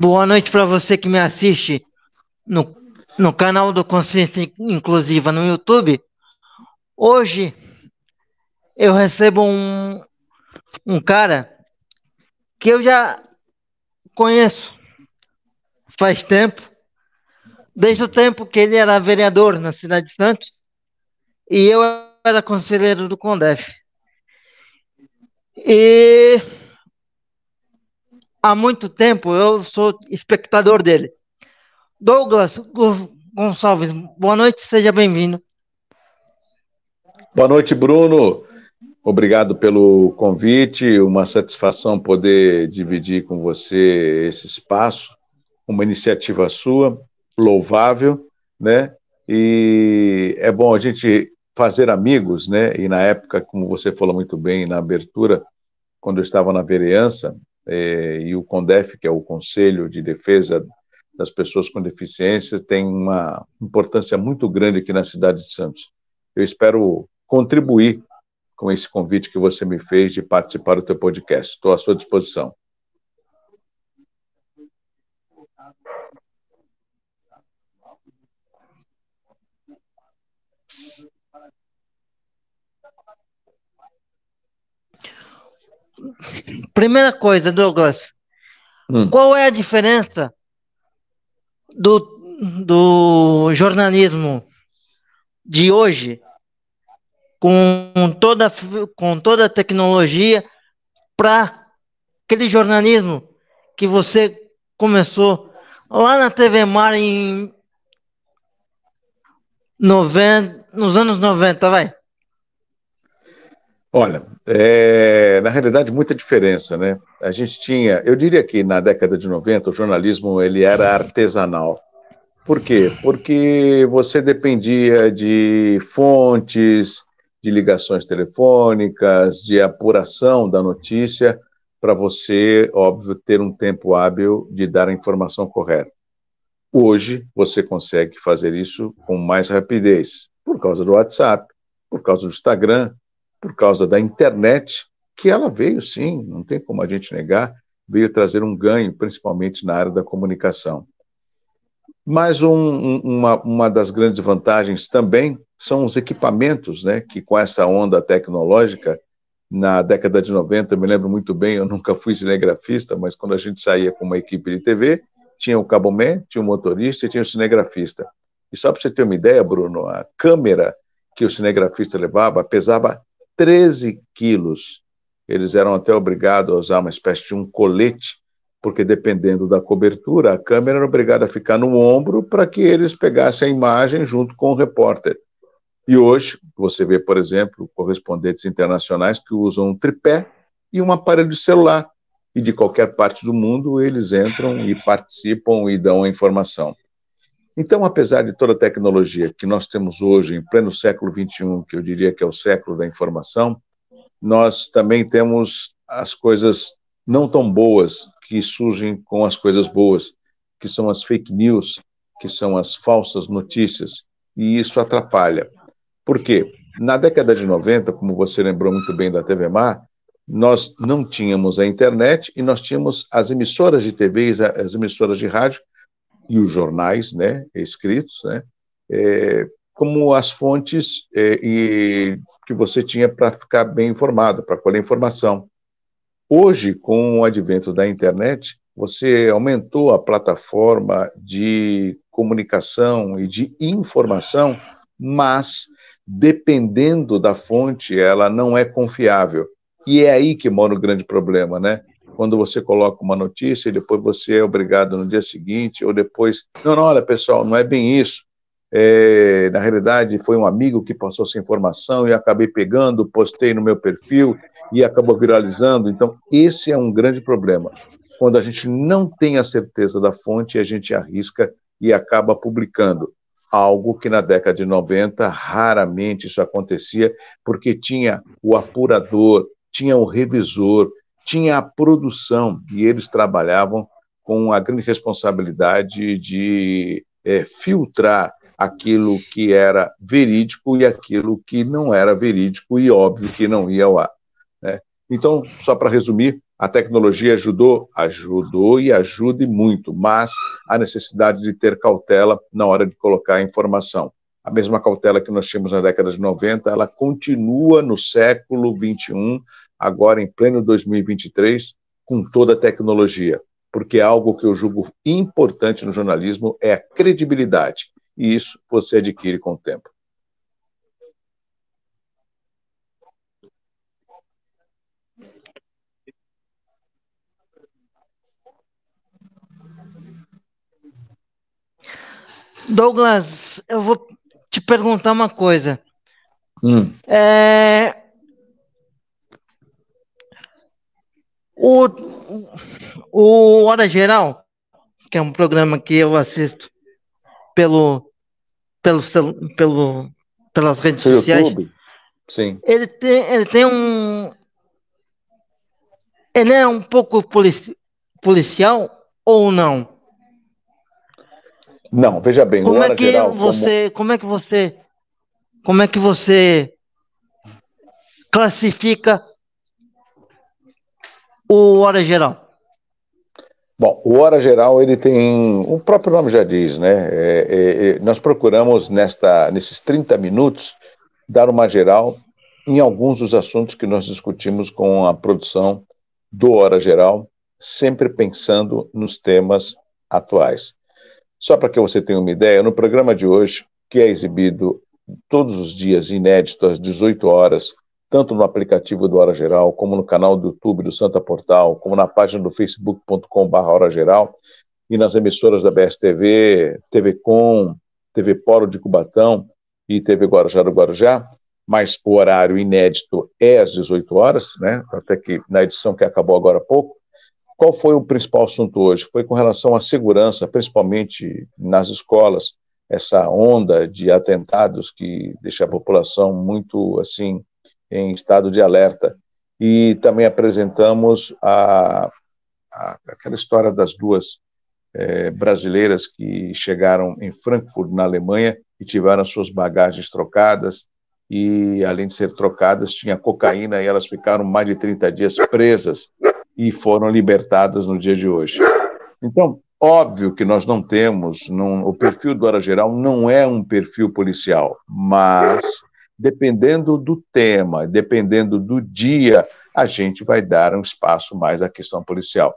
Boa 0.00 0.24
noite 0.24 0.50
para 0.50 0.64
você 0.64 0.96
que 0.96 1.06
me 1.06 1.18
assiste 1.18 1.82
no, 2.46 2.64
no 3.18 3.30
canal 3.30 3.74
do 3.74 3.84
Consciência 3.84 4.50
Inclusiva 4.58 5.30
no 5.30 5.46
YouTube. 5.46 6.02
Hoje 6.96 7.54
eu 8.74 8.94
recebo 8.94 9.42
um, 9.42 10.02
um 10.86 10.98
cara 10.98 11.54
que 12.58 12.70
eu 12.70 12.82
já 12.82 13.22
conheço 14.14 14.62
faz 15.98 16.22
tempo, 16.22 16.62
desde 17.76 18.02
o 18.02 18.08
tempo 18.08 18.46
que 18.46 18.60
ele 18.60 18.76
era 18.76 18.98
vereador 18.98 19.60
na 19.60 19.74
cidade 19.74 20.06
de 20.06 20.14
Santos 20.14 20.54
e 21.50 21.66
eu 21.66 21.82
era 22.24 22.42
conselheiro 22.42 23.08
do 23.08 23.16
Condef. 23.18 23.70
E 25.54 26.40
há 28.42 28.54
muito 28.54 28.88
tempo 28.88 29.34
eu 29.34 29.62
sou 29.62 29.96
espectador 30.10 30.82
dele. 30.82 31.12
Douglas 32.00 32.58
Gonçalves, 33.32 33.92
boa 34.18 34.34
noite, 34.34 34.66
seja 34.66 34.90
bem-vindo. 34.90 35.40
Boa 37.34 37.48
noite, 37.48 37.74
Bruno. 37.74 38.44
Obrigado 39.04 39.56
pelo 39.56 40.12
convite, 40.12 41.00
uma 41.00 41.24
satisfação 41.24 41.98
poder 41.98 42.68
dividir 42.68 43.24
com 43.24 43.40
você 43.40 44.26
esse 44.28 44.46
espaço, 44.46 45.16
uma 45.66 45.82
iniciativa 45.82 46.48
sua, 46.48 47.00
louvável, 47.38 48.26
né? 48.60 48.94
E 49.28 50.34
é 50.38 50.52
bom 50.52 50.74
a 50.74 50.78
gente 50.78 51.32
fazer 51.56 51.88
amigos, 51.88 52.48
né? 52.48 52.74
E 52.76 52.88
na 52.88 53.00
época, 53.00 53.40
como 53.40 53.68
você 53.68 53.92
falou 53.92 54.14
muito 54.14 54.36
bem 54.36 54.66
na 54.66 54.78
abertura, 54.78 55.42
quando 56.00 56.18
eu 56.18 56.22
estava 56.22 56.52
na 56.52 56.62
vereança, 56.62 57.36
é, 57.66 58.20
e 58.20 58.34
o 58.34 58.42
CONDEF, 58.42 58.98
que 58.98 59.06
é 59.06 59.10
o 59.10 59.20
Conselho 59.20 59.88
de 59.88 60.02
Defesa 60.02 60.64
das 61.14 61.30
Pessoas 61.30 61.68
com 61.68 61.80
Deficiência, 61.80 62.58
tem 62.58 62.84
uma 62.84 63.46
importância 63.60 64.16
muito 64.16 64.48
grande 64.48 64.78
aqui 64.78 64.92
na 64.92 65.04
cidade 65.04 65.42
de 65.42 65.52
Santos. 65.52 65.90
Eu 66.34 66.42
espero 66.42 67.08
contribuir 67.26 68.02
com 68.56 68.70
esse 68.70 68.88
convite 68.88 69.30
que 69.30 69.38
você 69.38 69.64
me 69.64 69.78
fez 69.78 70.14
de 70.14 70.22
participar 70.22 70.76
do 70.76 70.82
teu 70.82 70.98
podcast. 70.98 71.54
Estou 71.54 71.72
à 71.72 71.78
sua 71.78 71.94
disposição. 71.94 72.54
Primeira 86.74 87.12
coisa, 87.12 87.52
Douglas, 87.52 88.12
hum. 88.90 89.08
qual 89.08 89.36
é 89.36 89.46
a 89.46 89.50
diferença 89.50 90.32
do, 91.74 91.98
do 92.64 93.54
jornalismo 93.54 94.46
de 95.44 95.70
hoje 95.70 96.20
com 97.38 98.16
toda, 98.20 98.52
com 98.94 99.18
toda 99.18 99.46
a 99.46 99.50
tecnologia 99.50 100.44
para 101.16 101.66
aquele 102.24 102.48
jornalismo 102.48 103.28
que 103.76 103.86
você 103.86 104.36
começou 104.76 105.52
lá 105.90 106.18
na 106.18 106.30
TV 106.30 106.64
Mar 106.64 106.94
em 106.94 107.52
90, 109.78 110.66
nos 110.72 110.96
anos 110.96 111.18
90, 111.18 111.70
vai? 111.70 111.94
Olha, 113.94 114.22
é, 114.46 115.42
na 115.42 115.50
realidade, 115.50 115.92
muita 115.92 116.14
diferença, 116.14 116.78
né? 116.78 116.98
A 117.20 117.30
gente 117.30 117.60
tinha, 117.60 118.02
eu 118.06 118.16
diria 118.16 118.42
que 118.42 118.64
na 118.64 118.80
década 118.80 119.18
de 119.18 119.28
90 119.28 119.68
o 119.68 119.72
jornalismo 119.72 120.40
ele 120.40 120.64
era 120.64 120.94
artesanal. 120.94 121.74
Por 122.46 122.60
quê? 122.60 122.90
Porque 123.02 123.86
você 123.90 124.22
dependia 124.22 125.12
de 125.12 125.78
fontes, 125.92 127.02
de 127.42 127.50
ligações 127.50 128.06
telefônicas, 128.06 129.42
de 129.42 129.60
apuração 129.60 130.48
da 130.48 130.62
notícia, 130.62 131.38
para 131.78 131.92
você, 131.92 132.70
óbvio, 132.72 133.14
ter 133.14 133.42
um 133.42 133.52
tempo 133.52 133.94
hábil 133.94 134.48
de 134.50 134.66
dar 134.66 134.88
a 134.88 134.92
informação 134.92 135.46
correta. 135.46 135.92
Hoje, 136.72 137.26
você 137.34 137.62
consegue 137.62 138.18
fazer 138.18 138.54
isso 138.54 138.94
com 139.06 139.18
mais 139.18 139.50
rapidez, 139.50 140.30
por 140.42 140.58
causa 140.58 140.82
do 140.82 140.92
WhatsApp, 140.92 141.46
por 141.90 142.00
causa 142.00 142.22
do 142.22 142.30
Instagram, 142.30 142.94
por 143.42 143.56
causa 143.56 143.88
da 143.88 143.98
internet, 143.98 144.86
que 145.16 145.28
ela 145.28 145.50
veio, 145.50 145.82
sim, 145.82 146.22
não 146.22 146.44
tem 146.44 146.60
como 146.60 146.80
a 146.80 146.86
gente 146.86 147.12
negar, 147.12 147.52
veio 147.88 148.10
trazer 148.10 148.44
um 148.44 148.56
ganho, 148.56 148.96
principalmente 148.96 149.66
na 149.66 149.74
área 149.74 149.90
da 149.90 150.04
comunicação. 150.04 150.86
Mas 152.06 152.40
um, 152.40 153.00
uma, 153.00 153.42
uma 153.42 153.68
das 153.68 153.90
grandes 153.90 154.24
vantagens 154.24 154.86
também 154.86 155.36
são 155.58 155.84
os 155.84 155.96
equipamentos, 155.96 156.84
né, 156.84 157.00
que 157.00 157.20
com 157.20 157.36
essa 157.36 157.66
onda 157.66 158.00
tecnológica, 158.00 158.98
na 159.50 159.82
década 159.82 160.22
de 160.22 160.32
90, 160.32 160.74
eu 160.74 160.78
me 160.78 160.86
lembro 160.86 161.10
muito 161.10 161.34
bem, 161.34 161.56
eu 161.56 161.66
nunca 161.66 161.94
fui 161.94 162.14
cinegrafista, 162.14 162.96
mas 162.96 163.14
quando 163.14 163.34
a 163.34 163.36
gente 163.36 163.60
saía 163.60 163.92
com 163.92 164.04
uma 164.04 164.16
equipe 164.16 164.50
de 164.52 164.60
TV, 164.60 165.02
tinha 165.36 165.58
o 165.58 165.64
cabomé, 165.64 166.22
tinha 166.28 166.40
o 166.40 166.46
motorista 166.46 167.04
e 167.04 167.08
tinha 167.08 167.22
o 167.22 167.26
cinegrafista. 167.26 168.08
E 168.52 168.56
só 168.56 168.70
para 168.72 168.80
você 168.80 168.90
ter 168.90 169.02
uma 169.02 169.14
ideia, 169.14 169.42
Bruno, 169.42 169.86
a 169.88 170.06
câmera 170.16 170.74
que 171.14 171.24
o 171.24 171.30
cinegrafista 171.30 171.98
levava 171.98 172.42
pesava 172.42 173.02
13 173.36 174.00
quilos. 174.14 174.82
Eles 175.28 175.54
eram 175.54 175.74
até 175.74 175.94
obrigados 175.94 176.54
a 176.54 176.58
usar 176.58 176.78
uma 176.80 176.90
espécie 176.90 177.28
de 177.28 177.34
um 177.34 177.48
colete 177.48 178.22
porque 178.62 178.84
dependendo 178.84 179.48
da 179.48 179.60
cobertura, 179.60 180.34
a 180.34 180.38
câmera 180.38 180.78
era 180.78 180.86
obrigada 180.86 181.24
a 181.24 181.28
ficar 181.28 181.58
no 181.58 181.76
ombro 181.76 182.22
para 182.22 182.46
que 182.46 182.60
eles 182.60 182.94
pegassem 182.94 183.48
a 183.48 183.50
imagem 183.50 184.04
junto 184.04 184.36
com 184.36 184.52
o 184.52 184.54
repórter. 184.54 185.18
E 185.86 185.96
hoje, 185.96 186.38
você 186.56 186.84
vê, 186.84 187.00
por 187.00 187.16
exemplo, 187.16 187.68
correspondentes 187.74 188.44
internacionais 188.44 189.18
que 189.18 189.34
usam 189.34 189.70
um 189.70 189.76
tripé 189.76 190.30
e 190.72 190.80
um 190.80 190.92
aparelho 190.92 191.28
de 191.28 191.36
celular, 191.36 191.90
e 192.34 192.40
de 192.40 192.52
qualquer 192.52 192.94
parte 192.94 193.26
do 193.26 193.34
mundo 193.34 193.80
eles 193.80 194.12
entram 194.12 194.64
e 194.64 194.80
participam 194.84 195.68
e 195.68 195.76
dão 195.76 196.04
a 196.04 196.08
informação. 196.08 196.74
Então, 197.56 197.84
apesar 197.84 198.22
de 198.22 198.34
toda 198.36 198.54
a 198.54 198.58
tecnologia 198.58 199.32
que 199.32 199.46
nós 199.46 199.66
temos 199.66 200.00
hoje, 200.00 200.34
em 200.34 200.44
pleno 200.44 200.72
século 200.72 201.12
XXI, 201.12 201.64
que 201.68 201.76
eu 201.76 201.82
diria 201.82 202.12
que 202.12 202.24
é 202.24 202.26
o 202.26 202.32
século 202.32 202.78
da 202.78 202.86
informação, 202.86 203.60
nós 204.20 204.68
também 204.68 205.04
temos 205.04 205.74
as 205.86 206.14
coisas 206.14 206.72
não 207.06 207.28
tão 207.28 207.52
boas 207.52 208.06
que 208.26 208.40
surgem 208.40 208.96
com 209.04 209.24
as 209.24 209.36
coisas 209.36 209.68
boas, 209.68 210.12
que 210.58 210.68
são 210.68 210.88
as 210.88 211.02
fake 211.02 211.32
news, 211.32 211.80
que 212.20 212.28
são 212.28 212.56
as 212.56 212.74
falsas 212.74 213.28
notícias, 213.28 214.04
e 214.34 214.58
isso 214.58 214.80
atrapalha. 214.80 215.50
Por 216.04 216.20
quê? 216.20 216.50
Na 216.78 216.96
década 216.96 217.34
de 217.34 217.46
90, 217.46 217.92
como 217.92 218.14
você 218.14 218.42
lembrou 218.42 218.72
muito 218.72 218.96
bem 218.96 219.10
da 219.10 219.22
TV 219.22 219.48
Mar, 219.48 219.82
nós 220.26 220.72
não 220.78 221.04
tínhamos 221.04 221.58
a 221.58 221.66
internet 221.66 222.32
e 222.34 222.40
nós 222.40 222.62
tínhamos 222.62 223.06
as 223.12 223.30
emissoras 223.30 223.82
de 223.82 223.92
TV, 223.92 224.32
as 224.56 224.72
emissoras 224.72 225.18
de 225.18 225.26
rádio 225.26 225.60
e 226.28 226.38
os 226.38 226.50
jornais, 226.50 227.12
né, 227.12 227.44
escritos, 227.54 228.20
né, 228.24 228.42
é, 228.90 229.46
como 229.74 230.12
as 230.12 230.30
fontes 230.30 231.08
é, 231.14 231.38
e, 231.42 232.18
que 232.46 232.54
você 232.54 232.82
tinha 232.82 233.08
para 233.08 233.30
ficar 233.30 233.64
bem 233.64 233.90
informado, 233.90 234.44
para 234.44 234.56
colher 234.56 234.80
informação. 234.80 235.48
Hoje, 236.28 236.74
com 236.74 237.20
o 237.20 237.24
advento 237.24 237.72
da 237.72 237.86
internet, 237.86 238.58
você 238.74 239.28
aumentou 239.30 239.92
a 239.92 239.98
plataforma 239.98 241.10
de 241.16 241.98
comunicação 242.10 243.18
e 243.18 243.26
de 243.26 243.54
informação, 243.60 244.56
mas 244.98 245.66
dependendo 246.06 247.18
da 247.18 247.34
fonte, 247.34 247.98
ela 247.98 248.28
não 248.30 248.56
é 248.56 248.64
confiável. 248.64 249.46
E 249.86 250.04
é 250.04 250.12
aí 250.12 250.34
que 250.34 250.48
mora 250.48 250.74
o 250.74 250.80
grande 250.80 251.04
problema, 251.04 251.58
né? 251.58 251.82
Quando 252.16 252.36
você 252.36 252.60
coloca 252.60 253.02
uma 253.02 253.16
notícia 253.16 253.68
e 253.68 253.72
depois 253.72 254.02
você 254.02 254.38
é 254.38 254.44
obrigado 254.44 254.96
no 254.96 255.08
dia 255.08 255.22
seguinte, 255.22 255.84
ou 255.84 255.92
depois. 255.92 256.44
Não, 256.64 256.76
não, 256.76 256.82
olha, 256.82 257.02
pessoal, 257.02 257.44
não 257.44 257.56
é 257.56 257.64
bem 257.64 257.98
isso. 257.98 258.22
É, 258.74 259.50
na 259.50 259.60
realidade, 259.60 260.18
foi 260.18 260.36
um 260.36 260.46
amigo 260.46 260.82
que 260.82 260.94
passou 260.94 261.26
essa 261.26 261.38
informação 261.38 262.08
e 262.08 262.12
acabei 262.14 262.48
pegando, 262.48 263.06
postei 263.06 263.52
no 263.52 263.60
meu 263.60 263.76
perfil 263.76 264.34
e 264.72 264.82
acabou 264.82 265.18
viralizando. 265.18 265.90
Então, 265.90 266.14
esse 266.32 266.72
é 266.72 266.78
um 266.78 266.90
grande 266.90 267.20
problema. 267.20 267.70
Quando 268.18 268.38
a 268.38 268.42
gente 268.42 268.68
não 268.68 269.06
tem 269.06 269.36
a 269.36 269.44
certeza 269.44 270.00
da 270.00 270.10
fonte, 270.10 270.58
a 270.58 270.64
gente 270.64 270.94
arrisca 270.94 271.52
e 271.78 271.92
acaba 271.92 272.34
publicando. 272.34 273.12
Algo 273.50 273.98
que 273.98 274.08
na 274.08 274.22
década 274.22 274.54
de 274.54 274.64
90 274.64 275.28
raramente 275.28 276.26
isso 276.26 276.40
acontecia, 276.40 277.12
porque 277.44 277.74
tinha 277.74 278.22
o 278.42 278.56
apurador, 278.56 279.46
tinha 279.70 279.96
o 279.96 280.06
revisor, 280.06 280.90
tinha 281.24 281.58
a 281.58 281.62
produção, 281.62 282.60
e 282.70 282.84
eles 282.84 283.08
trabalhavam 283.08 283.86
com 284.22 284.52
a 284.52 284.60
grande 284.60 284.82
responsabilidade 284.82 286.18
de 286.18 287.04
é, 287.24 287.44
filtrar 287.44 288.32
aquilo 288.56 289.18
que 289.32 289.52
era 289.52 289.92
verídico 290.00 290.76
e 290.76 290.86
aquilo 290.86 291.42
que 291.46 291.64
não 291.64 291.92
era 291.92 292.14
verídico 292.14 292.78
e 292.78 292.90
óbvio 292.90 293.32
que 293.32 293.48
não 293.48 293.70
ia 293.70 293.84
ao 293.84 293.98
ar. 293.98 294.10
Né? 294.60 294.78
Então, 295.10 295.42
só 295.58 295.74
para 295.74 295.90
resumir, 295.90 296.40
A 296.62 296.68
tecnologia 296.68 297.34
ajudou? 297.34 297.90
Ajudou 297.92 298.78
e 298.78 298.92
ajude 298.92 299.48
muito, 299.48 299.92
mas 299.92 300.30
há 300.68 300.78
necessidade 300.78 301.42
de 301.42 301.52
ter 301.52 301.76
cautela 301.76 302.38
na 302.52 302.64
hora 302.64 302.86
de 302.86 302.94
colocar 302.94 303.34
a 303.34 303.42
informação. 303.42 304.12
A 304.44 304.50
mesma 304.50 304.80
cautela 304.80 305.20
que 305.20 305.32
nós 305.32 305.48
tínhamos 305.48 305.72
na 305.72 305.80
década 305.80 306.12
de 306.12 306.20
90, 306.20 306.70
ela 306.70 306.86
continua 306.86 307.82
no 307.82 307.98
século 307.98 308.78
21, 308.78 309.40
agora 309.82 310.22
em 310.22 310.30
pleno 310.30 310.62
2023, 310.62 311.74
com 312.04 312.22
toda 312.32 312.52
a 312.52 312.56
tecnologia, 312.56 313.40
porque 313.72 313.98
é 313.98 314.02
algo 314.02 314.36
que 314.36 314.46
eu 314.46 314.54
julgo 314.54 314.88
importante 315.04 315.84
no 315.84 315.92
jornalismo 315.92 316.56
é 316.62 316.74
a 316.74 316.80
credibilidade, 316.80 317.86
e 318.16 318.32
isso 318.32 318.60
você 318.70 318.98
adquire 318.98 319.40
com 319.40 319.54
o 319.54 319.58
tempo. 319.58 319.90
Douglas, 332.68 333.60
eu 333.68 333.82
vou 333.82 334.06
te 334.48 334.60
perguntar 334.60 335.10
uma 335.10 335.28
coisa. 335.28 335.80
Hum. 336.62 336.92
É... 337.08 338.01
O, 341.64 341.86
o 343.12 343.64
Hora 343.66 343.88
Geral, 343.88 344.44
que 345.08 345.16
é 345.16 345.22
um 345.22 345.32
programa 345.32 345.78
que 345.78 345.94
eu 345.94 346.16
assisto 346.16 346.68
pelo, 347.54 348.10
pelo, 348.82 349.00
pelo, 349.54 350.10
pelas 350.52 350.80
redes 350.80 351.04
Pelo 351.04 351.20
sociais. 351.20 351.48
YouTube. 351.48 351.70
Sim. 352.28 352.60
Ele 352.64 352.88
tem, 352.88 353.22
ele 353.32 353.46
tem 353.46 353.64
um. 353.64 354.32
Ele 356.34 356.52
é 356.52 356.66
um 356.66 356.82
pouco 356.82 357.22
polici, 357.22 357.76
policial 358.20 358.90
ou 359.24 359.52
não? 359.52 359.88
Não, 361.92 362.20
veja 362.20 362.44
bem, 362.44 362.64
como 362.64 362.82
é 362.82 362.96
que 362.96 363.04
geral, 363.04 363.36
você, 363.36 363.90
como... 363.90 364.08
como 364.08 364.12
é 364.12 364.18
que 364.18 364.26
você, 364.26 364.80
como 365.64 365.82
é 365.82 365.86
que 365.86 365.98
você 366.00 366.74
classifica 368.32 369.24
o 371.48 371.80
hora 371.80 372.04
geral? 372.04 372.50
Bom, 373.78 374.00
o 374.04 374.18
hora 374.18 374.40
geral 374.40 374.80
ele 374.80 374.96
tem, 374.96 375.64
o 375.66 375.80
próprio 375.80 376.12
nome 376.12 376.30
já 376.30 376.44
diz, 376.44 376.78
né? 376.78 377.08
É, 377.10 377.46
é, 377.48 377.88
é 377.88 377.98
nós 377.98 378.18
procuramos 378.18 378.88
nesta, 378.88 379.50
nesses 379.50 379.80
30 379.80 380.16
minutos 380.18 380.74
dar 381.28 381.48
uma 381.48 381.68
geral 381.68 382.16
em 382.66 382.78
alguns 382.78 383.18
dos 383.18 383.34
assuntos 383.34 383.74
que 383.74 383.86
nós 383.86 384.04
discutimos 384.04 384.70
com 384.70 385.04
a 385.04 385.14
produção 385.14 385.84
do 386.30 386.52
hora 386.52 386.78
geral, 386.78 387.28
sempre 387.58 388.08
pensando 388.08 388.88
nos 388.94 389.18
temas 389.18 389.74
atuais. 390.08 390.74
Só 391.38 391.56
para 391.56 391.68
que 391.68 391.80
você 391.80 392.00
tenha 392.00 392.20
uma 392.20 392.30
ideia, 392.30 392.62
no 392.62 392.72
programa 392.72 393.14
de 393.14 393.26
hoje, 393.26 393.64
que 393.90 393.98
é 393.98 394.06
exibido 394.06 394.80
todos 395.28 395.56
os 395.56 395.72
dias, 395.72 396.10
inédito, 396.10 396.66
às 396.66 396.78
18 396.78 397.26
horas, 397.26 397.74
tanto 398.12 398.34
no 398.34 398.42
aplicativo 398.42 399.08
do 399.08 399.16
Hora 399.16 399.32
Geral, 399.32 399.72
como 399.72 399.96
no 399.96 400.04
canal 400.04 400.36
do 400.36 400.48
YouTube 400.48 400.82
do 400.82 400.92
Santa 400.92 401.18
Portal, 401.18 401.76
como 401.76 401.96
na 401.96 402.06
página 402.06 402.42
do 402.42 402.50
facebook.com.br 402.50 403.56
Hora 403.56 403.90
Geral, 403.90 404.38
e 404.90 404.98
nas 404.98 405.14
emissoras 405.14 405.62
da 405.62 405.70
BSTV, 405.70 406.78
TV 406.90 407.14
Com, 407.14 407.74
TV 408.12 408.34
Polo 408.34 408.66
de 408.66 408.78
Cubatão 408.78 409.48
e 409.88 409.98
TV 409.98 410.26
Guarujá 410.26 410.62
do 410.62 410.70
Guarujá, 410.70 411.24
mas 411.66 411.98
o 412.04 412.16
horário 412.16 412.58
inédito 412.58 413.30
é 413.40 413.56
às 413.56 413.72
18 413.72 414.14
horas, 414.14 414.52
né? 414.60 414.84
Até 414.92 415.16
que 415.16 415.40
na 415.48 415.62
edição 415.62 415.94
que 415.94 416.04
acabou 416.04 416.36
agora 416.36 416.58
há 416.58 416.60
pouco, 416.60 416.94
qual 417.56 417.72
foi 417.72 417.94
o 417.94 418.04
principal 418.04 418.44
assunto 418.44 418.78
hoje? 418.78 419.08
Foi 419.10 419.24
com 419.24 419.34
relação 419.34 419.74
à 419.74 419.80
segurança, 419.80 420.46
principalmente 420.46 421.48
nas 421.58 421.88
escolas, 421.88 422.56
essa 422.90 423.26
onda 423.30 423.88
de 423.88 424.10
atentados 424.10 424.90
que 424.90 425.32
deixa 425.40 425.64
a 425.64 425.68
população 425.68 426.34
muito 426.34 427.00
assim 427.00 427.42
em 427.92 428.12
estado 428.12 428.50
de 428.50 428.60
alerta. 428.60 429.16
E 429.60 429.96
também 430.02 430.26
apresentamos 430.26 431.34
a, 431.42 432.10
a 432.72 432.98
aquela 433.06 433.34
história 433.34 433.70
das 433.70 433.94
duas 433.94 434.38
é, 434.94 435.30
brasileiras 435.30 436.06
que 436.06 436.54
chegaram 436.54 437.16
em 437.20 437.30
Frankfurt, 437.32 437.90
na 437.92 438.04
Alemanha, 438.04 438.56
e 438.80 438.84
tiveram 438.84 439.24
suas 439.24 439.50
bagagens 439.50 440.10
trocadas, 440.10 440.86
e 441.30 441.84
além 441.84 442.08
de 442.08 442.14
ser 442.14 442.34
trocadas, 442.34 442.92
tinha 442.92 443.16
cocaína 443.16 443.82
e 443.82 443.86
elas 443.86 444.06
ficaram 444.06 444.44
mais 444.44 444.66
de 444.66 444.74
30 444.74 445.12
dias 445.12 445.36
presas 445.50 446.08
e 446.56 446.70
foram 446.70 447.08
libertadas 447.08 447.86
no 447.86 447.98
dia 447.98 448.14
de 448.14 448.28
hoje. 448.28 448.58
Então, 449.22 449.60
óbvio 449.80 450.34
que 450.34 450.44
nós 450.44 450.66
não 450.66 450.82
temos, 450.82 451.48
não, 451.48 451.86
o 451.86 451.94
perfil 451.94 452.34
do 452.34 452.44
Hora 452.44 452.60
Geral 452.60 452.94
não 452.94 453.30
é 453.30 453.46
um 453.46 453.64
perfil 453.64 454.12
policial, 454.12 454.76
mas 454.86 455.82
dependendo 456.22 456.96
do 456.96 457.20
tema, 457.32 457.86
dependendo 457.86 458.58
do 458.60 458.80
dia, 458.80 459.46
a 459.74 459.86
gente 459.86 460.24
vai 460.24 460.40
dar 460.40 460.72
um 460.74 460.80
espaço 460.80 461.36
mais 461.36 461.60
à 461.60 461.68
questão 461.68 462.02
policial. 462.02 462.54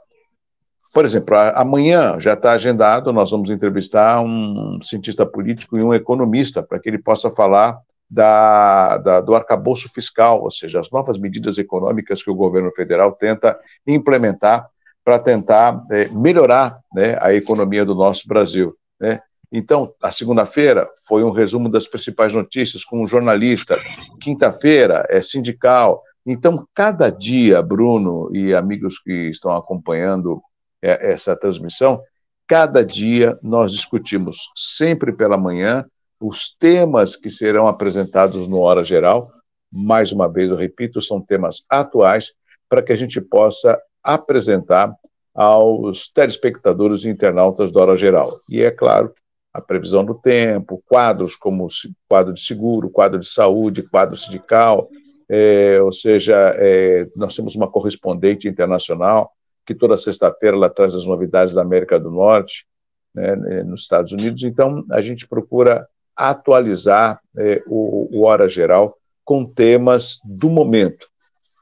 Por 0.94 1.04
exemplo, 1.04 1.36
amanhã 1.54 2.18
já 2.20 2.34
está 2.34 2.52
agendado, 2.52 3.12
nós 3.12 3.30
vamos 3.30 3.50
entrevistar 3.50 4.22
um 4.22 4.78
cientista 4.82 5.26
político 5.26 5.76
e 5.76 5.82
um 5.82 5.92
economista 5.92 6.62
para 6.62 6.78
que 6.78 6.88
ele 6.88 6.98
possa 6.98 7.30
falar 7.30 7.78
da, 8.08 8.98
da, 8.98 9.20
do 9.20 9.34
arcabouço 9.34 9.88
fiscal, 9.92 10.42
ou 10.42 10.50
seja, 10.50 10.78
as 10.78 10.90
novas 10.90 11.18
medidas 11.18 11.58
econômicas 11.58 12.22
que 12.22 12.30
o 12.30 12.36
governo 12.36 12.70
federal 12.70 13.12
tenta 13.12 13.58
implementar 13.84 14.68
para 15.04 15.18
tentar 15.18 15.84
é, 15.90 16.08
melhorar 16.08 16.78
né, 16.94 17.16
a 17.20 17.34
economia 17.34 17.84
do 17.84 17.94
nosso 17.94 18.28
Brasil. 18.28 18.76
Né? 19.00 19.20
Então, 19.52 19.94
a 20.02 20.10
segunda-feira 20.10 20.88
foi 21.06 21.22
um 21.22 21.30
resumo 21.30 21.68
das 21.68 21.86
principais 21.86 22.34
notícias 22.34 22.84
com 22.84 23.02
um 23.02 23.06
jornalista. 23.06 23.78
Quinta-feira 24.20 25.06
é 25.08 25.22
sindical. 25.22 26.02
Então, 26.26 26.66
cada 26.74 27.10
dia, 27.10 27.62
Bruno 27.62 28.30
e 28.34 28.54
amigos 28.54 28.98
que 28.98 29.12
estão 29.30 29.56
acompanhando 29.56 30.42
é, 30.82 31.12
essa 31.12 31.36
transmissão, 31.36 32.00
cada 32.46 32.84
dia 32.84 33.38
nós 33.42 33.72
discutimos 33.72 34.50
sempre 34.54 35.12
pela 35.12 35.36
manhã 35.36 35.84
os 36.20 36.48
temas 36.48 37.14
que 37.14 37.30
serão 37.30 37.66
apresentados 37.66 38.48
no 38.48 38.58
Hora 38.58 38.82
Geral, 38.82 39.30
mais 39.72 40.12
uma 40.12 40.28
vez 40.28 40.48
eu 40.48 40.56
repito, 40.56 41.02
são 41.02 41.20
temas 41.20 41.64
atuais 41.68 42.34
para 42.68 42.82
que 42.82 42.92
a 42.92 42.96
gente 42.96 43.20
possa 43.20 43.78
apresentar 44.02 44.94
aos 45.34 46.08
telespectadores 46.08 47.04
e 47.04 47.10
internautas 47.10 47.70
do 47.70 47.78
Hora 47.78 47.96
Geral. 47.96 48.30
E 48.50 48.62
é 48.62 48.70
claro, 48.70 49.12
a 49.56 49.60
previsão 49.60 50.04
do 50.04 50.14
tempo, 50.14 50.82
quadros 50.86 51.34
como 51.34 51.66
quadro 52.08 52.34
de 52.34 52.40
seguro, 52.40 52.90
quadro 52.90 53.18
de 53.18 53.26
saúde, 53.28 53.88
quadro 53.88 54.16
sindical, 54.16 54.88
é, 55.28 55.80
ou 55.80 55.92
seja, 55.92 56.52
é, 56.56 57.08
nós 57.16 57.34
temos 57.34 57.56
uma 57.56 57.70
correspondente 57.70 58.46
internacional 58.46 59.32
que 59.64 59.74
toda 59.74 59.96
sexta-feira 59.96 60.56
ela 60.56 60.70
traz 60.70 60.94
as 60.94 61.06
novidades 61.06 61.54
da 61.54 61.62
América 61.62 61.98
do 61.98 62.10
Norte, 62.10 62.66
né, 63.14 63.34
nos 63.64 63.82
Estados 63.82 64.12
Unidos. 64.12 64.42
Então, 64.44 64.84
a 64.92 65.02
gente 65.02 65.26
procura 65.26 65.88
atualizar 66.14 67.20
é, 67.36 67.62
o, 67.66 68.08
o 68.18 68.24
Hora 68.24 68.48
Geral 68.48 68.96
com 69.24 69.44
temas 69.44 70.18
do 70.24 70.48
momento, 70.48 71.08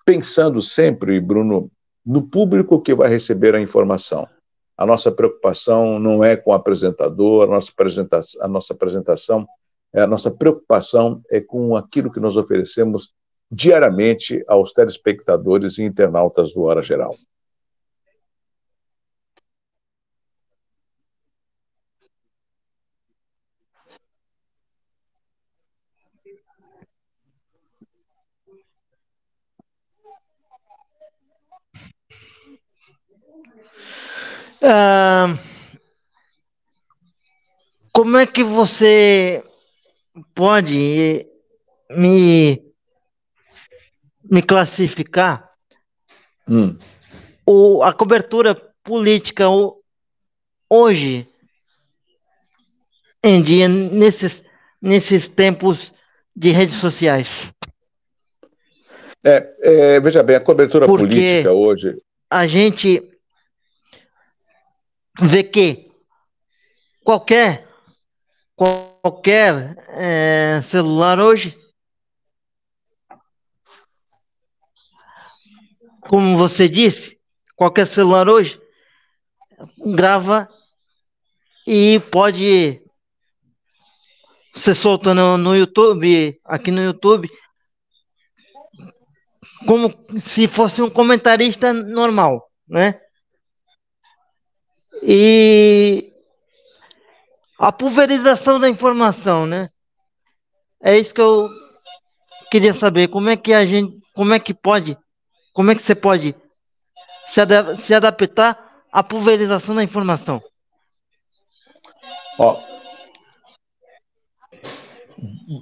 pensando 0.04 0.60
sempre, 0.60 1.18
Bruno, 1.20 1.70
no 2.04 2.28
público 2.28 2.82
que 2.82 2.94
vai 2.94 3.08
receber 3.08 3.54
a 3.54 3.60
informação. 3.60 4.28
A 4.76 4.85
nossa 4.85 5.11
preocupação 5.12 5.99
não 5.99 6.23
é 6.25 6.37
com 6.37 6.50
o 6.50 6.54
apresentador, 6.54 7.45
a 7.45 7.47
nossa 7.47 7.73
a 8.40 8.49
nossa 8.49 8.73
apresentação, 8.73 9.47
é, 9.93 10.02
a 10.02 10.07
nossa 10.07 10.31
preocupação 10.31 11.23
é 11.31 11.40
com 11.40 11.76
aquilo 11.76 12.11
que 12.11 12.19
nós 12.19 12.37
oferecemos 12.37 13.14
diariamente 13.50 14.43
aos 14.49 14.73
telespectadores 14.73 15.78
e 15.78 15.85
internautas 15.85 16.52
do 16.52 16.62
Hora 16.62 16.83
Geral. 16.83 17.14
Ah, 34.66 35.38
como 37.92 38.16
é 38.16 38.26
que 38.26 38.42
você 38.42 39.44
pode 40.35 41.26
me, 41.90 42.64
me 44.25 44.42
classificar 44.42 45.50
hum. 46.49 46.78
o, 47.44 47.83
a 47.83 47.92
cobertura 47.92 48.54
política 48.83 49.50
o, 49.50 49.83
hoje 50.71 51.28
em 53.23 53.42
dia, 53.42 53.68
nesses, 53.68 54.42
nesses 54.80 55.28
tempos 55.28 55.92
de 56.35 56.52
redes 56.52 56.76
sociais? 56.76 57.52
É, 59.23 59.54
é 59.61 60.00
veja 60.00 60.23
bem, 60.23 60.37
a 60.37 60.40
cobertura 60.40 60.87
Porque... 60.87 61.04
política 61.04 61.52
hoje 61.52 61.99
a 62.30 62.47
gente 62.49 63.13
vê 65.21 65.42
que 65.42 65.90
qualquer 67.04 67.68
qualquer 68.56 69.76
é, 69.88 70.62
celular 70.62 71.18
hoje, 71.18 71.59
como 76.00 76.37
você 76.38 76.68
disse, 76.68 77.18
qualquer 77.56 77.87
celular 77.88 78.28
hoje 78.28 78.61
grava 79.94 80.49
e 81.66 82.00
pode 82.11 82.83
ser 84.54 84.75
solto 84.75 85.14
no, 85.14 85.37
no 85.37 85.56
YouTube, 85.56 86.38
aqui 86.44 86.71
no 86.71 86.83
YouTube, 86.83 87.28
como 89.66 89.92
se 90.21 90.47
fosse 90.47 90.80
um 90.80 90.90
comentarista 90.90 91.73
normal, 91.73 92.50
né? 92.68 93.00
E 95.02 96.12
a 97.58 97.72
pulverização 97.72 98.58
da 98.58 98.68
informação, 98.68 99.46
né? 99.46 99.68
É 100.82 100.98
isso 100.98 101.14
que 101.14 101.20
eu 101.20 101.48
queria 102.50 102.74
saber. 102.74 103.08
Como 103.08 103.28
é 103.28 103.36
que 103.36 103.52
a 103.52 103.64
gente, 103.64 103.98
como 104.14 104.34
é 104.34 104.38
que 104.38 104.52
pode, 104.52 104.96
como 105.52 105.70
é 105.70 105.74
que 105.74 105.82
você 105.82 105.94
pode 105.94 106.34
se, 107.26 107.40
ad 107.40 107.82
se 107.82 107.94
adaptar 107.94 108.82
à 108.92 109.02
pulverização 109.02 109.74
da 109.74 109.82
informação? 109.82 110.42
Ó, 112.38 112.60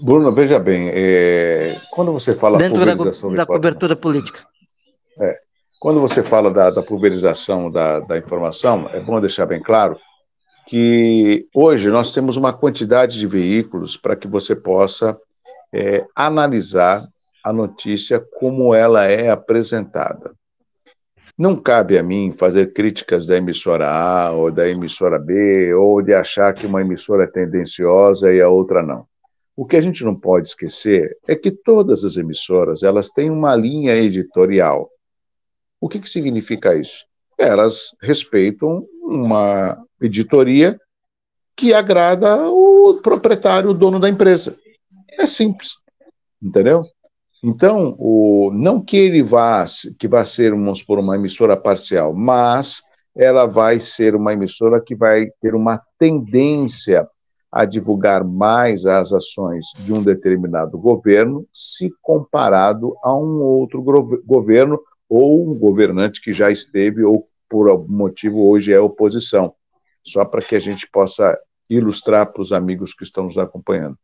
Bruno, 0.02 0.34
veja 0.34 0.58
bem, 0.58 0.90
é, 0.92 1.80
quando 1.90 2.12
você 2.12 2.34
fala 2.34 2.58
dentro 2.58 2.76
pulverização 2.76 3.30
da, 3.30 3.38
da 3.38 3.46
cobertura 3.46 3.94
política, 3.94 4.46
é, 5.20 5.40
quando 5.82 6.00
você 6.00 6.22
fala 6.22 6.48
da, 6.48 6.70
da 6.70 6.80
pulverização 6.80 7.68
da, 7.68 7.98
da 7.98 8.16
informação, 8.16 8.88
é 8.92 9.00
bom 9.00 9.20
deixar 9.20 9.46
bem 9.46 9.60
claro 9.60 9.98
que 10.68 11.48
hoje 11.52 11.90
nós 11.90 12.12
temos 12.12 12.36
uma 12.36 12.52
quantidade 12.52 13.18
de 13.18 13.26
veículos 13.26 13.96
para 13.96 14.14
que 14.14 14.28
você 14.28 14.54
possa 14.54 15.18
é, 15.74 16.06
analisar 16.14 17.04
a 17.44 17.52
notícia 17.52 18.24
como 18.38 18.72
ela 18.72 19.06
é 19.06 19.28
apresentada. 19.28 20.32
Não 21.36 21.56
cabe 21.56 21.98
a 21.98 22.02
mim 22.04 22.30
fazer 22.30 22.72
críticas 22.72 23.26
da 23.26 23.36
emissora 23.36 23.90
A 23.90 24.30
ou 24.30 24.52
da 24.52 24.68
emissora 24.68 25.18
B, 25.18 25.74
ou 25.74 26.00
de 26.00 26.14
achar 26.14 26.54
que 26.54 26.64
uma 26.64 26.80
emissora 26.80 27.24
é 27.24 27.26
tendenciosa 27.26 28.32
e 28.32 28.40
a 28.40 28.48
outra 28.48 28.84
não. 28.84 29.04
O 29.56 29.66
que 29.66 29.76
a 29.76 29.80
gente 29.80 30.04
não 30.04 30.14
pode 30.14 30.46
esquecer 30.46 31.16
é 31.26 31.34
que 31.34 31.50
todas 31.50 32.04
as 32.04 32.16
emissoras 32.16 32.84
elas 32.84 33.10
têm 33.10 33.30
uma 33.30 33.56
linha 33.56 33.96
editorial. 33.96 34.88
O 35.82 35.88
que, 35.88 35.98
que 35.98 36.08
significa 36.08 36.76
isso? 36.76 37.04
Elas 37.36 37.88
respeitam 38.00 38.86
uma 39.02 39.76
editoria 40.00 40.78
que 41.56 41.74
agrada 41.74 42.48
o 42.48 43.00
proprietário, 43.02 43.70
o 43.70 43.74
dono 43.74 43.98
da 43.98 44.08
empresa. 44.08 44.56
É 45.18 45.26
simples, 45.26 45.72
entendeu? 46.40 46.84
Então, 47.42 47.96
o, 47.98 48.52
não 48.54 48.80
que 48.80 48.96
ele 48.96 49.24
vá, 49.24 49.64
que 49.98 50.06
vá 50.06 50.24
ser, 50.24 50.52
vamos 50.52 50.84
uma 50.88 51.16
emissora 51.16 51.56
parcial, 51.56 52.14
mas 52.14 52.80
ela 53.16 53.46
vai 53.46 53.80
ser 53.80 54.14
uma 54.14 54.32
emissora 54.32 54.80
que 54.80 54.94
vai 54.94 55.30
ter 55.40 55.52
uma 55.52 55.82
tendência 55.98 57.08
a 57.50 57.64
divulgar 57.64 58.22
mais 58.22 58.86
as 58.86 59.12
ações 59.12 59.66
de 59.82 59.92
um 59.92 60.00
determinado 60.00 60.78
governo, 60.78 61.44
se 61.52 61.90
comparado 62.00 62.94
a 63.02 63.12
um 63.16 63.42
outro 63.42 63.82
governo 64.24 64.80
ou 65.14 65.47
um 65.47 65.59
governante 65.59 66.23
que 66.23 66.33
já 66.33 66.50
esteve 66.50 67.04
ou 67.04 67.28
por 67.47 67.69
algum 67.69 67.92
motivo 67.92 68.49
hoje 68.49 68.73
é 68.73 68.81
oposição 68.81 69.54
só 70.02 70.25
para 70.25 70.42
que 70.42 70.57
a 70.57 70.59
gente 70.59 70.88
possa 70.90 71.38
ilustrar 71.69 72.33
para 72.33 72.40
os 72.40 72.50
amigos 72.50 72.95
que 72.95 73.04
estão 73.04 73.25
nos 73.25 73.37
acompanhando. 73.37 73.97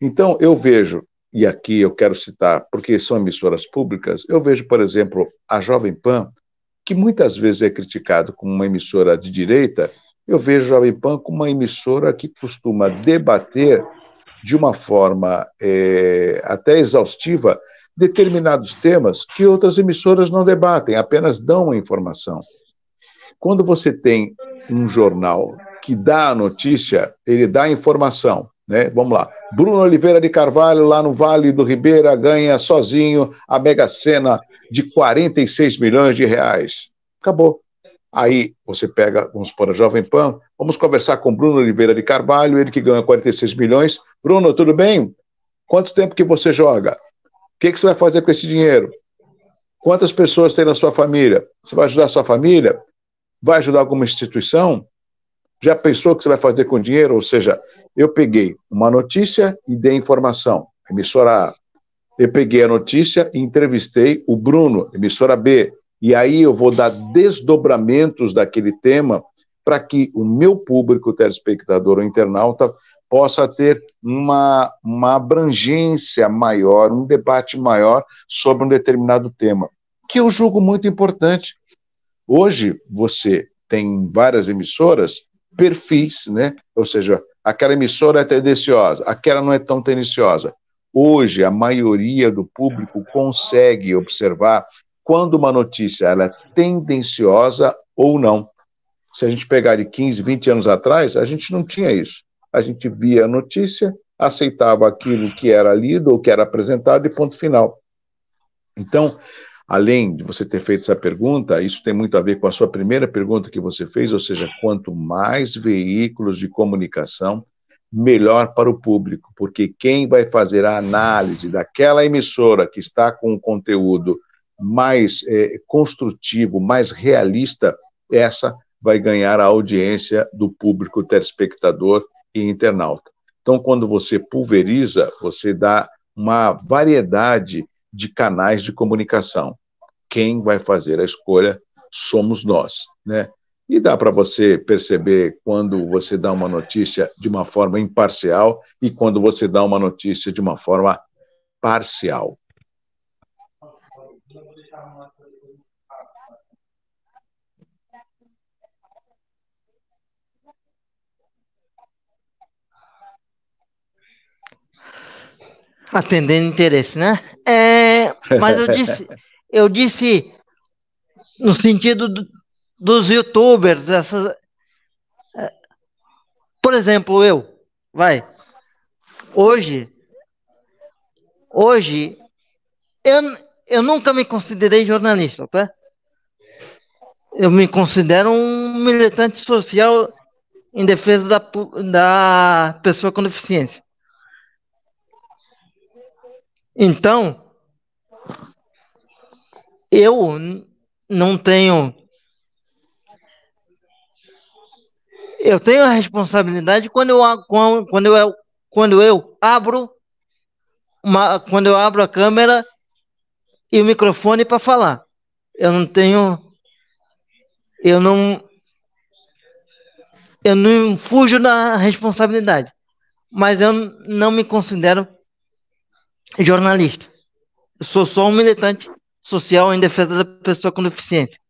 Então, 0.00 0.36
eu 0.38 0.54
vejo, 0.54 1.02
e 1.32 1.46
aqui 1.46 1.80
eu 1.80 1.90
quero 1.90 2.14
citar, 2.14 2.66
porque 2.70 2.98
são 2.98 3.16
emissoras 3.16 3.66
públicas, 3.66 4.22
eu 4.28 4.38
vejo, 4.38 4.68
por 4.68 4.80
exemplo, 4.80 5.26
a 5.48 5.62
Jovem 5.62 5.94
Pan, 5.94 6.30
que 6.84 6.94
muitas 6.94 7.34
vezes 7.34 7.62
é 7.62 7.70
criticado 7.70 8.32
como 8.34 8.52
uma 8.52 8.66
emissora 8.66 9.16
de 9.16 9.30
direita, 9.30 9.90
eu 10.26 10.38
vejo 10.38 10.66
a 10.66 10.68
Jovem 10.76 10.92
Pan 10.92 11.18
como 11.18 11.38
uma 11.38 11.50
emissora 11.50 12.12
que 12.12 12.28
costuma 12.28 12.90
debater 12.90 13.82
de 14.44 14.54
uma 14.54 14.74
forma 14.74 15.46
é, 15.58 16.40
até 16.44 16.78
exaustiva 16.78 17.58
determinados 17.98 18.74
temas 18.76 19.24
que 19.24 19.44
outras 19.44 19.76
emissoras 19.76 20.30
não 20.30 20.44
debatem, 20.44 20.94
apenas 20.94 21.40
dão 21.40 21.72
a 21.72 21.76
informação. 21.76 22.40
Quando 23.40 23.64
você 23.64 23.92
tem 23.92 24.36
um 24.70 24.86
jornal 24.86 25.56
que 25.82 25.96
dá 25.96 26.28
a 26.28 26.34
notícia, 26.34 27.12
ele 27.26 27.48
dá 27.48 27.64
a 27.64 27.70
informação. 27.70 28.48
Né? 28.68 28.88
Vamos 28.90 29.12
lá. 29.12 29.28
Bruno 29.56 29.78
Oliveira 29.78 30.20
de 30.20 30.28
Carvalho, 30.28 30.84
lá 30.86 31.02
no 31.02 31.12
Vale 31.12 31.50
do 31.50 31.64
Ribeira, 31.64 32.14
ganha 32.14 32.56
sozinho 32.56 33.32
a 33.48 33.58
Mega 33.58 33.88
Sena 33.88 34.40
de 34.70 34.84
46 34.92 35.80
milhões 35.80 36.14
de 36.14 36.24
reais. 36.24 36.90
Acabou. 37.20 37.60
Aí 38.12 38.54
você 38.64 38.86
pega, 38.86 39.28
vamos 39.32 39.50
pôr 39.50 39.70
a 39.70 39.72
Jovem 39.72 40.04
Pan, 40.04 40.38
vamos 40.56 40.76
conversar 40.76 41.16
com 41.16 41.34
Bruno 41.34 41.58
Oliveira 41.58 41.94
de 41.94 42.02
Carvalho, 42.02 42.58
ele 42.58 42.70
que 42.70 42.80
ganha 42.80 43.02
46 43.02 43.54
milhões. 43.54 43.98
Bruno, 44.22 44.54
tudo 44.54 44.72
bem? 44.72 45.12
Quanto 45.66 45.92
tempo 45.92 46.14
que 46.14 46.24
você 46.24 46.52
joga? 46.52 46.96
O 47.58 47.60
que, 47.60 47.72
que 47.72 47.80
você 47.80 47.86
vai 47.86 47.94
fazer 47.96 48.22
com 48.22 48.30
esse 48.30 48.46
dinheiro? 48.46 48.88
Quantas 49.80 50.12
pessoas 50.12 50.54
tem 50.54 50.64
na 50.64 50.76
sua 50.76 50.92
família? 50.92 51.44
Você 51.60 51.74
vai 51.74 51.86
ajudar 51.86 52.04
a 52.04 52.08
sua 52.08 52.22
família? 52.22 52.80
Vai 53.42 53.58
ajudar 53.58 53.80
alguma 53.80 54.04
instituição? 54.04 54.86
Já 55.60 55.74
pensou 55.74 56.12
o 56.12 56.16
que 56.16 56.22
você 56.22 56.28
vai 56.28 56.38
fazer 56.38 56.66
com 56.66 56.80
dinheiro? 56.80 57.16
Ou 57.16 57.20
seja, 57.20 57.60
eu 57.96 58.10
peguei 58.10 58.54
uma 58.70 58.88
notícia 58.88 59.58
e 59.66 59.74
dei 59.74 59.94
informação, 59.94 60.68
emissora 60.88 61.48
A. 61.48 61.54
Eu 62.16 62.30
peguei 62.30 62.62
a 62.62 62.68
notícia 62.68 63.28
e 63.34 63.40
entrevistei 63.40 64.22
o 64.28 64.36
Bruno, 64.36 64.88
emissora 64.94 65.34
B. 65.34 65.72
E 66.00 66.14
aí 66.14 66.42
eu 66.42 66.54
vou 66.54 66.70
dar 66.70 66.90
desdobramentos 67.12 68.32
daquele 68.32 68.72
tema 68.78 69.20
para 69.64 69.80
que 69.80 70.12
o 70.14 70.24
meu 70.24 70.56
público, 70.56 71.12
telespectador 71.12 71.98
ou 71.98 72.04
internauta, 72.04 72.72
possa 73.08 73.48
ter 73.48 73.82
uma, 74.02 74.72
uma 74.84 75.14
abrangência 75.14 76.28
maior, 76.28 76.92
um 76.92 77.06
debate 77.06 77.58
maior 77.58 78.04
sobre 78.28 78.64
um 78.64 78.68
determinado 78.68 79.30
tema, 79.30 79.68
que 80.08 80.20
eu 80.20 80.30
julgo 80.30 80.60
muito 80.60 80.86
importante. 80.86 81.56
Hoje, 82.26 82.80
você 82.90 83.48
tem 83.68 84.10
várias 84.12 84.48
emissoras, 84.48 85.28
perfis, 85.56 86.26
né? 86.26 86.54
Ou 86.74 86.84
seja, 86.84 87.22
aquela 87.42 87.72
emissora 87.72 88.20
é 88.20 88.24
tendenciosa, 88.24 89.04
aquela 89.04 89.42
não 89.42 89.52
é 89.52 89.58
tão 89.58 89.82
tendenciosa. 89.82 90.54
Hoje, 90.92 91.44
a 91.44 91.50
maioria 91.50 92.30
do 92.30 92.44
público 92.44 93.04
consegue 93.12 93.94
observar 93.94 94.66
quando 95.02 95.34
uma 95.34 95.50
notícia 95.50 96.06
ela 96.06 96.26
é 96.26 96.30
tendenciosa 96.54 97.74
ou 97.96 98.18
não. 98.18 98.48
Se 99.12 99.24
a 99.24 99.30
gente 99.30 99.46
pegar 99.46 99.76
de 99.76 99.84
15, 99.84 100.22
20 100.22 100.50
anos 100.50 100.66
atrás, 100.66 101.16
a 101.16 101.24
gente 101.24 101.50
não 101.52 101.64
tinha 101.64 101.90
isso. 101.90 102.22
A 102.52 102.60
gente 102.62 102.88
via 102.88 103.24
a 103.24 103.28
notícia, 103.28 103.94
aceitava 104.18 104.88
aquilo 104.88 105.34
que 105.34 105.50
era 105.50 105.74
lido 105.74 106.10
ou 106.10 106.20
que 106.20 106.30
era 106.30 106.42
apresentado 106.42 107.06
e 107.06 107.14
ponto 107.14 107.38
final. 107.38 107.78
Então, 108.76 109.16
além 109.66 110.16
de 110.16 110.24
você 110.24 110.44
ter 110.44 110.60
feito 110.60 110.80
essa 110.80 110.96
pergunta, 110.96 111.60
isso 111.62 111.82
tem 111.82 111.92
muito 111.92 112.16
a 112.16 112.22
ver 112.22 112.40
com 112.40 112.46
a 112.46 112.52
sua 112.52 112.68
primeira 112.68 113.06
pergunta 113.06 113.50
que 113.50 113.60
você 113.60 113.86
fez, 113.86 114.12
ou 114.12 114.18
seja, 114.18 114.48
quanto 114.60 114.94
mais 114.94 115.54
veículos 115.54 116.38
de 116.38 116.48
comunicação, 116.48 117.44
melhor 117.92 118.54
para 118.54 118.68
o 118.68 118.78
público, 118.78 119.32
porque 119.36 119.74
quem 119.78 120.06
vai 120.06 120.26
fazer 120.26 120.64
a 120.64 120.76
análise 120.76 121.48
daquela 121.48 122.04
emissora 122.04 122.68
que 122.68 122.80
está 122.80 123.10
com 123.10 123.32
um 123.32 123.38
conteúdo 123.38 124.18
mais 124.60 125.26
é, 125.26 125.58
construtivo, 125.66 126.60
mais 126.60 126.90
realista, 126.90 127.76
essa 128.12 128.54
vai 128.80 128.98
ganhar 128.98 129.40
a 129.40 129.44
audiência 129.44 130.28
do 130.32 130.50
público 130.50 131.02
telespectador 131.02 132.04
e 132.40 132.48
internauta. 132.50 133.10
Então, 133.42 133.58
quando 133.58 133.88
você 133.88 134.18
pulveriza, 134.18 135.10
você 135.20 135.54
dá 135.54 135.88
uma 136.14 136.52
variedade 136.52 137.64
de 137.92 138.12
canais 138.12 138.62
de 138.62 138.72
comunicação. 138.72 139.56
Quem 140.08 140.42
vai 140.42 140.58
fazer 140.58 141.00
a 141.00 141.04
escolha 141.04 141.60
somos 141.90 142.44
nós, 142.44 142.86
né? 143.04 143.28
E 143.68 143.78
dá 143.78 143.96
para 143.96 144.10
você 144.10 144.56
perceber 144.56 145.38
quando 145.44 145.86
você 145.88 146.16
dá 146.16 146.32
uma 146.32 146.48
notícia 146.48 147.08
de 147.18 147.28
uma 147.28 147.44
forma 147.44 147.78
imparcial 147.78 148.62
e 148.80 148.90
quando 148.90 149.20
você 149.20 149.46
dá 149.46 149.62
uma 149.62 149.78
notícia 149.78 150.32
de 150.32 150.40
uma 150.40 150.56
forma 150.56 150.98
parcial. 151.60 152.37
Atendendo 165.92 166.46
interesse, 166.46 166.98
né? 166.98 167.18
É, 167.46 168.14
mas 168.38 168.58
eu 168.58 168.68
disse, 168.68 169.08
eu 169.50 169.68
disse 169.68 170.32
no 171.38 171.54
sentido 171.54 172.08
do, 172.08 172.26
dos 172.78 173.08
youtubers, 173.08 173.88
essas, 173.88 174.34
é, 175.36 175.52
por 176.60 176.74
exemplo, 176.74 177.24
eu, 177.24 177.46
vai, 177.92 178.22
hoje, 179.34 179.88
hoje, 181.50 182.18
eu, 183.02 183.22
eu 183.66 183.82
nunca 183.82 184.12
me 184.12 184.24
considerei 184.24 184.84
jornalista, 184.84 185.46
tá? 185.48 185.70
Eu 187.34 187.50
me 187.50 187.68
considero 187.68 188.30
um 188.30 188.74
militante 188.84 189.38
social 189.38 190.12
em 190.74 190.84
defesa 190.84 191.28
da, 191.28 191.38
da 191.38 192.80
pessoa 192.82 193.12
com 193.12 193.22
deficiência. 193.22 193.82
Então, 196.80 197.44
eu 199.90 200.38
não 201.08 201.36
tenho. 201.36 201.92
Eu 205.40 205.58
tenho 205.58 205.82
a 205.82 205.90
responsabilidade 205.90 206.88
quando 206.88 207.10
eu, 207.10 207.42
quando 207.90 208.16
eu, 208.16 208.34
quando 208.70 209.02
eu 209.02 209.36
abro 209.40 209.90
uma, 211.02 211.40
quando 211.40 211.66
eu 211.66 211.76
abro 211.76 212.00
a 212.00 212.06
câmera 212.06 212.64
e 213.72 213.80
o 213.80 213.84
microfone 213.84 214.44
para 214.44 214.60
falar. 214.60 215.02
Eu 215.56 215.72
não 215.72 215.84
tenho. 215.84 216.38
Eu 217.82 218.00
não. 218.00 218.40
Eu 220.44 220.54
não 220.54 220.96
fujo 220.96 221.40
da 221.40 221.74
responsabilidade. 221.74 222.72
Mas 223.28 223.60
eu 223.60 223.72
não 223.72 224.30
me 224.30 224.44
considero 224.44 225.17
jornalista. 226.38 227.10
Eu 227.78 227.86
sou 227.86 228.04
só 228.06 228.26
um 228.26 228.32
militante 228.32 228.90
social 229.22 229.72
em 229.72 229.80
defesa 229.80 230.24
da 230.24 230.42
pessoa 230.42 230.72
com 230.72 230.82
deficiência. 230.82 231.40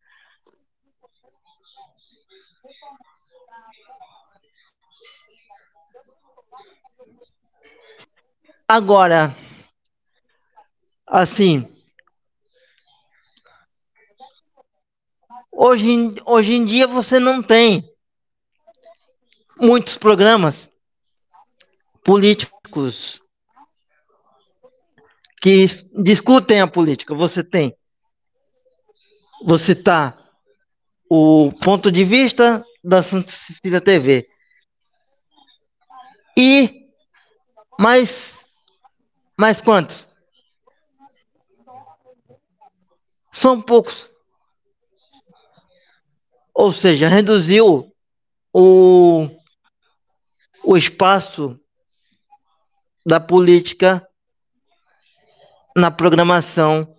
Agora, 8.71 9.35
assim, 11.07 11.67
hoje, 15.51 15.91
em, 15.91 16.15
hoje 16.27 16.53
em 16.53 16.67
dia 16.67 16.87
você 16.87 17.19
não 17.19 17.43
tem 17.43 17.83
muitos 19.59 19.97
programas 19.97 20.69
políticos 22.05 23.19
que 25.41 25.67
discutem 26.03 26.61
a 26.61 26.67
política. 26.67 27.15
Você 27.15 27.43
tem, 27.45 27.77
você 29.45 29.75
tá 29.75 30.17
o 31.09 31.53
ponto 31.63 31.91
de 31.91 32.05
vista 32.05 32.65
da 32.83 33.03
Santa 33.03 33.33
Cecília 33.33 33.81
TV 33.81 34.29
e 36.37 36.89
mais 37.79 38.37
mais 39.37 39.61
quantos? 39.61 40.07
São 43.33 43.63
poucos. 43.63 44.09
Ou 46.53 46.73
seja, 46.73 47.09
reduziu 47.09 47.95
o, 48.53 49.29
o 50.65 50.77
espaço 50.77 51.57
da 53.07 53.21
política 53.21 54.08
na 55.79 55.91
programação 55.91 56.93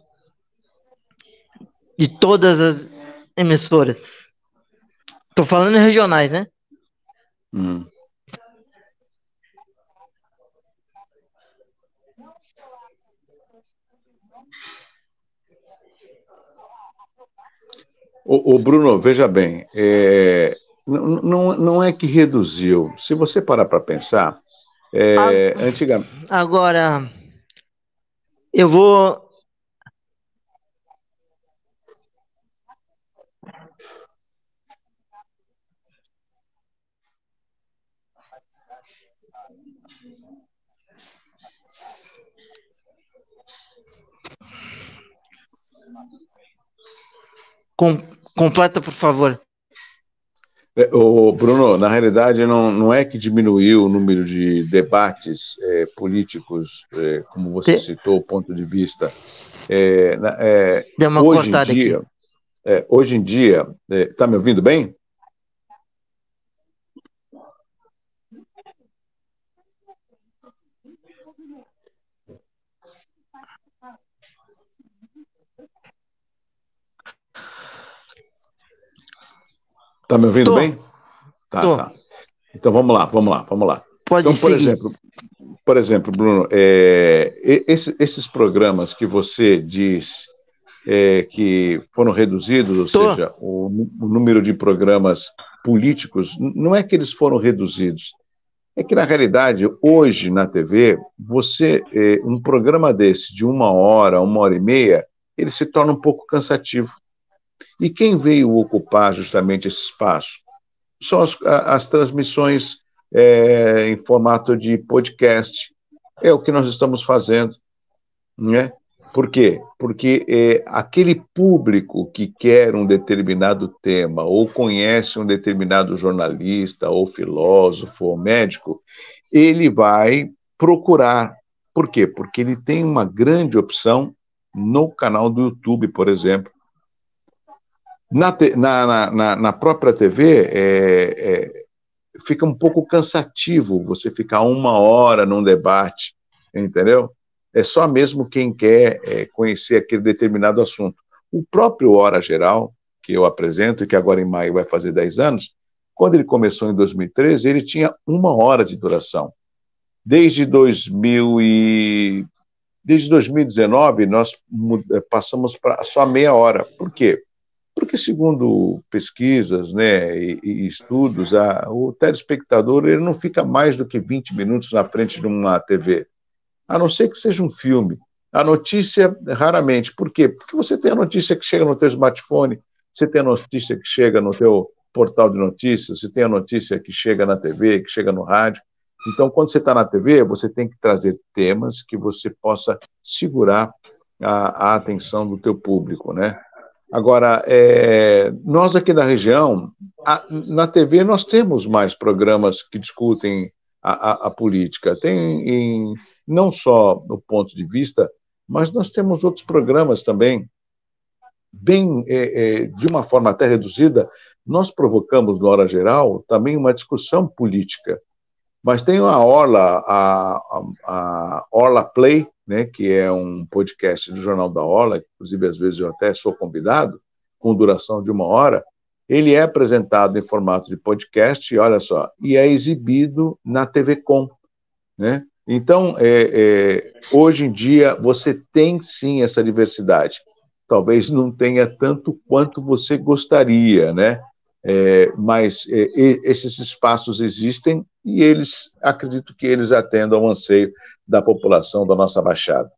de 1.97 2.07
todas 2.07 2.59
as 2.59 2.87
emissoras. 3.35 4.31
Estou 5.29 5.45
falando 5.45 5.75
em 5.75 5.83
regionais, 5.83 6.31
né? 6.31 6.47
Hum. 7.53 7.85
O, 18.25 18.55
o, 18.55 18.59
Bruno, 18.59 18.99
veja 18.99 19.27
bem, 19.27 19.65
é, 19.73 20.55
não, 20.85 21.05
não, 21.21 21.57
não 21.57 21.83
é 21.83 21.91
que 21.91 22.05
reduziu. 22.05 22.93
Se 22.95 23.15
você 23.15 23.41
parar 23.41 23.65
para 23.65 23.79
pensar, 23.79 24.39
é, 24.93 25.55
antigamente. 25.57 26.27
Agora, 26.29 27.09
eu 28.53 28.69
vou. 28.69 29.29
Com, 47.77 47.97
completa, 48.35 48.81
por 48.81 48.93
favor. 48.93 49.39
É, 50.79 50.89
o 50.93 51.33
Bruno, 51.33 51.77
na 51.77 51.89
realidade, 51.89 52.45
não, 52.45 52.71
não 52.71 52.93
é 52.93 53.03
que 53.03 53.17
diminuiu 53.17 53.83
o 53.83 53.89
número 53.89 54.23
de 54.23 54.63
debates 54.63 55.57
é, 55.61 55.85
políticos, 55.93 56.85
é, 56.93 57.21
como 57.33 57.51
você 57.51 57.77
citou, 57.77 58.15
o 58.15 58.23
ponto 58.23 58.55
de 58.55 58.63
vista. 58.63 59.11
É, 59.67 60.17
é 60.39 60.85
Deu 60.97 61.09
uma 61.09 61.21
hoje 61.21 61.51
cortada 61.51 61.69
em 61.73 61.75
dia, 61.75 61.97
aqui. 61.97 62.07
É, 62.65 62.85
hoje 62.87 63.17
em 63.17 63.21
dia, 63.21 63.67
está 63.89 64.25
me 64.25 64.37
ouvindo 64.37 64.61
bem? 64.61 64.95
Está 80.09 80.17
me 80.17 80.25
ouvindo 80.25 80.49
Tô. 80.49 80.55
bem? 80.55 80.75
Tá, 81.51 81.61
Tô. 81.61 81.77
tá. 81.77 81.93
Então 82.55 82.71
vamos 82.71 82.95
lá, 82.95 83.05
vamos 83.05 83.29
lá, 83.29 83.45
vamos 83.47 83.67
lá. 83.67 83.83
Pode 84.03 84.27
então, 84.27 84.35
por 84.41 84.51
exemplo, 84.51 84.91
por 85.63 85.77
exemplo, 85.77 86.11
Bruno, 86.11 86.47
é, 86.51 87.39
esse, 87.43 87.95
esses 87.99 88.25
programas 88.25 88.91
que 88.91 89.05
você 89.05 89.61
diz 89.61 90.25
é, 90.87 91.27
que 91.29 91.79
foram 91.93 92.11
reduzidos, 92.11 92.75
ou 92.75 92.85
Tô. 92.85 93.11
seja, 93.11 93.31
o, 93.37 93.67
o, 94.01 94.07
número 94.07 94.41
de 94.41 94.51
programas 94.51 95.27
políticos, 95.63 96.35
não 96.39 96.75
é 96.75 96.81
que 96.81 96.95
eles 96.95 97.13
foram 97.13 97.37
reduzidos, 97.37 98.13
é 98.75 98.83
que 98.83 98.95
na 98.95 99.05
realidade 99.05 99.69
hoje 99.79 100.31
na 100.31 100.47
TV 100.47 100.97
você 101.19 101.83
é, 101.93 102.19
um 102.23 102.41
programa 102.41 102.91
desse 102.91 103.31
de 103.31 103.45
uma 103.45 103.71
hora, 103.71 104.19
uma 104.19 104.39
hora 104.39 104.55
e 104.55 104.59
meia, 104.59 105.05
ele 105.37 105.51
se 105.51 105.67
torna 105.67 105.93
um 105.93 106.01
pouco 106.01 106.25
cansativo. 106.25 106.95
E 107.79 107.89
quem 107.89 108.17
veio 108.17 108.55
ocupar 108.55 109.13
justamente 109.13 109.67
esse 109.67 109.83
espaço? 109.83 110.39
São 111.01 111.21
as, 111.21 111.37
as 111.43 111.85
transmissões 111.85 112.77
é, 113.13 113.87
em 113.89 113.97
formato 113.97 114.55
de 114.57 114.77
podcast. 114.77 115.73
É 116.21 116.31
o 116.31 116.39
que 116.39 116.51
nós 116.51 116.67
estamos 116.67 117.01
fazendo. 117.01 117.55
Né? 118.37 118.71
Por 119.13 119.29
quê? 119.29 119.61
Porque 119.77 120.25
é, 120.27 120.63
aquele 120.67 121.23
público 121.33 122.11
que 122.11 122.27
quer 122.27 122.75
um 122.75 122.85
determinado 122.85 123.73
tema, 123.81 124.23
ou 124.23 124.47
conhece 124.47 125.17
um 125.17 125.25
determinado 125.25 125.97
jornalista, 125.97 126.89
ou 126.89 127.07
filósofo, 127.07 128.05
ou 128.05 128.17
médico, 128.17 128.81
ele 129.33 129.69
vai 129.69 130.29
procurar. 130.57 131.35
Por 131.73 131.89
quê? 131.89 132.05
Porque 132.05 132.41
ele 132.41 132.55
tem 132.55 132.83
uma 132.83 133.05
grande 133.05 133.57
opção 133.57 134.13
no 134.53 134.89
canal 134.89 135.29
do 135.29 135.41
YouTube, 135.41 135.87
por 135.87 136.07
exemplo. 136.07 136.51
Na, 138.11 138.35
na, 138.55 139.11
na, 139.11 139.35
na 139.35 139.53
própria 139.53 139.93
TV, 139.93 140.41
é, 140.45 141.13
é, 141.17 141.63
fica 142.25 142.45
um 142.45 142.53
pouco 142.53 142.85
cansativo 142.85 143.83
você 143.83 144.09
ficar 144.09 144.41
uma 144.41 144.79
hora 144.79 145.25
num 145.25 145.43
debate, 145.43 146.15
entendeu? 146.53 147.11
É 147.53 147.63
só 147.63 147.87
mesmo 147.87 148.29
quem 148.29 148.55
quer 148.55 148.99
é, 149.03 149.25
conhecer 149.25 149.77
aquele 149.77 150.01
determinado 150.01 150.61
assunto. 150.61 150.97
O 151.31 151.43
próprio 151.43 151.93
Hora 151.93 152.21
Geral, 152.21 152.73
que 153.03 153.13
eu 153.13 153.25
apresento 153.25 153.83
e 153.83 153.87
que 153.87 153.95
agora 153.95 154.21
em 154.21 154.25
maio 154.25 154.53
vai 154.53 154.65
fazer 154.65 154.91
10 154.91 155.19
anos, 155.19 155.53
quando 155.93 156.15
ele 156.15 156.23
começou 156.23 156.69
em 156.71 156.75
2013, 156.75 157.47
ele 157.47 157.61
tinha 157.61 157.93
uma 158.07 158.35
hora 158.35 158.63
de 158.63 158.77
duração. 158.77 159.31
Desde 160.03 160.45
2000 160.45 161.41
e... 161.41 162.25
Desde 162.83 163.09
2019, 163.09 164.07
nós 164.07 164.31
passamos 165.11 165.55
para 165.55 165.83
só 165.83 166.05
meia 166.05 166.33
hora. 166.33 166.65
Por 166.77 166.91
quê? 166.91 167.21
Porque, 167.79 167.97
segundo 167.97 168.83
pesquisas 168.91 169.73
né, 169.73 170.13
e, 170.21 170.39
e 170.43 170.67
estudos, 170.67 171.33
a, 171.33 171.65
o 171.69 171.93
telespectador 171.93 172.85
ele 172.85 173.01
não 173.01 173.13
fica 173.13 173.41
mais 173.41 173.77
do 173.77 173.85
que 173.85 173.99
20 173.99 174.35
minutos 174.35 174.73
na 174.73 174.83
frente 174.83 175.21
de 175.21 175.25
uma 175.25 175.57
TV, 175.61 176.05
a 176.67 176.77
não 176.77 176.89
ser 176.89 177.07
que 177.07 177.15
seja 177.15 177.41
um 177.41 177.49
filme. 177.49 177.97
A 178.33 178.43
notícia, 178.43 179.17
raramente. 179.29 179.95
Por 179.95 180.11
quê? 180.11 180.27
Porque 180.27 180.57
você 180.57 180.77
tem 180.77 180.91
a 180.91 180.95
notícia 180.95 181.37
que 181.37 181.45
chega 181.45 181.63
no 181.63 181.75
teu 181.75 181.87
smartphone, 181.87 182.59
você 182.91 183.07
tem 183.07 183.21
a 183.21 183.23
notícia 183.23 183.77
que 183.77 183.87
chega 183.87 184.19
no 184.19 184.31
teu 184.31 184.69
portal 184.91 185.29
de 185.29 185.37
notícias, 185.37 186.01
você 186.01 186.11
tem 186.11 186.23
a 186.23 186.29
notícia 186.29 186.77
que 186.79 186.91
chega 186.91 187.25
na 187.25 187.37
TV, 187.37 187.79
que 187.79 187.89
chega 187.89 188.11
no 188.11 188.23
rádio. 188.23 188.61
Então, 189.07 189.29
quando 189.29 189.49
você 189.49 189.59
está 189.59 189.73
na 189.73 189.85
TV, 189.85 190.21
você 190.25 190.49
tem 190.49 190.67
que 190.67 190.77
trazer 190.81 191.17
temas 191.33 191.81
que 191.81 191.95
você 191.95 192.29
possa 192.29 192.77
segurar 193.01 193.71
a, 194.21 194.71
a 194.71 194.75
atenção 194.75 195.25
do 195.25 195.37
teu 195.37 195.55
público, 195.55 196.11
né? 196.11 196.37
Agora, 196.91 197.43
é, 197.45 198.31
nós 198.43 198.75
aqui 198.75 198.91
da 198.93 199.03
região, 199.03 199.71
a, 200.05 200.23
na 200.29 200.67
TV 200.67 201.03
nós 201.03 201.23
temos 201.23 201.65
mais 201.67 201.93
programas 201.93 202.63
que 202.63 202.79
discutem 202.79 203.51
a, 203.81 203.91
a, 203.91 204.27
a 204.27 204.31
política. 204.31 204.99
Tem 204.99 205.47
em, 205.47 205.93
não 206.27 206.51
só 206.51 207.03
no 207.07 207.21
ponto 207.21 207.55
de 207.55 207.65
vista, 207.65 208.09
mas 208.47 208.71
nós 208.71 208.89
temos 208.89 209.23
outros 209.23 209.45
programas 209.45 210.01
também, 210.01 210.49
bem 211.51 212.03
é, 212.07 212.15
é, 212.15 212.65
de 212.65 212.87
uma 212.87 213.03
forma 213.03 213.29
até 213.29 213.47
reduzida. 213.47 214.09
Nós 214.45 214.71
provocamos, 214.71 215.39
no 215.39 215.47
Hora 215.47 215.67
Geral, 215.67 216.23
também 216.27 216.57
uma 216.57 216.73
discussão 216.73 217.27
política. 217.27 218.01
Mas 218.63 218.81
tem 218.81 218.97
a 218.97 219.19
Orla, 219.19 219.83
a, 219.85 220.41
a 220.85 221.45
Orla 221.51 221.83
Play, 221.83 222.27
né, 222.49 222.65
que 222.65 222.91
é 222.91 223.11
um 223.11 223.45
podcast 223.45 224.11
do 224.11 224.19
Jornal 224.19 224.49
da 224.49 224.65
Orla, 224.65 224.97
inclusive 224.97 225.47
às 225.47 225.55
vezes 225.55 225.79
eu 225.79 225.87
até 225.87 226.15
sou 226.15 226.33
convidado, 226.33 226.99
com 227.37 227.53
duração 227.53 228.01
de 228.01 228.09
uma 228.09 228.25
hora, 228.25 228.65
ele 229.07 229.35
é 229.35 229.43
apresentado 229.43 230.17
em 230.17 230.21
formato 230.23 230.67
de 230.67 230.75
podcast, 230.75 231.55
olha 231.59 231.79
só, 231.79 232.09
e 232.19 232.35
é 232.35 232.47
exibido 232.47 233.37
na 233.45 233.67
TV 233.67 233.97
Com, 233.97 234.27
né? 234.97 235.23
Então, 235.47 235.95
é, 235.99 236.29
é, 236.31 236.93
hoje 237.11 237.45
em 237.45 237.51
dia, 237.51 237.95
você 237.95 238.41
tem 238.51 238.81
sim 238.81 239.21
essa 239.21 239.43
diversidade. 239.43 240.19
Talvez 240.67 241.09
não 241.11 241.31
tenha 241.31 241.67
tanto 241.67 242.19
quanto 242.27 242.63
você 242.63 242.97
gostaria, 242.97 243.93
né? 243.93 244.19
É, 244.63 245.11
mas 245.15 245.67
é, 245.71 245.87
esses 246.23 246.57
espaços 246.57 247.21
existem 247.21 247.85
e 248.03 248.23
eles, 248.23 248.75
acredito 248.81 249.35
que 249.35 249.45
eles 249.45 249.71
atendam 249.71 250.19
ao 250.19 250.29
anseio 250.29 250.71
da 251.07 251.21
população 251.21 251.85
da 251.85 251.95
nossa 251.95 252.21
Baixada. 252.21 252.71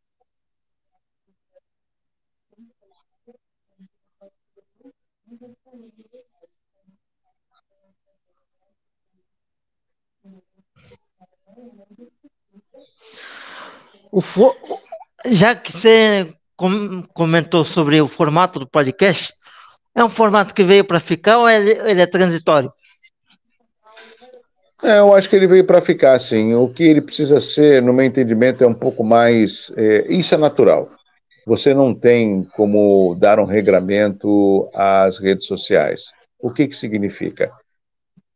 For... 14.22 14.58
Já 15.28 15.56
que 15.56 15.72
você 15.72 16.34
comentou 17.14 17.64
sobre 17.64 18.02
o 18.02 18.08
formato 18.08 18.60
do 18.60 18.68
podcast, 18.68 19.34
é 19.96 20.04
um 20.04 20.10
formato 20.10 20.54
que 20.54 20.64
veio 20.64 20.84
para 20.84 21.00
ficar 21.00 21.38
ou 21.38 21.50
ele 21.50 22.02
é 22.02 22.08
transitório? 22.08 22.72
É, 24.84 24.98
eu 24.98 25.14
acho 25.14 25.30
que 25.30 25.36
ele 25.36 25.46
veio 25.46 25.64
para 25.66 25.80
ficar, 25.80 26.18
sim. 26.18 26.56
O 26.56 26.68
que 26.68 26.84
ele 26.84 27.02
precisa 27.02 27.40
ser, 27.40 27.82
no 27.82 27.94
meu 27.94 28.06
entendimento, 28.06 28.64
é 28.64 28.68
um 28.68 28.74
pouco 28.74 29.04
mais. 29.04 29.72
É, 29.78 30.12
isso 30.12 30.34
é 30.34 30.38
natural. 30.38 30.90
Você 31.46 31.74
não 31.74 31.94
tem 31.94 32.44
como 32.56 33.16
dar 33.16 33.40
um 33.40 33.46
regramento 33.46 34.70
às 34.74 35.20
redes 35.20 35.46
sociais. 35.46 36.14
O 36.40 36.52
que, 36.52 36.68
que 36.68 36.76
significa? 36.76 37.52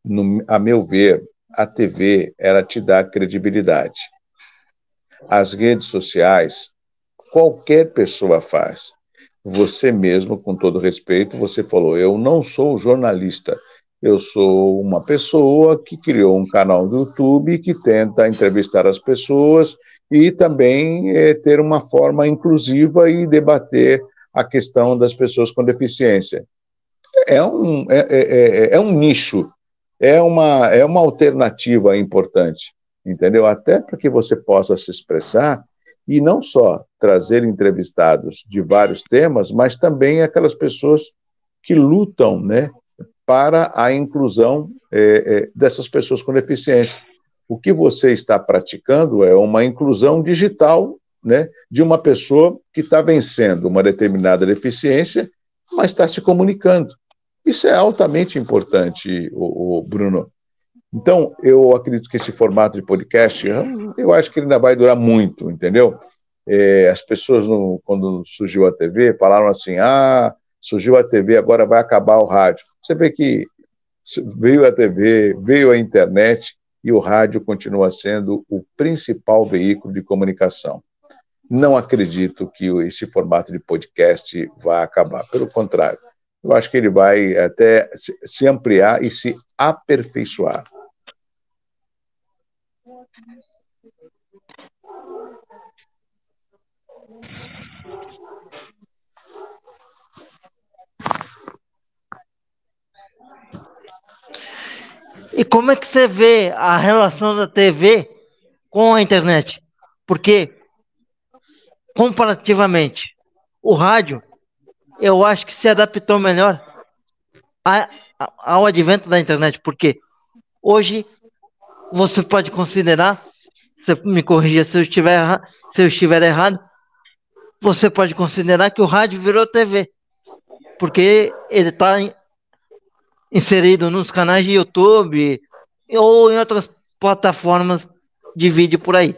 No, 0.03 0.43
a 0.47 0.59
meu 0.59 0.85
ver, 0.85 1.23
a 1.51 1.65
TV 1.65 2.33
ela 2.37 2.61
te 2.61 2.79
dá 2.79 3.03
credibilidade. 3.03 3.99
As 5.27 5.53
redes 5.53 5.87
sociais, 5.87 6.69
qualquer 7.31 7.91
pessoa 7.93 8.39
faz. 8.39 8.91
Você 9.43 9.91
mesmo, 9.91 10.39
com 10.39 10.55
todo 10.55 10.79
respeito, 10.79 11.37
você 11.37 11.63
falou: 11.63 11.97
eu 11.97 12.17
não 12.17 12.43
sou 12.43 12.77
jornalista 12.77 13.59
eu 14.05 14.19
sou 14.19 14.79
uma 14.79 15.03
pessoa 15.03 15.81
que 15.83 15.97
criou 15.97 16.37
um 16.37 16.47
canal 16.47 16.87
do 16.87 16.97
YouTube 16.97 17.57
que 17.57 17.73
tenta 17.81 18.27
entrevistar 18.27 18.85
as 18.85 18.99
pessoas 18.99 19.75
e 20.11 20.31
também 20.31 21.09
é, 21.17 21.33
ter 21.33 21.59
uma 21.59 21.81
forma 21.81 22.27
inclusiva 22.27 23.09
e 23.09 23.25
debater 23.25 23.99
a 24.31 24.43
questão 24.43 24.95
das 24.95 25.11
pessoas 25.11 25.49
com 25.49 25.63
deficiência. 25.63 26.45
É 27.27 27.41
um, 27.41 27.87
é, 27.89 28.05
é, 28.11 28.75
é 28.75 28.79
um 28.79 28.91
nicho, 28.91 29.47
é 29.99 30.21
uma, 30.21 30.67
é 30.67 30.85
uma 30.85 30.99
alternativa 30.99 31.97
importante, 31.97 32.75
entendeu? 33.03 33.47
Até 33.47 33.79
para 33.79 33.97
que 33.97 34.07
você 34.07 34.35
possa 34.35 34.77
se 34.77 34.91
expressar 34.91 35.63
e 36.07 36.21
não 36.21 36.43
só 36.43 36.85
trazer 36.99 37.43
entrevistados 37.43 38.45
de 38.47 38.61
vários 38.61 39.01
temas, 39.01 39.51
mas 39.51 39.75
também 39.75 40.21
aquelas 40.21 40.53
pessoas 40.53 41.05
que 41.63 41.73
lutam, 41.73 42.39
né, 42.39 42.69
para 43.25 43.71
a 43.75 43.91
inclusão 43.93 44.69
é, 44.91 44.99
é, 45.25 45.49
dessas 45.55 45.87
pessoas 45.87 46.21
com 46.21 46.33
deficiência. 46.33 47.01
O 47.47 47.57
que 47.57 47.73
você 47.73 48.11
está 48.11 48.39
praticando 48.39 49.23
é 49.23 49.35
uma 49.35 49.63
inclusão 49.63 50.21
digital 50.21 50.97
né, 51.23 51.49
de 51.69 51.81
uma 51.81 51.97
pessoa 51.97 52.59
que 52.71 52.81
está 52.81 53.01
vencendo 53.01 53.67
uma 53.67 53.81
determinada 53.81 54.45
deficiência, 54.45 55.29
mas 55.73 55.87
está 55.87 56.07
se 56.07 56.21
comunicando. 56.21 56.93
Isso 57.45 57.67
é 57.67 57.73
altamente 57.73 58.39
importante, 58.39 59.29
o, 59.33 59.77
o 59.77 59.81
Bruno. 59.83 60.27
Então, 60.93 61.35
eu 61.43 61.75
acredito 61.75 62.09
que 62.09 62.17
esse 62.17 62.31
formato 62.31 62.79
de 62.79 62.85
podcast, 62.85 63.45
eu 63.97 64.13
acho 64.13 64.31
que 64.31 64.39
ele 64.39 64.45
ainda 64.45 64.59
vai 64.59 64.75
durar 64.75 64.95
muito, 64.95 65.51
entendeu? 65.51 65.99
É, 66.47 66.89
as 66.89 67.01
pessoas, 67.01 67.47
no, 67.47 67.81
quando 67.83 68.23
surgiu 68.25 68.65
a 68.65 68.71
TV, 68.71 69.17
falaram 69.17 69.47
assim: 69.47 69.77
ah, 69.77 70.33
surgiu 70.65 70.95
a 70.95 71.03
TV, 71.03 71.37
agora 71.37 71.65
vai 71.65 71.79
acabar 71.79 72.17
o 72.17 72.25
rádio. 72.25 72.65
Você 72.81 72.95
vê 72.95 73.11
que 73.11 73.43
veio 74.37 74.65
a 74.65 74.71
TV, 74.71 75.35
veio 75.39 75.71
a 75.71 75.77
internet 75.77 76.55
e 76.83 76.91
o 76.91 76.99
rádio 76.99 77.39
continua 77.41 77.91
sendo 77.91 78.43
o 78.49 78.63
principal 78.75 79.45
veículo 79.45 79.93
de 79.93 80.01
comunicação. 80.01 80.83
Não 81.49 81.77
acredito 81.77 82.51
que 82.51 82.65
esse 82.83 83.05
formato 83.05 83.51
de 83.51 83.59
podcast 83.59 84.49
vá 84.57 84.81
acabar, 84.81 85.23
pelo 85.27 85.47
contrário, 85.47 85.99
eu 86.43 86.51
acho 86.53 86.69
que 86.69 86.77
ele 86.77 86.89
vai 86.89 87.37
até 87.37 87.89
se 87.93 88.47
ampliar 88.47 89.03
e 89.03 89.11
se 89.11 89.35
aperfeiçoar. 89.57 90.63
E 105.37 105.43
como 105.43 105.69
é 105.69 105.75
que 105.75 105.85
você 105.85 106.07
vê 106.07 106.53
a 106.55 106.77
relação 106.77 107.35
da 107.35 107.45
TV 107.45 108.09
com 108.69 108.93
a 108.93 109.01
internet? 109.01 109.61
Porque, 110.07 110.57
comparativamente, 111.93 113.03
o 113.61 113.75
rádio, 113.75 114.23
eu 114.97 115.25
acho 115.25 115.45
que 115.45 115.51
se 115.51 115.67
adaptou 115.67 116.17
melhor 116.19 116.63
ao 118.39 118.65
advento 118.65 119.09
da 119.09 119.19
internet, 119.19 119.59
porque 119.59 119.99
hoje 120.61 121.05
você 121.91 122.23
pode 122.23 122.49
considerar, 122.49 123.21
você 123.77 123.93
me 124.05 124.23
corrija 124.23 124.63
se 124.63 124.77
eu 124.77 124.83
estiver, 124.83 125.41
se 125.71 125.81
eu 125.81 125.87
estiver 125.87 126.21
errado, 126.23 126.57
você 127.61 127.89
pode 127.89 128.15
considerar 128.15 128.69
que 128.69 128.81
o 128.81 128.85
rádio 128.85 129.19
virou 129.19 129.45
TV, 129.45 129.91
porque 130.79 131.33
ele 131.49 131.69
está 131.69 131.97
inserido 133.35 133.91
nos 133.91 134.11
canais 134.11 134.45
de 134.45 134.53
YouTube 134.53 135.41
ou 135.89 136.31
em 136.31 136.39
outras 136.39 136.69
plataformas 136.97 137.85
de 138.33 138.49
vídeo 138.49 138.79
por 138.79 138.95
aí. 138.95 139.13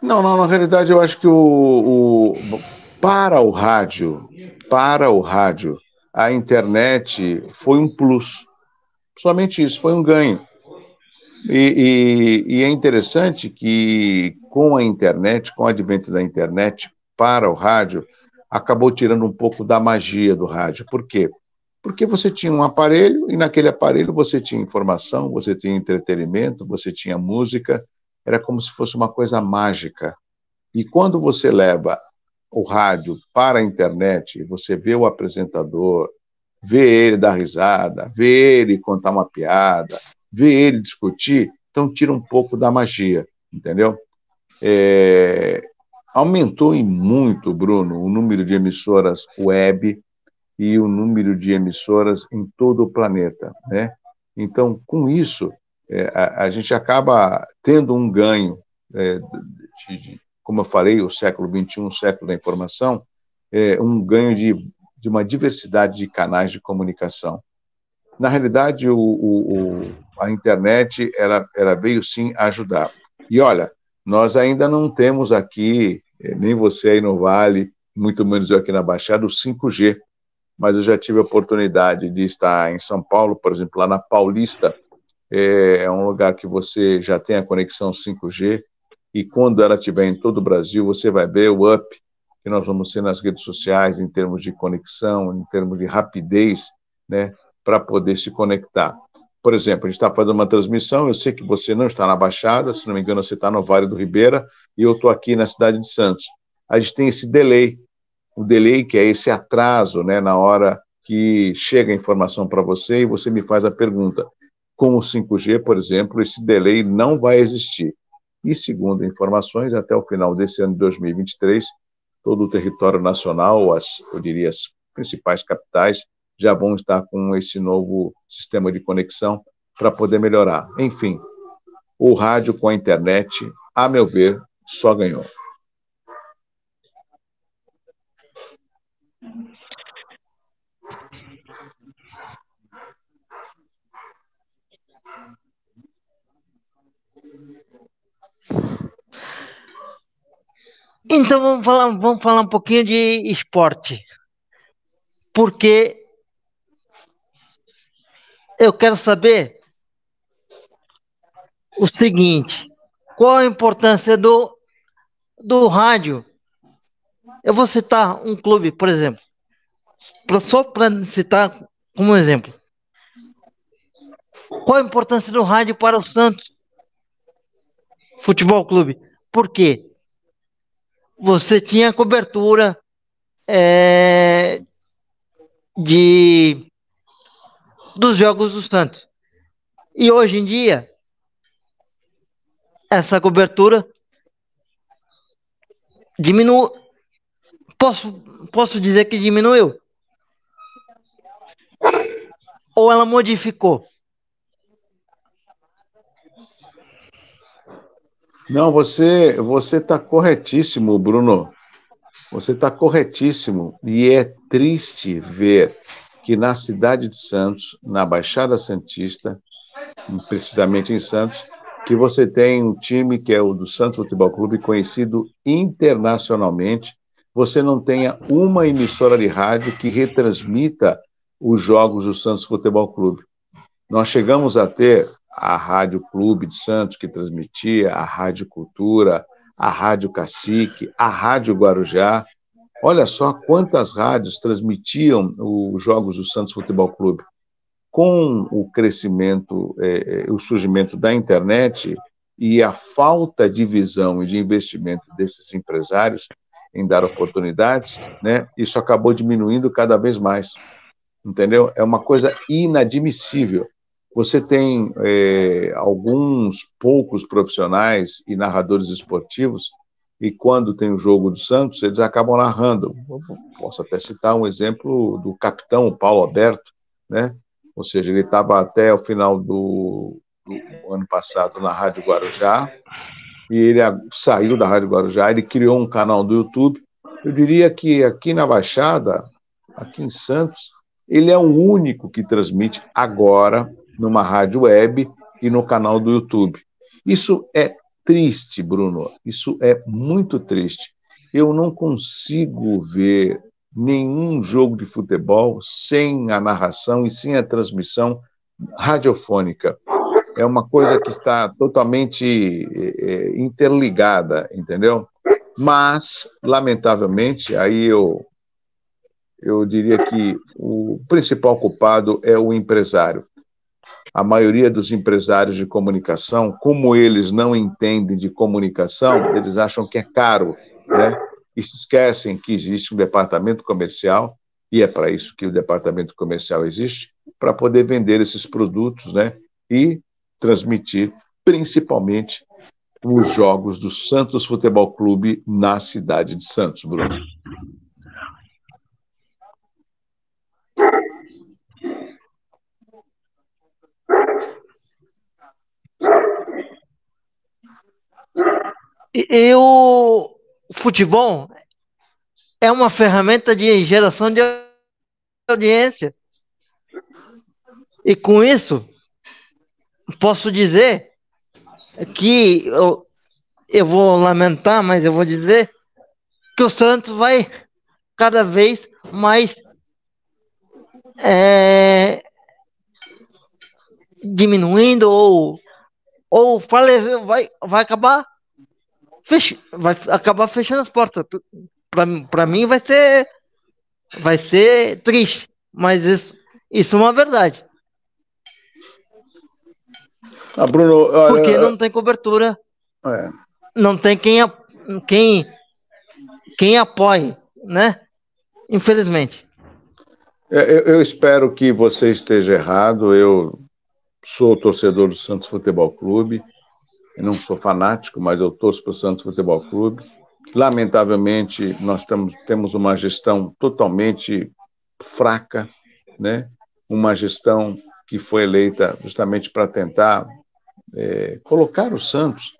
Não, 0.00 0.22
não, 0.22 0.38
na 0.38 0.46
realidade 0.46 0.90
eu 0.90 1.00
acho 1.00 1.20
que 1.20 1.26
o, 1.26 1.34
o, 1.34 2.62
para 3.02 3.40
o 3.40 3.50
rádio, 3.50 4.26
para 4.70 5.10
o 5.10 5.20
rádio, 5.20 5.76
a 6.14 6.32
internet 6.32 7.44
foi 7.52 7.78
um 7.78 7.94
plus. 7.94 8.46
Somente 9.18 9.62
isso, 9.62 9.78
foi 9.78 9.92
um 9.92 10.02
ganho. 10.02 10.47
E, 11.44 12.44
e, 12.48 12.54
e, 12.56 12.62
é 12.62 12.68
interessante 12.68 13.48
que, 13.48 14.36
com 14.50 14.76
a 14.76 14.82
internet, 14.82 15.54
com 15.54 15.64
o 15.64 15.66
advento 15.66 16.10
da 16.10 16.22
internet 16.22 16.90
para 17.16 17.48
o 17.48 17.54
rádio, 17.54 18.04
acabou 18.50 18.90
tirando 18.90 19.24
um 19.24 19.32
pouco 19.32 19.64
da 19.64 19.78
magia 19.78 20.34
do 20.34 20.46
rádio. 20.46 20.86
Por 20.90 21.06
quê? 21.06 21.30
Porque 21.82 22.06
você 22.06 22.30
tinha 22.30 22.52
um 22.52 22.62
aparelho 22.62 23.30
e 23.30 23.36
naquele 23.36 23.68
aparelho 23.68 24.12
você 24.12 24.40
tinha 24.40 24.60
informação, 24.60 25.30
você 25.30 25.54
tinha 25.54 25.76
entretenimento, 25.76 26.66
você 26.66 26.92
tinha 26.92 27.16
música, 27.16 27.84
era 28.26 28.38
como 28.38 28.60
se 28.60 28.70
fosse 28.72 28.96
uma 28.96 29.08
coisa 29.08 29.40
mágica. 29.40 30.14
E 30.74 30.84
quando 30.84 31.20
você 31.20 31.50
leva 31.50 31.98
o 32.50 32.66
rádio 32.66 33.16
para 33.32 33.58
a 33.58 33.62
internet, 33.62 34.42
você 34.44 34.76
vê 34.76 34.94
o 34.94 35.06
apresentador, 35.06 36.08
vê 36.62 37.06
ele 37.06 37.16
dar 37.16 37.34
risada, 37.34 38.10
vê 38.14 38.60
ele 38.60 38.78
contar 38.78 39.10
uma 39.10 39.28
piada, 39.28 39.98
ver 40.32 40.52
ele 40.52 40.80
discutir, 40.80 41.50
então 41.70 41.92
tira 41.92 42.12
um 42.12 42.20
pouco 42.20 42.56
da 42.56 42.70
magia, 42.70 43.26
entendeu? 43.52 43.96
É, 44.60 45.60
aumentou 46.14 46.74
em 46.74 46.84
muito, 46.84 47.54
Bruno, 47.54 48.02
o 48.02 48.08
número 48.08 48.44
de 48.44 48.54
emissoras 48.54 49.26
web 49.38 50.00
e 50.58 50.78
o 50.78 50.88
número 50.88 51.38
de 51.38 51.52
emissoras 51.52 52.26
em 52.32 52.46
todo 52.56 52.82
o 52.82 52.90
planeta, 52.90 53.52
né? 53.68 53.92
Então, 54.36 54.80
com 54.86 55.08
isso, 55.08 55.52
é, 55.90 56.12
a, 56.14 56.44
a, 56.44 56.50
gente 56.50 56.72
acaba 56.74 57.46
tendo 57.62 57.94
um 57.94 58.10
ganho, 58.10 58.58
é, 58.94 59.18
de, 59.88 59.98
de, 59.98 60.20
como 60.42 60.60
eu 60.60 60.64
falei, 60.64 61.00
o 61.00 61.10
século 61.10 61.48
XXI, 61.48 61.80
o 61.80 61.90
século 61.90 62.28
da 62.28 62.34
informação, 62.34 63.02
é, 63.50 63.80
um 63.80 64.04
ganho 64.04 64.34
de, 64.34 64.54
de 64.96 65.08
uma 65.08 65.24
diversidade 65.24 65.98
de 65.98 66.08
canais 66.08 66.52
de 66.52 66.60
comunicação. 66.60 67.42
Na 68.18 68.28
realidade, 68.28 68.88
o, 68.88 68.98
o, 68.98 69.80
o, 69.80 69.94
a 70.20 70.30
internet 70.30 71.10
ela, 71.16 71.48
ela 71.56 71.74
veio 71.74 72.02
sim 72.02 72.32
ajudar. 72.36 72.90
E 73.30 73.40
olha, 73.40 73.70
nós 74.04 74.36
ainda 74.36 74.68
não 74.68 74.92
temos 74.92 75.32
aqui, 75.32 76.00
eh, 76.20 76.34
nem 76.34 76.54
você 76.54 76.90
aí 76.90 77.00
no 77.00 77.18
Vale, 77.18 77.70
muito 77.94 78.24
menos 78.24 78.48
eu 78.50 78.58
aqui 78.58 78.72
na 78.72 78.82
Baixada, 78.82 79.26
o 79.26 79.30
5G. 79.30 79.98
Mas 80.58 80.74
eu 80.74 80.82
já 80.82 80.98
tive 80.98 81.18
a 81.18 81.22
oportunidade 81.22 82.10
de 82.10 82.24
estar 82.24 82.72
em 82.72 82.78
São 82.78 83.02
Paulo, 83.02 83.36
por 83.36 83.52
exemplo, 83.52 83.78
lá 83.78 83.86
na 83.86 83.98
Paulista. 83.98 84.74
É, 85.30 85.84
é 85.84 85.90
um 85.90 86.06
lugar 86.06 86.34
que 86.34 86.46
você 86.46 87.00
já 87.00 87.20
tem 87.20 87.36
a 87.36 87.44
conexão 87.44 87.92
5G. 87.92 88.62
E 89.14 89.24
quando 89.24 89.62
ela 89.62 89.76
estiver 89.76 90.06
em 90.06 90.18
todo 90.18 90.38
o 90.38 90.42
Brasil, 90.42 90.84
você 90.84 91.10
vai 91.10 91.28
ver 91.28 91.50
o 91.50 91.72
up 91.72 91.86
que 92.42 92.50
nós 92.50 92.66
vamos 92.66 92.92
ter 92.92 93.02
nas 93.02 93.20
redes 93.20 93.42
sociais 93.42 94.00
em 94.00 94.08
termos 94.08 94.42
de 94.42 94.52
conexão, 94.52 95.34
em 95.34 95.44
termos 95.50 95.78
de 95.78 95.86
rapidez, 95.86 96.66
né, 97.08 97.32
para 97.64 97.78
poder 97.78 98.16
se 98.16 98.30
conectar. 98.30 98.96
Por 99.42 99.54
exemplo, 99.54 99.86
a 99.86 99.88
gente 99.88 99.96
está 99.96 100.12
fazendo 100.14 100.34
uma 100.34 100.48
transmissão, 100.48 101.08
eu 101.08 101.14
sei 101.14 101.32
que 101.32 101.44
você 101.44 101.74
não 101.74 101.86
está 101.86 102.06
na 102.06 102.16
Baixada, 102.16 102.72
se 102.74 102.86
não 102.86 102.94
me 102.94 103.00
engano, 103.00 103.22
você 103.22 103.34
está 103.34 103.50
no 103.50 103.62
Vale 103.62 103.86
do 103.86 103.96
Ribeira, 103.96 104.44
e 104.76 104.82
eu 104.82 104.92
estou 104.92 105.10
aqui 105.10 105.36
na 105.36 105.46
cidade 105.46 105.78
de 105.78 105.88
Santos. 105.90 106.26
A 106.68 106.78
gente 106.78 106.94
tem 106.94 107.08
esse 107.08 107.30
delay, 107.30 107.78
o 108.36 108.44
delay 108.44 108.84
que 108.84 108.98
é 108.98 109.04
esse 109.04 109.30
atraso, 109.30 110.02
né, 110.02 110.20
na 110.20 110.36
hora 110.36 110.80
que 111.04 111.54
chega 111.54 111.92
a 111.92 111.96
informação 111.96 112.46
para 112.46 112.60
você 112.60 113.00
e 113.00 113.06
você 113.06 113.30
me 113.30 113.42
faz 113.42 113.64
a 113.64 113.70
pergunta. 113.70 114.26
Com 114.76 114.94
o 114.96 115.00
5G, 115.00 115.62
por 115.64 115.76
exemplo, 115.78 116.20
esse 116.20 116.44
delay 116.44 116.82
não 116.82 117.18
vai 117.18 117.38
existir. 117.38 117.94
E 118.44 118.54
segundo 118.54 119.04
informações, 119.04 119.72
até 119.72 119.96
o 119.96 120.06
final 120.06 120.34
desse 120.34 120.62
ano 120.62 120.74
de 120.74 120.78
2023, 120.80 121.64
todo 122.22 122.44
o 122.44 122.48
território 122.48 123.00
nacional, 123.00 123.72
as, 123.72 123.86
eu 124.12 124.20
diria, 124.20 124.48
as 124.48 124.72
principais 124.94 125.42
capitais, 125.42 126.00
já 126.38 126.54
vão 126.54 126.74
estar 126.74 127.02
com 127.02 127.34
esse 127.34 127.58
novo 127.58 128.14
sistema 128.28 128.70
de 128.70 128.80
conexão 128.80 129.42
para 129.76 129.90
poder 129.90 130.18
melhorar. 130.18 130.68
Enfim, 130.78 131.20
o 131.98 132.14
rádio 132.14 132.56
com 132.56 132.68
a 132.68 132.74
internet, 132.74 133.50
a 133.74 133.88
meu 133.88 134.06
ver, 134.06 134.40
só 134.66 134.94
ganhou. 134.94 135.24
Então 151.10 151.40
vamos 151.40 151.64
falar, 151.64 151.88
vamos 151.96 152.22
falar 152.22 152.42
um 152.42 152.48
pouquinho 152.48 152.84
de 152.84 153.22
esporte. 153.24 154.04
Porque 155.32 155.97
eu 158.58 158.72
quero 158.72 158.96
saber 158.96 159.60
o 161.78 161.86
seguinte: 161.86 162.68
qual 163.16 163.36
a 163.36 163.46
importância 163.46 164.16
do, 164.16 164.56
do 165.38 165.66
rádio? 165.68 166.24
Eu 167.44 167.54
vou 167.54 167.66
citar 167.66 168.16
um 168.26 168.36
clube, 168.36 168.72
por 168.72 168.88
exemplo, 168.88 169.22
pra, 170.26 170.40
só 170.40 170.64
para 170.64 171.04
citar 171.04 171.68
como 171.96 172.16
exemplo. 172.16 172.52
Qual 174.48 174.78
a 174.78 174.82
importância 174.82 175.32
do 175.32 175.42
rádio 175.42 175.74
para 175.74 175.98
o 175.98 176.06
Santos 176.06 176.52
Futebol 178.20 178.66
Clube? 178.66 178.98
Por 179.30 179.50
quê? 179.50 179.90
Você 181.18 181.60
tinha 181.60 181.92
cobertura 181.92 182.78
é, 183.48 184.62
de 185.76 186.68
dos 187.98 188.16
jogos 188.16 188.52
do 188.52 188.62
Santos. 188.62 189.08
E 189.92 190.12
hoje 190.12 190.38
em 190.38 190.44
dia, 190.44 190.88
essa 192.88 193.20
cobertura 193.20 193.84
diminuiu. 196.16 196.70
Posso, 197.76 198.12
posso 198.52 198.80
dizer 198.80 199.06
que 199.06 199.18
diminuiu? 199.18 199.76
Ou 202.74 202.92
ela 202.92 203.04
modificou? 203.04 203.84
Não, 208.48 208.70
você 208.72 209.34
você 209.34 209.78
está 209.78 209.98
corretíssimo, 209.98 210.96
Bruno. 210.98 211.52
Você 212.30 212.52
está 212.52 212.70
corretíssimo 212.70 213.78
e 213.82 214.10
é 214.10 214.24
triste 214.48 215.18
ver 215.18 215.76
que 216.28 216.36
na 216.36 216.54
cidade 216.54 217.08
de 217.08 217.16
Santos, 217.16 217.78
na 217.82 218.04
Baixada 218.04 218.58
Santista, 218.58 219.40
precisamente 220.28 220.92
em 220.92 221.00
Santos, 221.00 221.42
que 221.86 221.96
você 221.96 222.26
tem 222.26 222.62
um 222.62 222.74
time 222.74 223.16
que 223.16 223.32
é 223.32 223.40
o 223.40 223.54
do 223.54 223.66
Santos 223.66 223.96
Futebol 223.96 224.30
Clube, 224.30 224.58
conhecido 224.58 225.24
internacionalmente, 225.46 226.94
você 227.32 227.62
não 227.62 227.80
tenha 227.80 228.18
uma 228.28 228.68
emissora 228.68 229.16
de 229.16 229.26
rádio 229.26 229.74
que 229.78 229.88
retransmita 229.88 231.00
os 231.40 231.62
jogos 231.62 232.04
do 232.04 232.12
Santos 232.12 232.44
Futebol 232.44 232.92
Clube. 232.92 233.22
Nós 233.90 234.08
chegamos 234.08 234.54
a 234.58 234.66
ter 234.66 235.08
a 235.32 235.56
Rádio 235.56 236.02
Clube 236.12 236.44
de 236.44 236.56
Santos, 236.56 236.98
que 236.98 237.08
transmitia, 237.08 237.94
a 237.94 238.04
Rádio 238.04 238.46
Cultura, 238.46 239.24
a 239.58 239.70
Rádio 239.70 240.12
Cacique, 240.12 240.90
a 240.98 241.08
Rádio 241.08 241.54
Guarujá, 241.54 242.26
Olha 242.82 243.06
só 243.06 243.32
quantas 243.32 243.94
rádios 243.94 244.38
transmitiam 244.38 245.34
os 245.38 245.82
jogos 245.82 246.16
do 246.16 246.24
Santos 246.24 246.52
Futebol 246.52 246.88
Clube. 246.90 247.22
Com 247.90 248.46
o 248.52 248.70
crescimento, 248.70 249.74
é, 249.80 250.26
é, 250.26 250.32
o 250.32 250.38
surgimento 250.38 250.96
da 250.96 251.12
internet 251.12 251.96
e 252.38 252.62
a 252.62 252.72
falta 252.72 253.50
de 253.50 253.64
visão 253.64 254.22
e 254.22 254.26
de 254.26 254.38
investimento 254.38 255.04
desses 255.16 255.52
empresários 255.52 256.28
em 256.72 256.86
dar 256.86 257.02
oportunidades, 257.02 257.98
né, 258.22 258.46
isso 258.56 258.78
acabou 258.78 259.12
diminuindo 259.12 259.70
cada 259.70 259.96
vez 259.96 260.16
mais. 260.16 260.52
Entendeu? 261.24 261.72
É 261.74 261.82
uma 261.82 261.98
coisa 261.98 262.32
inadmissível. 262.48 263.66
Você 264.14 264.40
tem 264.40 264.92
é, 264.98 265.72
alguns 265.74 266.72
poucos 266.78 267.26
profissionais 267.26 268.22
e 268.26 268.36
narradores 268.36 268.88
esportivos 268.88 269.70
e 270.20 270.32
quando 270.32 270.74
tem 270.74 270.92
o 270.92 270.98
jogo 270.98 271.30
do 271.30 271.38
Santos, 271.38 271.82
eles 271.82 272.00
acabam 272.00 272.36
narrando. 272.36 272.94
posso 273.58 273.82
até 273.82 273.98
citar 274.00 274.34
um 274.34 274.46
exemplo 274.46 275.18
do 275.18 275.34
capitão 275.36 275.94
Paulo 275.94 276.22
Alberto, 276.22 276.72
né? 277.08 277.34
Ou 277.76 277.84
seja, 277.84 278.10
ele 278.10 278.20
estava 278.20 278.58
até 278.58 278.92
o 278.92 278.98
final 278.98 279.38
do, 279.38 280.20
do, 280.44 280.92
ano 280.92 281.06
passado 281.06 281.60
na 281.60 281.72
Rádio 281.72 282.02
Guarujá, 282.02 282.72
e 283.48 283.56
ele 283.56 283.80
saiu 284.12 284.56
da 284.56 284.66
Rádio 284.66 284.88
Guarujá, 284.88 285.30
ele 285.30 285.42
criou 285.42 285.80
um 285.80 285.88
canal 285.88 286.24
do 286.24 286.34
YouTube. 286.34 286.82
Eu 287.24 287.30
diria 287.30 287.70
que 287.70 288.02
aqui 288.02 288.34
na 288.34 288.46
Baixada, 288.46 289.24
aqui 289.76 290.02
em 290.02 290.10
Santos, 290.10 290.70
ele 291.08 291.30
é 291.30 291.38
o 291.38 291.42
único 291.42 292.10
que 292.10 292.26
transmite 292.26 292.82
agora 292.92 293.72
numa 293.96 294.22
rádio 294.22 294.62
web 294.62 295.08
e 295.40 295.48
no 295.48 295.64
canal 295.64 296.00
do 296.00 296.10
YouTube. 296.10 296.60
Isso 297.06 297.48
é 297.54 297.76
triste, 298.08 298.62
Bruno. 298.62 299.10
Isso 299.22 299.58
é 299.60 299.82
muito 299.86 300.40
triste. 300.40 300.94
Eu 301.30 301.52
não 301.52 301.70
consigo 301.70 302.80
ver 302.80 303.38
nenhum 303.76 304.42
jogo 304.42 304.78
de 304.78 304.86
futebol 304.86 305.58
sem 305.60 306.32
a 306.32 306.40
narração 306.40 307.04
e 307.04 307.10
sem 307.10 307.36
a 307.36 307.42
transmissão 307.42 308.18
radiofônica. 308.78 309.76
É 310.38 310.46
uma 310.46 310.66
coisa 310.66 310.98
que 310.98 311.10
está 311.10 311.50
totalmente 311.50 312.66
é, 312.98 313.38
interligada, 313.38 314.48
entendeu? 314.54 315.06
Mas, 315.58 316.30
lamentavelmente, 316.42 317.54
aí 317.54 317.84
eu, 317.84 318.24
eu 319.42 319.66
diria 319.66 319.98
que 319.98 320.34
o 320.56 320.98
principal 321.10 321.58
culpado 321.58 322.22
é 322.24 322.38
o 322.38 322.54
empresário 322.54 323.27
a 324.12 324.24
maioria 324.24 324.70
dos 324.70 324.90
empresários 324.90 325.56
de 325.56 325.66
comunicação, 325.66 326.52
como 326.60 326.96
eles 326.96 327.30
não 327.30 327.54
entendem 327.54 328.16
de 328.16 328.30
comunicação, 328.30 329.34
eles 329.36 329.56
acham 329.56 329.88
que 329.88 329.98
é 329.98 330.02
caro, 330.02 330.56
né? 330.86 331.16
E 331.56 331.62
se 331.62 331.76
esquecem 331.76 332.38
que 332.38 332.52
existe 332.52 332.94
um 332.94 332.96
departamento 332.96 333.64
comercial, 333.64 334.38
e 334.70 334.82
é 334.82 334.86
para 334.86 335.10
isso 335.10 335.34
que 335.36 335.46
o 335.46 335.52
departamento 335.52 336.14
comercial 336.16 336.66
existe, 336.66 337.10
para 337.38 337.52
poder 337.52 337.84
vender 337.84 338.20
esses 338.20 338.46
produtos, 338.46 339.12
né? 339.12 339.36
E 339.70 340.00
transmitir, 340.38 341.12
principalmente 341.44 342.44
os 343.04 343.32
jogos 343.32 343.78
do 343.78 343.90
Santos 343.90 344.44
Futebol 344.44 344.92
Clube 344.92 345.42
na 345.46 345.78
cidade 345.78 346.34
de 346.34 346.44
Santos, 346.44 346.82
Bruno. 346.84 347.14
E, 359.18 359.52
o 359.52 360.38
futebol 360.72 361.50
é 362.60 362.70
uma 362.70 362.88
ferramenta 362.88 363.56
de 363.56 363.84
geração 363.84 364.30
de 364.30 364.40
audiência. 365.48 366.14
E 368.04 368.14
com 368.14 368.44
isso, 368.44 368.88
posso 370.20 370.52
dizer 370.52 371.10
que 372.14 372.64
eu, 372.66 373.04
eu 373.68 373.84
vou 373.84 374.20
lamentar, 374.20 374.84
mas 374.84 375.04
eu 375.04 375.12
vou 375.12 375.24
dizer 375.24 375.68
que 376.56 376.62
o 376.62 376.70
Santos 376.70 377.16
vai 377.16 377.50
cada 378.16 378.44
vez 378.44 378.86
mais 379.10 379.52
é, 381.18 382.22
diminuindo 384.22 385.10
ou, 385.10 385.60
ou 386.30 386.60
falecer, 386.60 387.18
vai, 387.24 387.50
vai 387.60 387.82
acabar 387.82 388.24
fech, 389.28 389.60
vai 389.70 389.96
acabar 390.08 390.48
fechando 390.48 390.80
as 390.80 390.88
portas. 390.88 391.24
Para 392.30 392.46
mim 392.46 392.66
vai 392.66 392.80
ser 392.80 393.28
vai 394.20 394.38
ser 394.38 395.02
triste, 395.02 395.48
mas 395.72 396.02
isso, 396.02 396.34
isso 396.70 396.96
é 396.96 396.98
uma 396.98 397.12
verdade. 397.12 397.64
Ah, 400.56 400.66
Bruno, 400.66 401.08
Porque 401.28 401.58
não 401.58 401.76
tem 401.76 401.90
cobertura. 401.90 402.58
É. 403.04 403.28
Não 403.76 403.96
tem 403.96 404.16
quem, 404.16 404.40
quem, 405.06 405.46
quem 406.58 406.78
apoie, 406.78 407.36
né? 407.64 408.00
Infelizmente. 408.68 409.46
É, 410.50 410.62
eu, 410.62 410.94
eu, 410.94 411.02
espero 411.02 411.54
que 411.54 411.70
você 411.70 412.10
esteja 412.10 412.54
errado. 412.54 413.14
Eu 413.14 413.60
sou 414.24 414.58
torcedor 414.58 415.08
do 415.08 415.14
Santos 415.14 415.48
Futebol 415.48 415.92
Clube. 415.92 416.42
Não 417.20 417.34
sou 417.34 417.56
fanático, 417.56 418.20
mas 418.20 418.40
eu 418.40 418.50
torço 418.50 418.82
para 418.82 418.90
o 418.90 418.94
Santos 418.94 419.24
Futebol 419.24 419.68
Clube. 419.68 420.04
Lamentavelmente, 420.54 421.76
nós 421.80 422.04
temos 422.46 422.74
uma 422.74 422.96
gestão 422.96 423.54
totalmente 423.58 424.50
fraca, 425.02 425.68
né? 426.18 426.48
uma 426.88 427.14
gestão 427.14 427.76
que 428.06 428.18
foi 428.18 428.44
eleita 428.44 428.98
justamente 429.02 429.50
para 429.50 429.68
tentar 429.68 430.26
é, 430.96 431.38
colocar 431.44 431.92
o 431.92 432.00
Santos 432.00 432.56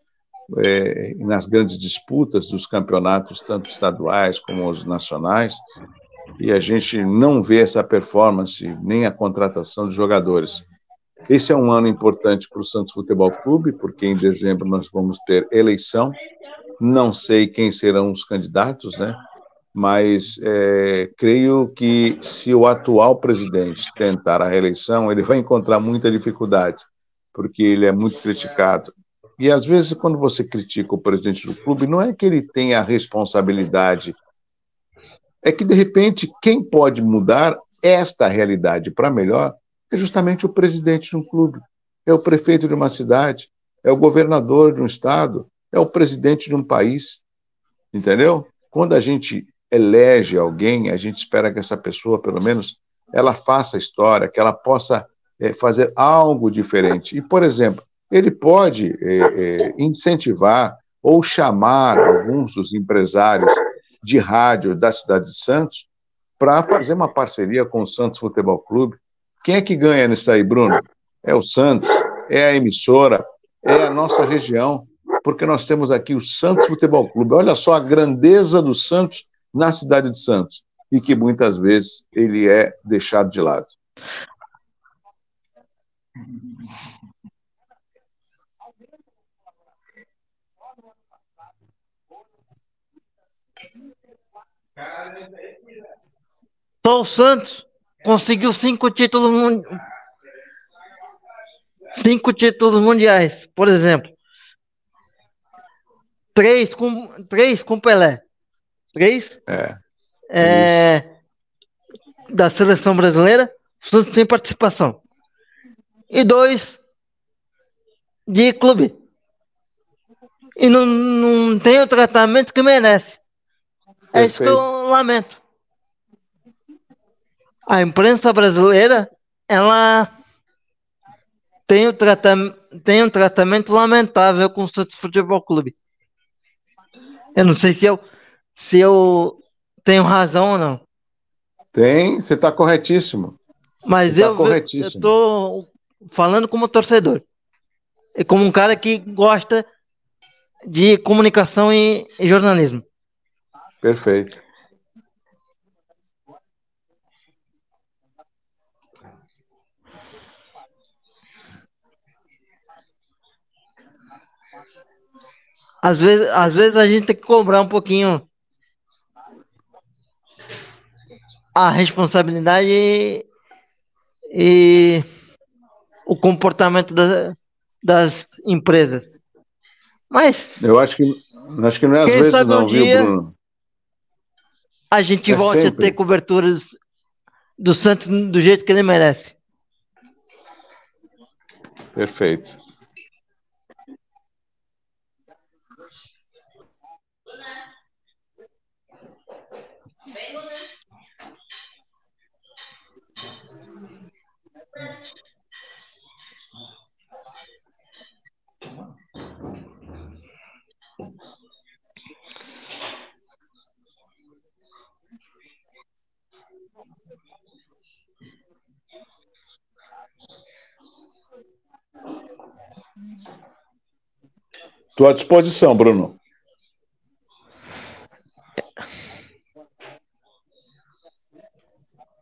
é, 0.59 1.15
nas 1.19 1.47
grandes 1.47 1.79
disputas 1.79 2.49
dos 2.49 2.67
campeonatos, 2.67 3.41
tanto 3.41 3.71
estaduais 3.71 4.39
como 4.39 4.69
os 4.69 4.85
nacionais, 4.85 5.57
e 6.39 6.53
a 6.53 6.61
gente 6.61 7.03
não 7.03 7.43
vê 7.43 7.61
essa 7.61 7.83
performance, 7.83 8.67
nem 8.83 9.07
a 9.07 9.11
contratação 9.11 9.89
de 9.89 9.95
jogadores. 9.95 10.65
Esse 11.29 11.53
é 11.53 11.57
um 11.57 11.71
ano 11.71 11.87
importante 11.87 12.49
para 12.49 12.61
o 12.61 12.65
Santos 12.65 12.93
Futebol 12.93 13.31
Clube, 13.31 13.73
porque 13.73 14.07
em 14.07 14.17
dezembro 14.17 14.67
nós 14.67 14.89
vamos 14.93 15.19
ter 15.27 15.47
eleição. 15.53 16.11
Não 16.81 17.13
sei 17.13 17.47
quem 17.47 17.71
serão 17.71 18.11
os 18.11 18.25
candidatos, 18.25 18.99
né? 18.99 19.15
Mas 19.75 20.39
é, 20.43 21.11
creio 21.17 21.69
que 21.69 22.17
se 22.21 22.55
o 22.55 22.67
atual 22.67 23.17
presidente 23.17 23.93
tentar 23.95 24.41
a 24.41 24.49
reeleição, 24.49 25.13
ele 25.13 25.23
vai 25.23 25.39
encontrar 25.39 25.79
muita 25.79 26.11
dificuldade 26.11 26.83
porque 27.39 27.63
ele 27.63 27.87
é 27.87 27.93
muito 27.93 28.19
criticado. 28.19 28.93
E 29.39 29.49
às 29.49 29.65
vezes, 29.65 29.93
quando 29.93 30.19
você 30.19 30.43
critica 30.43 30.97
o 30.97 31.01
presidente 31.01 31.47
do 31.47 31.55
clube, 31.55 31.87
não 31.87 32.03
é 32.03 32.13
que 32.13 32.27
ele 32.27 32.43
tenha 32.43 32.81
a 32.81 32.83
responsabilidade, 32.83 34.13
é 35.41 35.53
que 35.53 35.65
de 35.65 35.73
repente 35.73 36.29
quem 36.43 36.69
pode 36.69 37.01
mudar 37.01 37.57
esta 37.81 38.27
realidade 38.27 38.91
para 38.91 39.09
melhor 39.09 39.55
é 39.91 39.97
justamente 39.97 40.47
o 40.47 40.49
presidente 40.49 41.11
de 41.11 41.17
um 41.17 41.23
clube, 41.23 41.61
é 42.07 42.13
o 42.13 42.19
prefeito 42.19 42.69
de 42.69 42.75
uma 42.75 42.89
cidade, 42.89 43.49
é 43.85 43.91
o 43.91 43.97
governador 43.97 44.75
de 44.75 44.81
um 44.81 44.87
estado, 44.87 45.47
é 45.73 45.79
o 45.79 45.87
presidente 45.87 46.49
de 46.49 46.55
um 46.55 46.63
país. 46.63 47.21
Entendeu? 47.93 48.47
Quando 48.71 48.95
a 48.95 49.01
gente 49.01 49.47
elege 49.71 50.37
alguém, 50.37 50.91
a 50.91 50.97
gente 50.97 51.19
espera 51.19 51.53
que 51.53 51.59
essa 51.59 51.77
pessoa, 51.77 52.21
pelo 52.21 52.43
menos, 52.43 52.79
ela 53.13 53.35
faça 53.35 53.79
história, 53.79 54.29
que 54.29 54.41
ela 54.41 54.53
possa 54.53 55.07
é, 55.41 55.53
fazer 55.53 55.93
algo 55.97 56.51
diferente. 56.51 57.17
E, 57.17 57.23
por 57.23 57.43
exemplo, 57.43 57.83
ele 58.11 58.31
pode 58.31 58.97
é, 59.03 59.19
é, 59.19 59.75
incentivar 59.79 60.77
ou 61.03 61.23
chamar 61.23 61.99
alguns 61.99 62.55
dos 62.55 62.75
empresários 62.75 63.53
de 64.03 64.19
rádio 64.19 64.75
da 64.75 64.91
cidade 64.91 65.27
de 65.27 65.39
Santos 65.39 65.87
para 66.39 66.63
fazer 66.63 66.95
uma 66.95 67.13
parceria 67.13 67.65
com 67.65 67.83
o 67.83 67.87
Santos 67.87 68.19
Futebol 68.19 68.59
Clube. 68.59 68.97
Quem 69.45 69.57
é 69.57 69.63
que 69.63 69.77
ganha 69.77 70.07
nisso 70.09 70.31
aí, 70.31 70.43
Bruno? 70.43 70.81
É 71.25 71.35
o 71.35 71.43
Santos, 71.43 71.89
é 72.29 72.47
a 72.47 72.55
emissora, 72.55 73.25
é 73.65 73.85
a 73.85 73.91
nossa 73.91 74.25
região, 74.25 74.87
porque 75.23 75.47
nós 75.47 75.65
temos 75.65 75.91
aqui 75.91 76.15
o 76.15 76.21
Santos 76.21 76.67
Futebol 76.67 77.09
Clube. 77.09 77.35
Olha 77.35 77.55
só 77.55 77.75
a 77.75 77.81
grandeza 77.81 78.63
do 78.63 78.75
Santos 78.75 79.25
na 79.53 79.73
cidade 79.73 80.11
de 80.11 80.19
Santos 80.19 80.63
e 80.91 81.01
que 81.01 81.15
muitas 81.15 81.59
vezes 81.59 82.05
ele 82.13 82.49
é 82.49 82.75
deixado 82.85 83.31
de 83.31 83.41
lado. 83.41 83.67
Só 96.87 97.01
o 97.01 97.05
Santos 97.05 97.68
conseguiu 98.05 98.53
cinco 98.53 98.91
títulos 98.91 99.65
cinco 102.05 102.33
títulos 102.33 102.81
mundiais, 102.81 103.47
por 103.55 103.69
exemplo. 103.69 104.11
Três 106.35 106.75
com 106.75 107.25
três 107.25 107.63
com 107.63 107.81
Pelé. 107.81 108.23
Três? 108.93 109.39
É. 109.47 109.79
é 110.31 111.19
da 112.31 112.51
seleção 112.51 112.95
brasileira, 112.95 113.51
Santos 113.81 114.13
sem 114.13 114.27
participação 114.27 115.01
e 116.11 116.25
dois 116.25 116.79
de 118.27 118.53
clube. 118.53 118.97
E 120.57 120.69
não, 120.69 120.85
não 120.85 121.59
tem 121.59 121.81
o 121.81 121.87
tratamento 121.87 122.53
que 122.53 122.63
merece. 122.63 123.19
Perfeito. 124.13 124.17
É 124.17 124.27
isso 124.27 124.39
que 124.39 124.45
eu 124.45 124.89
lamento. 124.89 125.41
A 127.69 127.83
imprensa 127.83 128.33
brasileira, 128.33 129.11
ela 129.47 130.11
tem, 131.67 131.87
o 131.87 131.93
tratam, 131.93 132.57
tem 132.83 133.03
um 133.05 133.11
tratamento 133.11 133.71
lamentável 133.71 134.49
com 134.49 134.65
o 134.65 134.69
Santos 134.69 134.95
Futebol 134.95 135.43
Clube. 135.43 135.77
Eu 137.37 137.45
não 137.45 137.55
sei 137.55 137.79
se 137.79 137.85
eu, 137.85 138.01
se 138.57 138.79
eu 138.79 139.39
tenho 139.85 140.03
razão 140.03 140.53
ou 140.53 140.59
não. 140.59 140.81
Tem, 141.71 142.19
você 142.19 142.33
está 142.33 142.51
corretíssimo. 142.51 143.39
Mas 143.85 144.15
tá 144.15 144.23
eu, 144.23 144.55
estou 144.81 145.69
falando 146.11 146.49
como 146.49 146.69
torcedor. 146.69 147.21
E 148.17 148.25
como 148.25 148.45
um 148.45 148.51
cara 148.51 148.75
que 148.75 148.97
gosta 148.97 149.65
de 150.67 150.97
comunicação 150.97 151.71
e, 151.71 152.09
e 152.19 152.27
jornalismo. 152.27 152.83
Perfeito. 153.79 154.48
Às 165.81 165.99
vezes, 165.99 166.29
às 166.29 166.53
vezes 166.53 166.77
a 166.77 166.89
gente 166.89 167.07
tem 167.07 167.17
que 167.17 167.23
cobrar 167.23 167.61
um 167.61 167.69
pouquinho 167.69 168.29
a 171.55 171.71
responsabilidade 171.71 172.69
e, 172.69 173.27
e 174.33 175.05
o 176.07 176.17
comportamento 176.17 176.95
da, 176.95 177.33
das 177.83 178.29
empresas. 178.45 179.21
Mas. 180.09 180.49
Eu 180.63 180.79
acho 180.79 180.97
que, 180.97 181.23
acho 181.63 181.81
que 181.81 181.87
não 181.87 181.97
é 181.97 182.05
às 182.05 182.13
vezes, 182.13 182.47
não, 182.47 182.65
um 182.65 182.69
viu, 182.69 182.87
Bruno? 182.87 183.35
A 184.91 185.03
gente 185.03 185.33
é 185.33 185.37
volta 185.37 185.63
sempre. 185.63 185.87
a 185.87 185.89
ter 185.89 185.93
coberturas 185.95 186.71
do 187.59 187.75
Santos 187.75 188.07
do 188.07 188.41
jeito 188.41 188.65
que 188.65 188.73
ele 188.73 188.83
merece. 188.83 189.37
Perfeito. 191.93 192.57
Estou 224.99 225.09
à 225.09 225.13
disposição, 225.13 225.77
Bruno. 225.77 226.19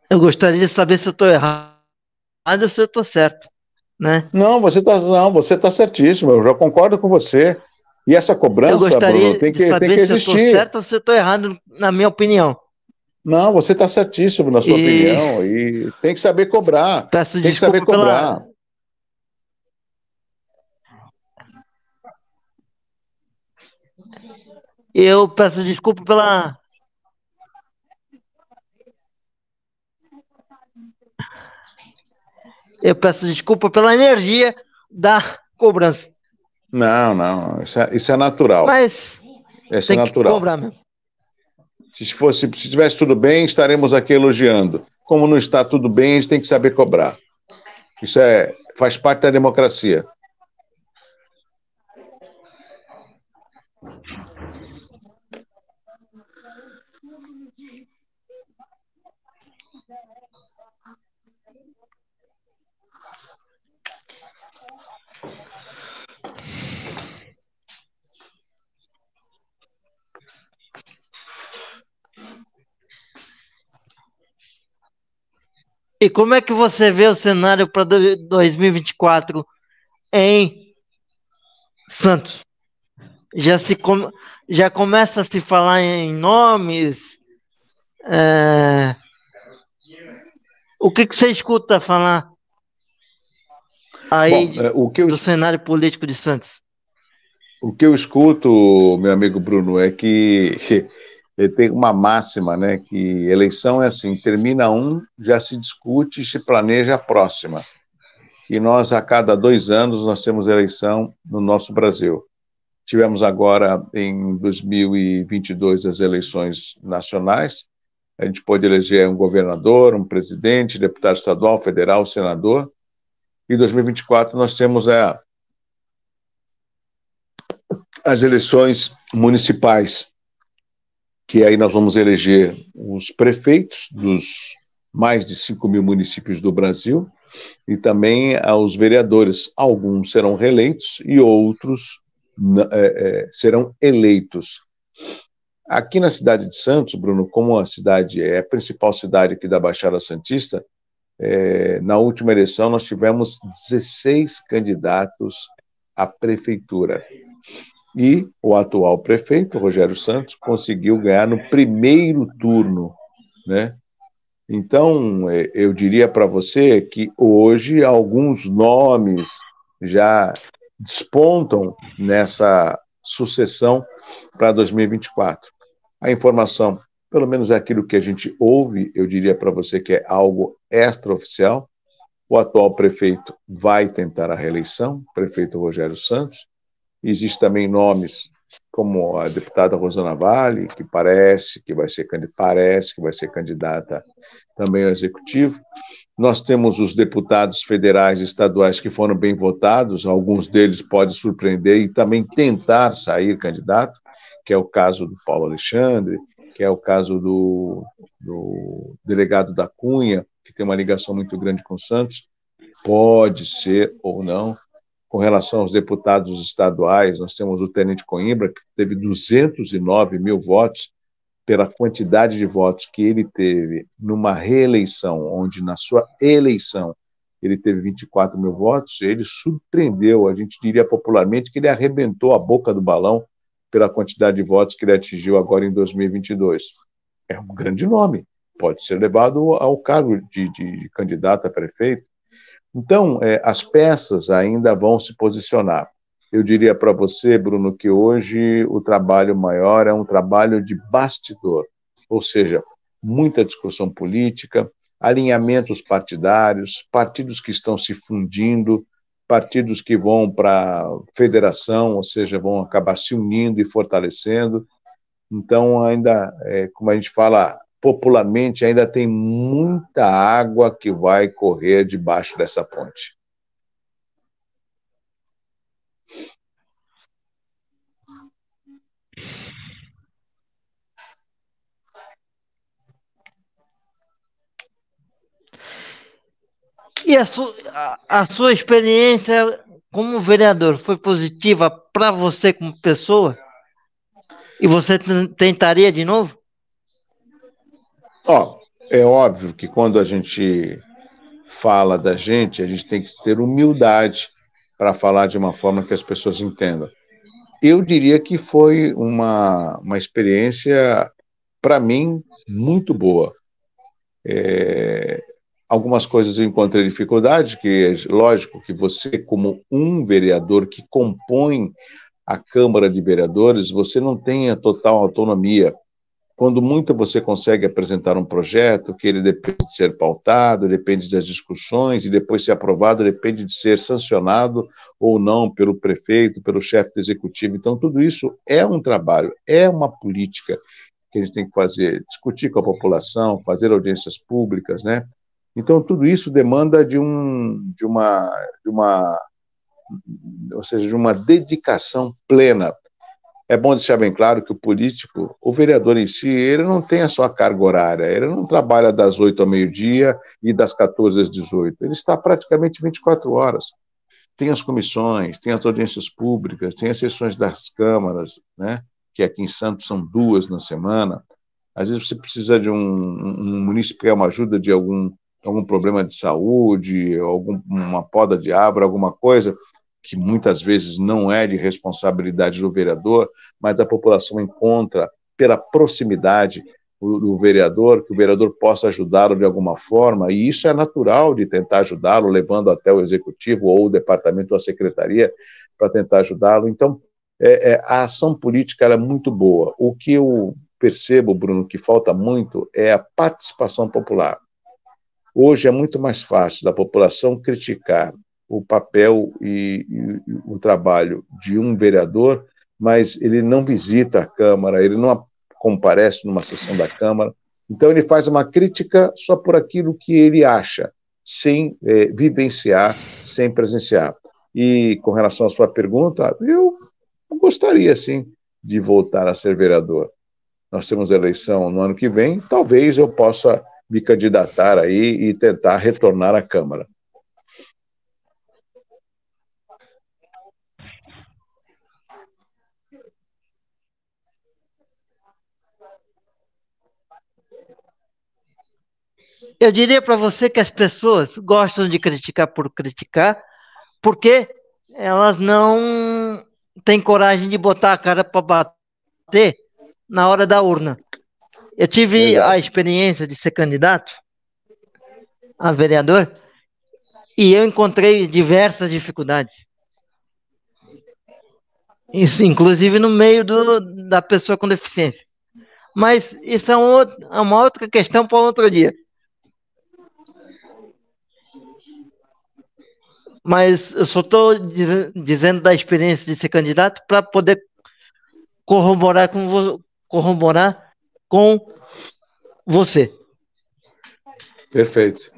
Eu 0.09 0.19
gostaria 0.19 0.67
de 0.67 0.67
saber 0.71 0.99
se 0.99 1.07
eu 1.07 1.11
estou 1.11 1.27
errado 1.27 1.76
se 2.69 2.81
eu 2.81 2.85
estou 2.85 3.03
certo, 3.03 3.49
né? 3.99 4.27
Não, 4.31 4.61
você 4.61 4.79
está 4.79 4.99
não, 4.99 5.31
você 5.33 5.57
tá 5.57 5.69
certíssimo. 5.71 6.31
Eu 6.31 6.43
já 6.43 6.53
concordo 6.53 6.97
com 6.97 7.09
você. 7.09 7.57
E 8.07 8.15
essa 8.15 8.33
cobrança, 8.33 8.97
Bruno, 8.97 9.37
tem 9.37 9.51
que, 9.51 9.79
tem 9.79 9.89
que 9.89 9.99
existir. 9.99 10.31
Se 10.31 10.47
eu 10.47 10.51
certo 10.51 10.75
ou 10.75 10.81
se 10.81 10.95
eu 10.95 10.99
estou 10.99 11.13
errado, 11.13 11.59
na 11.67 11.91
minha 11.91 12.07
opinião. 12.07 12.57
Não, 13.23 13.51
você 13.51 13.73
está 13.73 13.89
certíssimo 13.89 14.49
na 14.49 14.61
sua 14.61 14.77
e... 14.77 14.81
opinião 14.81 15.45
e 15.45 15.91
tem 16.01 16.13
que 16.13 16.19
saber 16.19 16.45
cobrar. 16.45 17.09
Peço 17.09 17.41
tem 17.41 17.51
que 17.51 17.59
saber 17.59 17.83
cobrar. 17.83 18.39
Pela... 18.39 18.47
Eu 24.93 25.27
peço 25.27 25.61
desculpa 25.63 26.03
pela. 26.05 26.57
Eu 32.81 32.95
peço 32.95 33.25
desculpa 33.25 33.69
pela 33.69 33.93
energia 33.93 34.55
da 34.89 35.39
cobrança. 35.57 36.07
Não, 36.71 37.15
não, 37.15 37.61
isso 37.61 37.79
é, 37.79 37.95
isso 37.95 38.11
é 38.11 38.17
natural. 38.17 38.65
Mas 38.65 39.19
isso 39.71 39.93
é 39.93 39.95
natural. 39.95 40.33
cobrar 40.33 40.57
mesmo. 40.57 40.75
Se 41.93 42.13
fosse, 42.13 42.41
se 42.41 42.65
estivesse 42.65 42.97
tudo 42.97 43.15
bem, 43.15 43.45
estaremos 43.45 43.93
aqui 43.93 44.13
elogiando. 44.13 44.85
Como 45.03 45.25
não 45.25 45.37
está 45.37 45.63
tudo 45.63 45.89
bem, 45.89 46.11
a 46.11 46.15
gente 46.15 46.27
tem 46.27 46.39
que 46.39 46.45
saber 46.45 46.75
cobrar. 46.75 47.17
Isso 48.01 48.19
é, 48.19 48.53
faz 48.75 48.97
parte 48.97 49.21
da 49.21 49.31
democracia. 49.31 50.05
E 75.99 76.09
como 76.09 76.33
é 76.35 76.41
que 76.41 76.53
você 76.53 76.91
vê 76.91 77.07
o 77.07 77.15
cenário 77.15 77.67
para 77.67 77.83
2024 77.83 79.45
em 80.13 80.73
Santos? 81.89 82.41
Já, 83.35 83.57
se 83.57 83.75
com, 83.75 84.11
já 84.47 84.69
começa 84.69 85.21
a 85.21 85.23
se 85.23 85.41
falar 85.41 85.81
em 85.81 86.13
nomes? 86.13 86.99
É, 88.05 88.95
o 90.79 90.91
que, 90.91 91.07
que 91.07 91.15
você 91.15 91.29
escuta 91.29 91.79
falar 91.79 92.29
aí 94.11 94.47
Bom, 94.47 94.63
é, 94.63 94.71
o 94.73 94.89
que 94.89 95.01
eu, 95.01 95.07
do 95.07 95.17
cenário 95.17 95.59
político 95.59 96.05
de 96.05 96.13
Santos? 96.13 96.49
O 97.61 97.73
que 97.73 97.85
eu 97.85 97.93
escuto, 97.95 98.97
meu 98.99 99.11
amigo 99.11 99.39
Bruno, 99.39 99.79
é 99.79 99.91
que 99.91 100.55
ele 101.37 101.49
tem 101.49 101.69
uma 101.69 101.93
máxima, 101.93 102.57
né, 102.57 102.79
que 102.79 103.27
eleição 103.27 103.81
é 103.81 103.87
assim, 103.87 104.19
termina 104.19 104.71
um, 104.71 105.01
já 105.19 105.39
se 105.39 105.55
discute, 105.55 106.25
se 106.25 106.39
planeja 106.39 106.95
a 106.95 106.97
próxima. 106.97 107.63
E 108.49 108.59
nós, 108.59 108.91
a 108.91 109.01
cada 109.01 109.35
dois 109.35 109.69
anos, 109.69 110.05
nós 110.05 110.21
temos 110.23 110.47
eleição 110.47 111.13
no 111.23 111.39
nosso 111.39 111.71
Brasil. 111.73 112.23
Tivemos 112.85 113.21
agora, 113.21 113.85
em 113.93 114.37
2022, 114.37 115.85
as 115.85 115.99
eleições 115.99 116.79
nacionais. 116.81 117.65
A 118.17 118.25
gente 118.25 118.41
pôde 118.41 118.65
eleger 118.65 119.07
um 119.07 119.15
governador, 119.15 119.93
um 119.93 120.05
presidente, 120.05 120.79
deputado 120.79 121.17
estadual, 121.17 121.61
federal, 121.61 122.05
senador. 122.05 122.71
E 123.49 123.53
em 123.53 123.57
2024 123.57 124.37
nós 124.37 124.53
temos 124.53 124.87
é, 124.87 125.19
as 128.03 128.23
eleições 128.23 128.95
municipais 129.13 130.07
que 131.27 131.43
aí 131.43 131.57
nós 131.57 131.73
vamos 131.73 131.97
eleger 131.97 132.55
os 132.73 133.11
prefeitos 133.11 133.89
dos 133.91 134.55
mais 134.93 135.25
de 135.25 135.35
5 135.35 135.67
mil 135.67 135.83
municípios 135.83 136.39
do 136.39 136.51
Brasil 136.51 137.07
e 137.67 137.75
também 137.75 138.37
aos 138.41 138.75
vereadores. 138.75 139.51
Alguns 139.55 140.11
serão 140.11 140.35
reeleitos 140.35 141.01
e 141.05 141.19
outros 141.19 141.99
é, 142.71 143.25
é, 143.25 143.29
serão 143.31 143.75
eleitos. 143.81 144.61
Aqui 145.67 145.99
na 145.99 146.09
cidade 146.09 146.47
de 146.47 146.55
Santos, 146.55 146.95
Bruno, 146.95 147.27
como 147.27 147.59
a 147.59 147.65
cidade 147.65 148.21
é 148.23 148.37
a 148.37 148.43
principal 148.43 148.93
cidade 148.93 149.33
aqui 149.33 149.47
da 149.47 149.59
Baixada 149.59 149.99
Santista, 149.99 150.65
é, 151.19 151.81
na 151.81 151.97
última 151.97 152.31
eleição 152.31 152.69
nós 152.69 152.83
tivemos 152.83 153.37
16 153.69 154.39
candidatos 154.47 155.47
à 155.95 156.07
prefeitura. 156.07 157.05
E 157.97 158.29
o 158.43 158.55
atual 158.55 158.99
prefeito, 158.99 159.57
Rogério 159.57 159.95
Santos, 159.95 160.35
conseguiu 160.35 160.99
ganhar 160.99 161.27
no 161.27 161.49
primeiro 161.49 162.27
turno, 162.39 162.93
né? 163.47 163.75
Então, 164.47 165.27
é, 165.27 165.49
eu 165.55 165.73
diria 165.73 166.07
para 166.07 166.27
você 166.27 166.79
que 166.79 167.11
hoje 167.17 167.83
alguns 167.83 168.47
nomes 168.47 169.39
já 169.81 170.31
despontam 170.79 171.75
nessa 171.97 172.79
sucessão 173.03 173.83
para 174.37 174.51
2024. 174.51 175.51
A 175.99 176.11
informação, 176.11 176.77
pelo 177.09 177.25
menos 177.25 177.49
é 177.49 177.55
aquilo 177.55 177.87
que 177.87 177.95
a 177.95 177.99
gente 177.99 178.35
ouve, 178.39 178.91
eu 178.93 179.07
diria 179.07 179.33
para 179.33 179.49
você 179.49 179.79
que 179.79 179.93
é 179.93 180.03
algo 180.07 180.55
extraoficial. 180.69 181.67
O 182.29 182.37
atual 182.37 182.75
prefeito 182.75 183.33
vai 183.47 183.89
tentar 183.89 184.29
a 184.29 184.35
reeleição, 184.35 185.03
prefeito 185.15 185.59
Rogério 185.59 185.95
Santos, 185.95 186.45
Existem 187.09 187.39
também 187.39 187.69
nomes 187.69 188.29
como 188.69 189.17
a 189.17 189.29
deputada 189.29 189.77
Rosana 189.77 190.13
Vale, 190.13 190.67
que 190.67 190.83
parece 190.83 191.63
que 191.63 191.73
vai 191.73 191.87
ser 191.87 192.05
parece 192.35 192.93
que 192.93 193.01
vai 193.01 193.13
ser 193.13 193.31
candidata 193.31 194.03
também 194.57 194.83
ao 194.83 194.91
executivo. 194.91 195.57
Nós 196.17 196.41
temos 196.41 196.79
os 196.79 196.93
deputados 196.93 197.63
federais 197.63 198.19
e 198.19 198.25
estaduais 198.25 198.81
que 198.81 198.89
foram 198.89 199.15
bem 199.15 199.33
votados, 199.33 200.05
alguns 200.05 200.47
deles 200.47 200.81
podem 200.81 201.15
surpreender 201.15 201.77
e 201.77 201.87
também 201.87 202.25
tentar 202.27 202.91
sair 202.91 203.37
candidato, 203.37 204.01
que 204.45 204.51
é 204.51 204.57
o 204.57 204.65
caso 204.65 205.05
do 205.07 205.13
Paulo 205.25 205.45
Alexandre, 205.45 206.19
que 206.55 206.61
é 206.63 206.69
o 206.69 206.75
caso 206.75 207.19
do, 207.19 207.85
do 208.19 208.95
delegado 209.05 209.53
da 209.53 209.65
Cunha, 209.65 210.25
que 210.43 210.53
tem 210.53 210.65
uma 210.65 210.75
ligação 210.75 211.15
muito 211.15 211.37
grande 211.39 211.63
com 211.63 211.75
o 211.75 211.79
Santos, 211.79 212.29
pode 212.83 213.45
ser 213.45 213.95
ou 214.03 214.21
não 214.21 214.53
com 215.07 215.17
relação 215.17 215.61
aos 215.61 215.71
deputados 215.71 216.41
estaduais, 216.41 217.19
nós 217.19 217.33
temos 217.33 217.61
o 217.61 217.67
Tenente 217.67 218.05
Coimbra, 218.05 218.49
que 218.49 218.61
teve 218.75 218.95
209 218.95 220.19
mil 220.19 220.39
votos, 220.39 220.91
pela 221.45 221.65
quantidade 221.65 222.37
de 222.37 222.45
votos 222.45 222.89
que 222.91 223.01
ele 223.03 223.23
teve 223.23 223.87
numa 223.97 224.33
reeleição, 224.33 225.25
onde 225.33 225.63
na 225.63 225.77
sua 225.77 226.05
eleição 226.21 226.93
ele 227.41 227.57
teve 227.57 227.79
24 227.79 228.37
mil 228.37 228.51
votos, 228.51 228.99
ele 229.01 229.23
surpreendeu, 229.23 230.27
a 230.27 230.35
gente 230.35 230.57
diria 230.61 230.83
popularmente, 230.85 231.49
que 231.49 231.59
ele 231.59 231.69
arrebentou 231.69 232.33
a 232.33 232.39
boca 232.39 232.73
do 232.73 232.81
balão 232.81 233.23
pela 233.71 233.89
quantidade 233.89 234.35
de 234.35 234.43
votos 234.43 234.75
que 234.75 234.83
ele 234.83 234.91
atingiu 234.91 235.37
agora 235.37 235.65
em 235.65 235.71
2022. 235.71 236.63
É 237.29 237.39
um 237.39 237.47
grande 237.47 237.87
nome, 237.87 238.25
pode 238.59 238.83
ser 238.83 238.99
levado 238.99 239.53
ao 239.53 239.77
cargo 239.77 240.19
de, 240.29 240.51
de 240.51 240.89
candidato 240.89 241.45
a 241.45 241.49
prefeito, 241.49 242.03
então, 242.77 243.19
é, 243.23 243.41
as 243.43 243.63
peças 243.63 244.29
ainda 244.29 244.75
vão 244.75 244.99
se 244.99 245.15
posicionar. 245.17 245.89
Eu 246.31 246.43
diria 246.43 246.75
para 246.75 246.91
você, 246.91 247.35
Bruno, 247.35 247.75
que 247.75 247.89
hoje 247.89 248.63
o 248.69 248.79
trabalho 248.79 249.35
maior 249.35 249.87
é 249.87 249.93
um 249.93 250.05
trabalho 250.05 250.63
de 250.63 250.75
bastidor, 250.91 251.65
ou 252.07 252.21
seja, 252.21 252.63
muita 253.03 253.43
discussão 253.43 253.89
política, 253.89 254.69
alinhamentos 254.99 255.81
partidários, 255.81 256.87
partidos 256.91 257.41
que 257.41 257.49
estão 257.49 257.79
se 257.79 257.95
fundindo, 257.95 258.85
partidos 259.27 259.81
que 259.81 259.97
vão 259.97 260.29
para 260.29 260.87
federação, 261.15 261.95
ou 261.95 262.03
seja, 262.03 262.37
vão 262.37 262.59
acabar 262.59 262.95
se 262.95 263.15
unindo 263.15 263.59
e 263.59 263.65
fortalecendo. 263.65 264.67
Então, 265.31 265.83
ainda, 265.83 266.31
é, 266.43 266.67
como 266.75 266.91
a 266.91 266.95
gente 266.95 267.09
fala, 267.09 267.57
popularmente 267.87 268.65
ainda 268.65 268.85
tem 268.85 269.07
muita 269.07 270.05
água 270.05 270.75
que 270.75 270.91
vai 270.91 271.29
correr 271.29 271.85
debaixo 271.85 272.37
dessa 272.37 272.61
ponte. 272.65 273.15
E 287.05 287.15
a, 287.15 287.25
su 287.25 287.55
a, 287.69 288.21
a 288.21 288.25
sua 288.25 288.51
experiência 288.51 289.63
como 289.93 290.19
vereador 290.19 290.77
foi 290.77 290.97
positiva 290.97 291.69
para 291.69 292.11
você 292.11 292.51
como 292.51 292.77
pessoa? 292.81 293.37
E 294.59 294.67
você 294.67 294.99
tentaria 295.37 295.89
de 295.89 296.03
novo? 296.03 296.36
Ó, 298.27 298.59
é 298.91 299.05
óbvio 299.05 299.53
que 299.53 299.69
quando 299.69 299.97
a 299.97 300.03
gente 300.03 300.77
fala 301.47 301.97
da 301.97 302.17
gente, 302.17 302.61
a 302.61 302.67
gente 302.67 302.85
tem 302.85 303.01
que 303.01 303.09
ter 303.23 303.39
humildade 303.39 304.27
para 304.77 304.93
falar 304.93 305.27
de 305.27 305.37
uma 305.37 305.53
forma 305.53 305.81
que 305.81 305.93
as 305.93 306.03
pessoas 306.03 306.41
entendam. 306.41 306.89
Eu 307.63 307.81
diria 307.81 308.19
que 308.19 308.37
foi 308.37 308.93
uma, 308.93 309.79
uma 309.79 309.97
experiência, 309.97 311.09
para 311.61 311.79
mim, 311.79 312.21
muito 312.49 312.93
boa. 312.93 313.31
É, 314.25 315.23
algumas 315.69 316.05
coisas 316.05 316.37
eu 316.37 316.43
encontrei 316.43 316.83
dificuldade, 316.83 317.57
que 317.61 317.95
é 317.95 318.13
lógico 318.13 318.61
que 318.61 318.73
você, 318.73 319.17
como 319.17 319.63
um 319.71 320.05
vereador 320.05 320.67
que 320.67 320.83
compõe 320.89 321.71
a 322.25 322.37
Câmara 322.37 322.89
de 322.89 322.99
Vereadores, 322.99 323.71
você 323.71 324.01
não 324.01 324.17
tem 324.17 324.49
a 324.49 324.57
total 324.57 324.97
autonomia 324.97 325.73
quando 326.37 326.61
muito 326.61 326.93
você 326.93 327.19
consegue 327.19 327.65
apresentar 327.65 328.15
um 328.15 328.23
projeto, 328.23 328.93
que 328.93 329.07
ele 329.07 329.23
depende 329.23 329.65
de 329.65 329.75
ser 329.75 329.97
pautado, 329.97 330.67
depende 330.67 331.09
das 331.09 331.25
discussões, 331.25 332.05
e 332.05 332.11
depois 332.11 332.45
ser 332.45 332.51
aprovado, 332.51 333.03
depende 333.03 333.43
de 333.43 333.55
ser 333.55 333.79
sancionado 333.79 334.69
ou 334.99 335.17
não 335.17 335.51
pelo 335.51 335.73
prefeito, 335.73 336.39
pelo 336.39 336.61
chefe 336.61 336.93
do 336.93 336.99
executivo. 336.99 337.55
Então, 337.55 337.75
tudo 337.75 337.99
isso 337.99 338.37
é 338.47 338.63
um 338.63 338.79
trabalho, 338.79 339.33
é 339.47 339.67
uma 339.67 339.89
política 339.89 340.55
que 341.11 341.17
a 341.17 341.25
gente 341.25 341.33
tem 341.33 341.47
que 341.47 341.55
fazer, 341.55 342.05
discutir 342.07 342.51
com 342.51 342.59
a 342.59 342.63
população, 342.63 343.41
fazer 343.43 343.71
audiências 343.71 344.19
públicas, 344.19 344.83
né? 344.83 345.07
Então, 345.55 345.81
tudo 345.81 346.05
isso 346.05 346.29
demanda 346.29 346.85
de, 346.85 346.99
um, 346.99 347.73
de, 347.75 347.83
uma, 347.83 348.29
de 348.63 348.69
uma, 348.69 349.19
ou 350.53 350.61
seja, 350.61 350.87
de 350.87 350.93
uma 350.93 351.13
dedicação 351.13 352.15
plena 352.27 352.71
é 353.49 353.55
bom 353.55 353.75
deixar 353.75 353.97
bem 353.97 354.13
claro 354.13 354.43
que 354.43 354.51
o 354.51 354.55
político, 354.55 355.37
o 355.41 355.53
vereador 355.53 355.95
em 355.97 356.05
si, 356.05 356.27
ele 356.27 356.63
não 356.63 356.81
tem 356.81 357.01
a 357.01 357.09
sua 357.09 357.29
carga 357.29 357.63
horária, 357.63 358.05
ele 358.05 358.27
não 358.27 358.45
trabalha 358.45 358.91
das 358.91 359.19
8 359.19 359.41
ao 359.41 359.47
meio-dia 359.47 360.19
e 360.43 360.53
das 360.53 360.73
14 360.73 361.21
às 361.21 361.29
18, 361.29 361.77
ele 361.81 361.93
está 361.93 362.17
praticamente 362.17 362.81
24 362.81 363.31
horas. 363.31 363.67
Tem 364.35 364.49
as 364.49 364.61
comissões, 364.61 365.39
tem 365.39 365.53
as 365.53 365.65
audiências 365.65 366.09
públicas, 366.09 366.75
tem 366.75 366.89
as 366.89 366.97
sessões 366.97 367.37
das 367.37 367.69
câmaras, 367.69 368.39
né, 368.57 368.81
que 369.13 369.23
aqui 369.23 369.41
em 369.41 369.47
Santos 369.47 369.87
são 369.87 370.05
duas 370.05 370.49
na 370.49 370.59
semana. 370.59 371.23
Às 371.73 371.89
vezes 371.89 372.05
você 372.07 372.15
precisa 372.15 372.59
de 372.59 372.69
um, 372.69 372.75
um 372.75 373.63
município 373.63 373.99
que 373.99 374.07
quer 374.07 374.13
uma 374.13 374.27
ajuda 374.27 374.59
de 374.59 374.71
algum, 374.71 375.09
algum 375.45 375.63
problema 375.63 376.03
de 376.03 376.13
saúde, 376.13 377.17
alguma 377.17 378.03
poda 378.03 378.37
de 378.37 378.51
árvore, 378.51 378.83
alguma 378.83 379.13
coisa, 379.13 379.55
que 380.07 380.15
muitas 380.15 380.61
vezes 380.61 380.97
não 380.97 381.29
é 381.29 381.45
de 381.45 381.57
responsabilidade 381.57 382.61
do 382.61 382.71
vereador, 382.71 383.29
mas 383.59 383.77
a 383.77 383.85
população 383.85 384.39
encontra 384.39 385.11
pela 385.35 385.57
proximidade 385.57 386.63
do 386.99 387.35
vereador, 387.35 388.05
que 388.05 388.13
o 388.13 388.15
vereador 388.15 388.55
possa 388.57 388.87
ajudá-lo 388.87 389.35
de 389.35 389.43
alguma 389.43 389.77
forma, 389.77 390.31
e 390.31 390.47
isso 390.47 390.65
é 390.65 390.73
natural 390.73 391.35
de 391.35 391.45
tentar 391.45 391.79
ajudá-lo, 391.79 392.29
levando 392.29 392.69
até 392.69 392.91
o 392.91 393.01
executivo 393.01 393.67
ou 393.67 393.87
o 393.87 393.89
departamento 393.89 394.53
ou 394.53 394.55
a 394.55 394.61
secretaria 394.61 395.31
para 395.77 395.89
tentar 395.89 396.19
ajudá-lo. 396.19 396.69
Então, 396.69 397.01
é, 397.39 397.73
é, 397.73 397.81
a 397.83 398.03
ação 398.03 398.33
política 398.33 398.85
é 398.85 398.97
muito 398.97 399.29
boa. 399.29 399.75
O 399.77 399.93
que 399.93 400.13
eu 400.13 400.55
percebo, 400.79 401.35
Bruno, 401.35 401.67
que 401.67 401.77
falta 401.77 402.13
muito 402.13 402.67
é 402.73 402.93
a 402.93 403.05
participação 403.15 403.89
popular. 403.89 404.39
Hoje 405.35 405.67
é 405.67 405.71
muito 405.71 405.99
mais 405.99 406.21
fácil 406.21 406.63
da 406.63 406.71
população 406.71 407.39
criticar 407.39 408.13
o 408.47 408.61
papel 408.61 409.33
e, 409.41 409.85
e, 409.89 410.33
o 410.45 410.57
trabalho 410.57 411.25
de 411.41 411.57
um 411.59 411.75
vereador, 411.75 412.45
mas 412.79 413.19
ele 413.21 413.41
não 413.41 413.65
visita 413.65 414.19
a 414.19 414.25
Câmara, 414.25 414.83
ele 414.83 414.95
não 414.95 415.25
comparece 415.59 416.25
numa 416.25 416.43
sessão 416.43 416.77
da 416.77 416.87
Câmara. 416.87 417.33
Então, 417.69 417.91
ele 417.91 418.03
faz 418.03 418.27
uma 418.27 418.45
crítica 418.45 419.11
só 419.15 419.35
por 419.35 419.55
aquilo 419.55 419.97
que 419.99 420.13
ele 420.13 420.45
acha, 420.45 420.91
sem 421.23 421.77
é, 421.83 422.05
vivenciar, 422.07 422.97
sem 423.21 423.51
presenciar. 423.51 424.15
E 424.55 424.97
com 425.03 425.11
relação 425.11 425.45
à 425.45 425.49
sua 425.49 425.67
pergunta, 425.67 426.35
eu 426.39 426.71
gostaria, 427.39 427.95
sim, 427.95 428.25
de 428.63 428.79
voltar 428.79 429.27
a 429.27 429.33
ser 429.33 429.55
vereador. 429.55 430.09
Nós 430.71 430.87
temos 430.87 431.11
eleição 431.11 431.69
no 431.69 431.81
ano 431.81 431.95
que 431.95 432.09
vem, 432.09 432.39
talvez 432.39 432.97
eu 432.97 433.07
possa 433.07 433.63
me 433.89 434.01
candidatar 434.01 434.77
aí 434.77 435.29
e 435.29 435.33
tentar 435.33 435.77
retornar 435.77 436.35
à 436.35 436.41
Câmara. 436.41 436.87
Eu 449.59 449.71
diria 449.71 450.01
para 450.01 450.15
você 450.15 450.49
que 450.49 450.59
as 450.59 450.69
pessoas 450.69 451.35
gostam 451.37 451.89
de 451.89 451.97
criticar 451.97 452.47
por 452.47 452.69
criticar, 452.69 453.41
porque 454.01 454.47
elas 454.93 455.37
não 455.37 456.45
têm 456.85 457.01
coragem 457.01 457.49
de 457.49 457.57
botar 457.57 457.93
a 457.93 457.97
cara 457.97 458.23
para 458.23 458.41
bater 458.41 459.55
na 460.07 460.29
hora 460.29 460.45
da 460.45 460.61
urna. 460.61 460.97
Eu 461.75 461.87
tive 461.87 462.39
a 462.39 462.57
experiência 462.57 463.25
de 463.25 463.35
ser 463.35 463.51
candidato 463.51 464.11
a 465.57 465.71
vereador 465.71 466.31
e 467.35 467.51
eu 467.53 467.65
encontrei 467.65 468.27
diversas 468.27 468.91
dificuldades. 468.91 469.65
Isso, 472.13 472.43
inclusive 472.43 472.99
no 472.99 473.09
meio 473.09 473.43
do, 473.43 473.79
da 474.07 474.21
pessoa 474.21 474.57
com 474.57 474.67
deficiência. 474.67 475.25
Mas 475.95 476.35
isso 476.43 476.71
é, 476.71 476.77
um, 476.77 477.01
é 477.01 477.41
uma 477.41 477.63
outra 477.63 477.89
questão 477.89 478.25
para 478.27 478.37
outro 478.37 478.69
dia. 478.69 478.93
Mas 483.47 483.93
eu 483.93 484.05
só 484.05 484.19
estou 484.19 484.59
diz, 484.59 484.89
dizendo 485.15 485.61
da 485.61 485.73
experiência 485.73 486.25
de 486.25 486.37
ser 486.37 486.49
candidato 486.49 487.01
para 487.07 487.23
poder 487.23 487.63
corroborar 488.65 489.29
com, 489.29 489.79
corroborar 490.05 490.91
com 491.29 491.57
você. 492.65 493.09
Perfeito. 494.69 495.31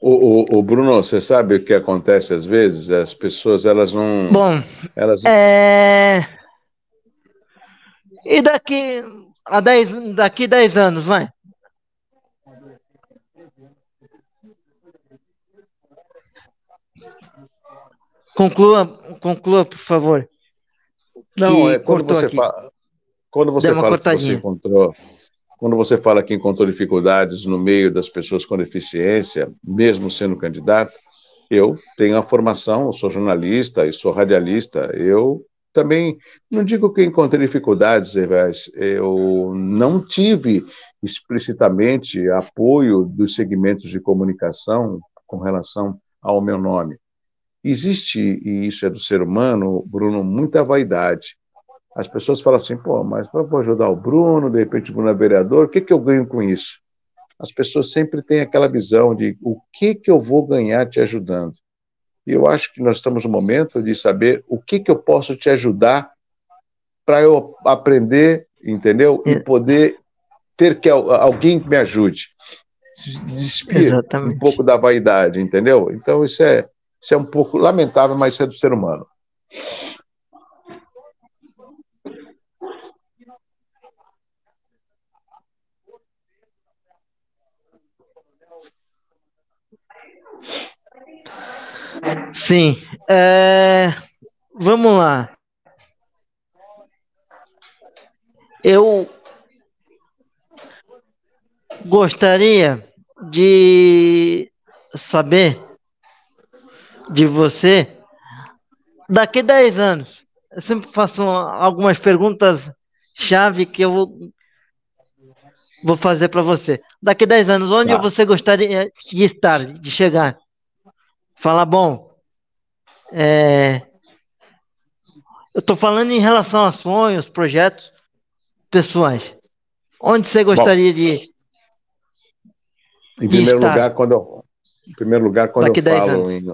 O, 0.00 0.54
o, 0.54 0.58
o, 0.58 0.62
Bruno, 0.62 1.02
você 1.02 1.20
sabe 1.20 1.56
o 1.56 1.64
que 1.64 1.74
acontece 1.74 2.32
às 2.32 2.44
vezes? 2.46 2.88
As 2.88 3.12
pessoas, 3.12 3.66
elas 3.66 3.92
não. 3.92 4.32
Bom, 4.32 4.62
elas... 4.96 5.22
é. 5.26 6.26
E 8.24 8.40
daqui 8.40 9.04
a 9.44 9.60
10 9.60 10.14
daqui 10.14 10.46
10 10.46 10.76
anos, 10.76 11.04
vai? 11.04 11.28
Conclua, 18.34 18.86
conclua, 19.20 19.66
por 19.66 19.78
favor. 19.78 20.28
Não, 21.36 21.70
é 21.70 21.78
quando 21.78 22.06
você 22.06 22.30
fala. 22.30 22.72
Quando 23.30 23.52
você 23.52 23.74
fala 23.74 23.98
que 23.98 24.12
você 24.12 24.32
encontrou 24.32 24.94
quando 25.60 25.76
você 25.76 25.98
fala 25.98 26.22
que 26.22 26.32
encontrou 26.32 26.66
dificuldades 26.66 27.44
no 27.44 27.58
meio 27.58 27.92
das 27.92 28.08
pessoas 28.08 28.46
com 28.46 28.56
deficiência, 28.56 29.52
mesmo 29.62 30.10
sendo 30.10 30.34
candidato, 30.34 30.98
eu 31.50 31.76
tenho 31.98 32.16
a 32.16 32.22
formação, 32.22 32.86
eu 32.86 32.94
sou 32.94 33.10
jornalista 33.10 33.86
e 33.86 33.92
sou 33.92 34.10
radialista. 34.10 34.90
Eu 34.96 35.44
também 35.70 36.16
não 36.50 36.64
digo 36.64 36.90
que 36.94 37.04
encontrei 37.04 37.44
dificuldades, 37.46 38.14
eu 38.74 39.52
não 39.54 40.02
tive 40.02 40.64
explicitamente 41.02 42.26
apoio 42.30 43.04
dos 43.04 43.34
segmentos 43.34 43.90
de 43.90 44.00
comunicação 44.00 44.98
com 45.26 45.40
relação 45.40 45.98
ao 46.22 46.40
meu 46.40 46.56
nome. 46.56 46.96
Existe, 47.62 48.18
e 48.18 48.66
isso 48.66 48.86
é 48.86 48.90
do 48.90 48.98
ser 48.98 49.20
humano, 49.20 49.84
Bruno, 49.86 50.24
muita 50.24 50.64
vaidade. 50.64 51.36
As 51.94 52.06
pessoas 52.06 52.40
falam 52.40 52.56
assim, 52.56 52.76
pô, 52.76 53.02
mas 53.02 53.28
para 53.28 53.42
ajudar 53.58 53.88
o 53.88 53.96
Bruno, 53.96 54.50
de 54.50 54.58
repente 54.58 54.90
o 54.90 54.94
Bruno 54.94 55.10
é 55.10 55.14
vereador, 55.14 55.66
o 55.66 55.68
que, 55.68 55.80
que 55.80 55.92
eu 55.92 55.98
ganho 55.98 56.26
com 56.26 56.42
isso? 56.42 56.78
As 57.38 57.50
pessoas 57.50 57.90
sempre 57.90 58.22
têm 58.22 58.40
aquela 58.40 58.68
visão 58.68 59.14
de 59.14 59.36
o 59.42 59.60
que, 59.72 59.94
que 59.94 60.10
eu 60.10 60.20
vou 60.20 60.46
ganhar 60.46 60.86
te 60.86 61.00
ajudando. 61.00 61.54
E 62.26 62.32
eu 62.32 62.46
acho 62.46 62.72
que 62.72 62.82
nós 62.82 62.96
estamos 62.98 63.24
no 63.24 63.30
momento 63.30 63.82
de 63.82 63.94
saber 63.94 64.44
o 64.46 64.60
que, 64.60 64.78
que 64.78 64.90
eu 64.90 64.96
posso 64.96 65.34
te 65.34 65.48
ajudar 65.48 66.12
para 67.04 67.22
eu 67.22 67.56
aprender, 67.64 68.46
entendeu? 68.62 69.22
E 69.26 69.40
poder 69.40 69.98
ter 70.56 70.78
que 70.78 70.88
alguém 70.90 71.58
me 71.58 71.76
ajude. 71.76 72.28
Despir 73.34 73.94
um 74.14 74.38
pouco 74.38 74.62
da 74.62 74.76
vaidade, 74.76 75.40
entendeu? 75.40 75.90
Então 75.90 76.24
isso 76.24 76.42
é, 76.42 76.68
isso 77.00 77.14
é 77.14 77.16
um 77.16 77.24
pouco 77.24 77.56
lamentável, 77.56 78.16
mas 78.16 78.34
isso 78.34 78.42
é 78.42 78.46
do 78.46 78.52
ser 78.52 78.72
humano. 78.72 79.06
Sim. 92.32 92.76
É... 93.08 93.94
Vamos 94.54 94.98
lá. 94.98 95.36
Eu 98.62 99.08
gostaria 101.86 102.86
de 103.30 104.50
saber 104.96 105.58
de 107.10 107.26
você 107.26 107.96
daqui 109.08 109.40
a 109.40 109.42
10 109.42 109.78
anos. 109.78 110.24
Eu 110.52 110.60
sempre 110.60 110.92
faço 110.92 111.22
algumas 111.22 111.98
perguntas 111.98 112.70
chave 113.14 113.66
que 113.66 113.82
eu 113.82 114.32
vou, 115.82 115.96
fazer 115.96 116.28
para 116.28 116.42
você. 116.42 116.80
Daqui 117.02 117.24
a 117.24 117.26
10 117.26 117.50
anos, 117.50 117.70
onde 117.70 117.94
tá. 117.94 118.00
você 118.00 118.24
gostaria 118.24 118.90
de 119.10 119.24
estar, 119.24 119.64
de 119.64 119.90
chegar? 119.90 120.38
Fala, 121.34 121.64
bom, 121.64 122.10
é, 123.12 123.82
eu 125.54 125.60
estou 125.60 125.76
falando 125.76 126.12
em 126.12 126.20
relação 126.20 126.64
a 126.64 126.72
sonhos, 126.72 127.28
projetos 127.28 127.92
pessoais. 128.70 129.36
Onde 130.00 130.26
você 130.26 130.44
gostaria 130.44 130.92
bom, 130.92 130.98
de. 130.98 131.34
Em 133.20 133.28
primeiro 133.28 133.58
estar? 133.58 133.70
lugar, 133.70 133.94
quando 133.94 134.12
eu, 134.12 134.44
em 134.88 134.92
primeiro 134.92 135.24
lugar, 135.24 135.48
quando 135.48 135.66
Daqui 135.66 135.80
eu 135.80 135.96
falo 135.96 136.30
em, 136.30 136.46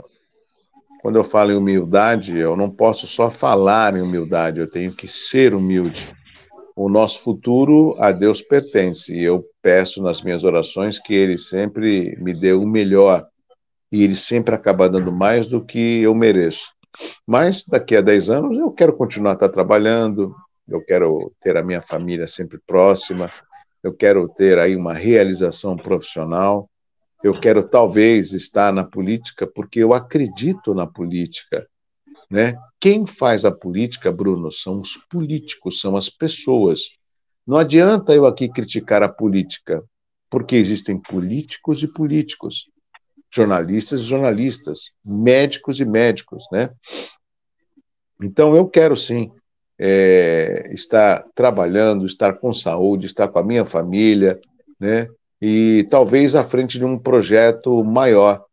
quando 1.03 1.17
eu 1.17 1.25
falo 1.25 1.53
em 1.53 1.57
humildade, 1.57 2.37
eu 2.37 2.57
não 2.57 2.71
posso 2.71 3.07
só 3.07 3.31
falar 3.31 3.95
em 3.95 4.03
humildade, 4.03 4.59
eu 4.59 4.69
tenho 4.69 4.93
que 4.93 5.07
ser 5.07 5.55
humilde. 5.55 6.16
O 6.79 6.91
nosso 6.91 7.21
futuro 7.21 7.97
a 7.99 8.13
Deus 8.13 8.43
pertence 8.43 9.11
e 9.11 9.25
eu 9.25 9.43
peço 9.63 10.03
nas 10.03 10.21
minhas 10.21 10.45
orações 10.45 10.99
que 10.99 11.15
Ele 11.15 11.39
sempre 11.39 12.15
me 12.21 12.39
dê 12.39 12.53
o 12.53 12.67
melhor 12.67 13.27
e 13.91 14.05
Ele 14.05 14.15
sempre 14.15 14.55
acaba 14.55 14.87
dando 14.87 15.11
mais 15.11 15.47
do 15.47 15.65
que 15.65 16.03
eu 16.03 16.15
mereço. 16.15 16.71
Mas 17.27 17.65
daqui 17.65 17.97
a 17.97 18.03
10 18.03 18.29
anos 18.29 18.59
eu 18.59 18.71
quero 18.71 18.95
continuar 18.95 19.31
a 19.31 19.35
estar 19.35 19.49
trabalhando, 19.49 20.35
eu 20.69 20.85
quero 20.85 21.33
ter 21.41 21.57
a 21.57 21.63
minha 21.63 21.81
família 21.81 22.29
sempre 22.29 22.59
próxima, 22.67 23.33
eu 23.83 23.95
quero 23.95 24.29
ter 24.29 24.59
aí 24.59 24.77
uma 24.77 24.93
realização 24.93 25.79
profissional, 25.79 26.69
eu 27.25 27.41
quero 27.41 27.67
talvez 27.67 28.33
estar 28.35 28.71
na 28.71 28.85
política 28.85 29.47
porque 29.47 29.81
eu 29.81 29.95
acredito 29.95 30.75
na 30.75 30.87
política, 30.87 31.67
né? 32.31 32.55
Quem 32.81 33.07
faz 33.07 33.45
a 33.45 33.53
política, 33.53 34.13
Bruno, 34.13 34.53
são 34.53 34.81
os 34.81 34.97
políticos, 35.11 35.81
são 35.81 35.97
as 35.97 36.09
pessoas. 36.09 36.81
Não 37.47 37.57
adianta 37.57 38.13
eu 38.15 38.27
aqui 38.27 38.49
criticar 38.49 39.03
a 39.03 39.09
política, 39.09 39.83
porque 40.29 40.57
existem 40.57 41.01
políticos 41.01 41.83
e 41.83 41.93
políticos 41.93 42.69
jornalistas 43.31 44.01
e 44.01 44.05
jornalistas, 44.05 44.93
médicos 45.05 45.79
e 45.81 45.85
médicos, 45.85 46.45
né? 46.51 46.71
Então 48.23 48.57
eu 48.57 48.67
quero 48.67 48.97
sim 48.97 49.31
é, 49.79 50.71
estar 50.73 51.25
trabalhando, 51.35 52.07
estar 52.07 52.35
com 52.35 52.53
saúde, 52.53 53.07
estar 53.07 53.29
com 53.29 53.39
a 53.39 53.45
minha 53.45 53.65
família, 53.65 54.41
né? 54.81 55.09
E 55.41 55.87
talvez 55.91 56.35
à 56.35 56.43
frente 56.43 56.79
de 56.79 56.85
um 56.85 56.99
projeto 56.99 57.85
maior 57.85 58.46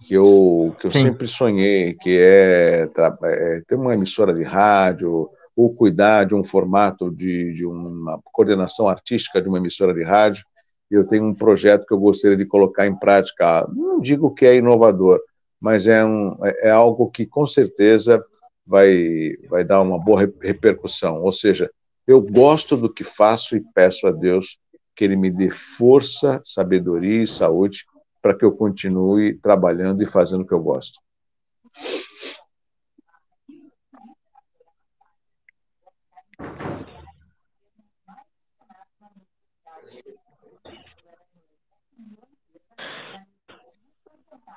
que 0.00 0.14
eu, 0.14 0.74
que 0.80 0.86
eu 0.86 0.92
sempre 0.92 1.26
sonhei, 1.26 1.94
que 1.94 2.18
é, 2.18 2.88
é, 3.24 3.62
ter 3.66 3.76
uma 3.76 3.94
emissora 3.94 4.34
de 4.34 4.42
rádio 4.42 5.28
ou 5.54 5.74
cuidar 5.74 6.24
de 6.24 6.34
um 6.34 6.42
formato 6.42 7.10
de, 7.10 7.52
de 7.52 7.66
uma 7.66 8.18
coordenação 8.24 8.88
artística 8.88 9.42
de 9.42 9.48
uma 9.48 9.58
emissora 9.58 9.92
de 9.92 10.02
rádio 10.02 10.44
eu 10.90 11.06
tenho 11.06 11.24
um 11.24 11.34
projeto 11.34 11.86
que 11.86 11.94
eu 11.94 12.00
gostaria 12.00 12.36
de 12.36 12.44
colocar 12.44 12.86
em 12.86 12.94
prática. 12.94 13.66
Não 13.72 14.00
digo 14.00 14.34
que 14.34 14.44
é 14.44 14.56
inovador, 14.56 15.20
mas 15.60 15.86
é, 15.86 16.04
um, 16.04 16.36
é, 16.44 16.68
é 16.68 16.70
algo 16.70 17.08
que 17.08 17.24
com 17.24 17.46
certeza 17.46 18.22
vai, 18.66 19.36
vai 19.48 19.64
dar 19.64 19.80
uma 19.82 19.98
boa 19.98 20.28
repercussão. 20.42 21.22
Ou 21.22 21.32
seja, 21.32 21.70
eu 22.06 22.20
gosto 22.20 22.76
do 22.76 22.92
que 22.92 23.04
faço 23.04 23.56
e 23.56 23.62
peço 23.72 24.06
a 24.06 24.10
Deus 24.10 24.58
que 24.96 25.04
Ele 25.04 25.16
me 25.16 25.30
dê 25.30 25.48
força, 25.48 26.42
sabedoria 26.44 27.22
e 27.22 27.26
saúde 27.26 27.84
para 28.20 28.36
que 28.36 28.44
eu 28.44 28.52
continue 28.52 29.34
trabalhando 29.34 30.02
e 30.02 30.06
fazendo 30.06 30.42
o 30.42 30.46
que 30.46 30.54
eu 30.54 30.62
gosto. 30.62 31.00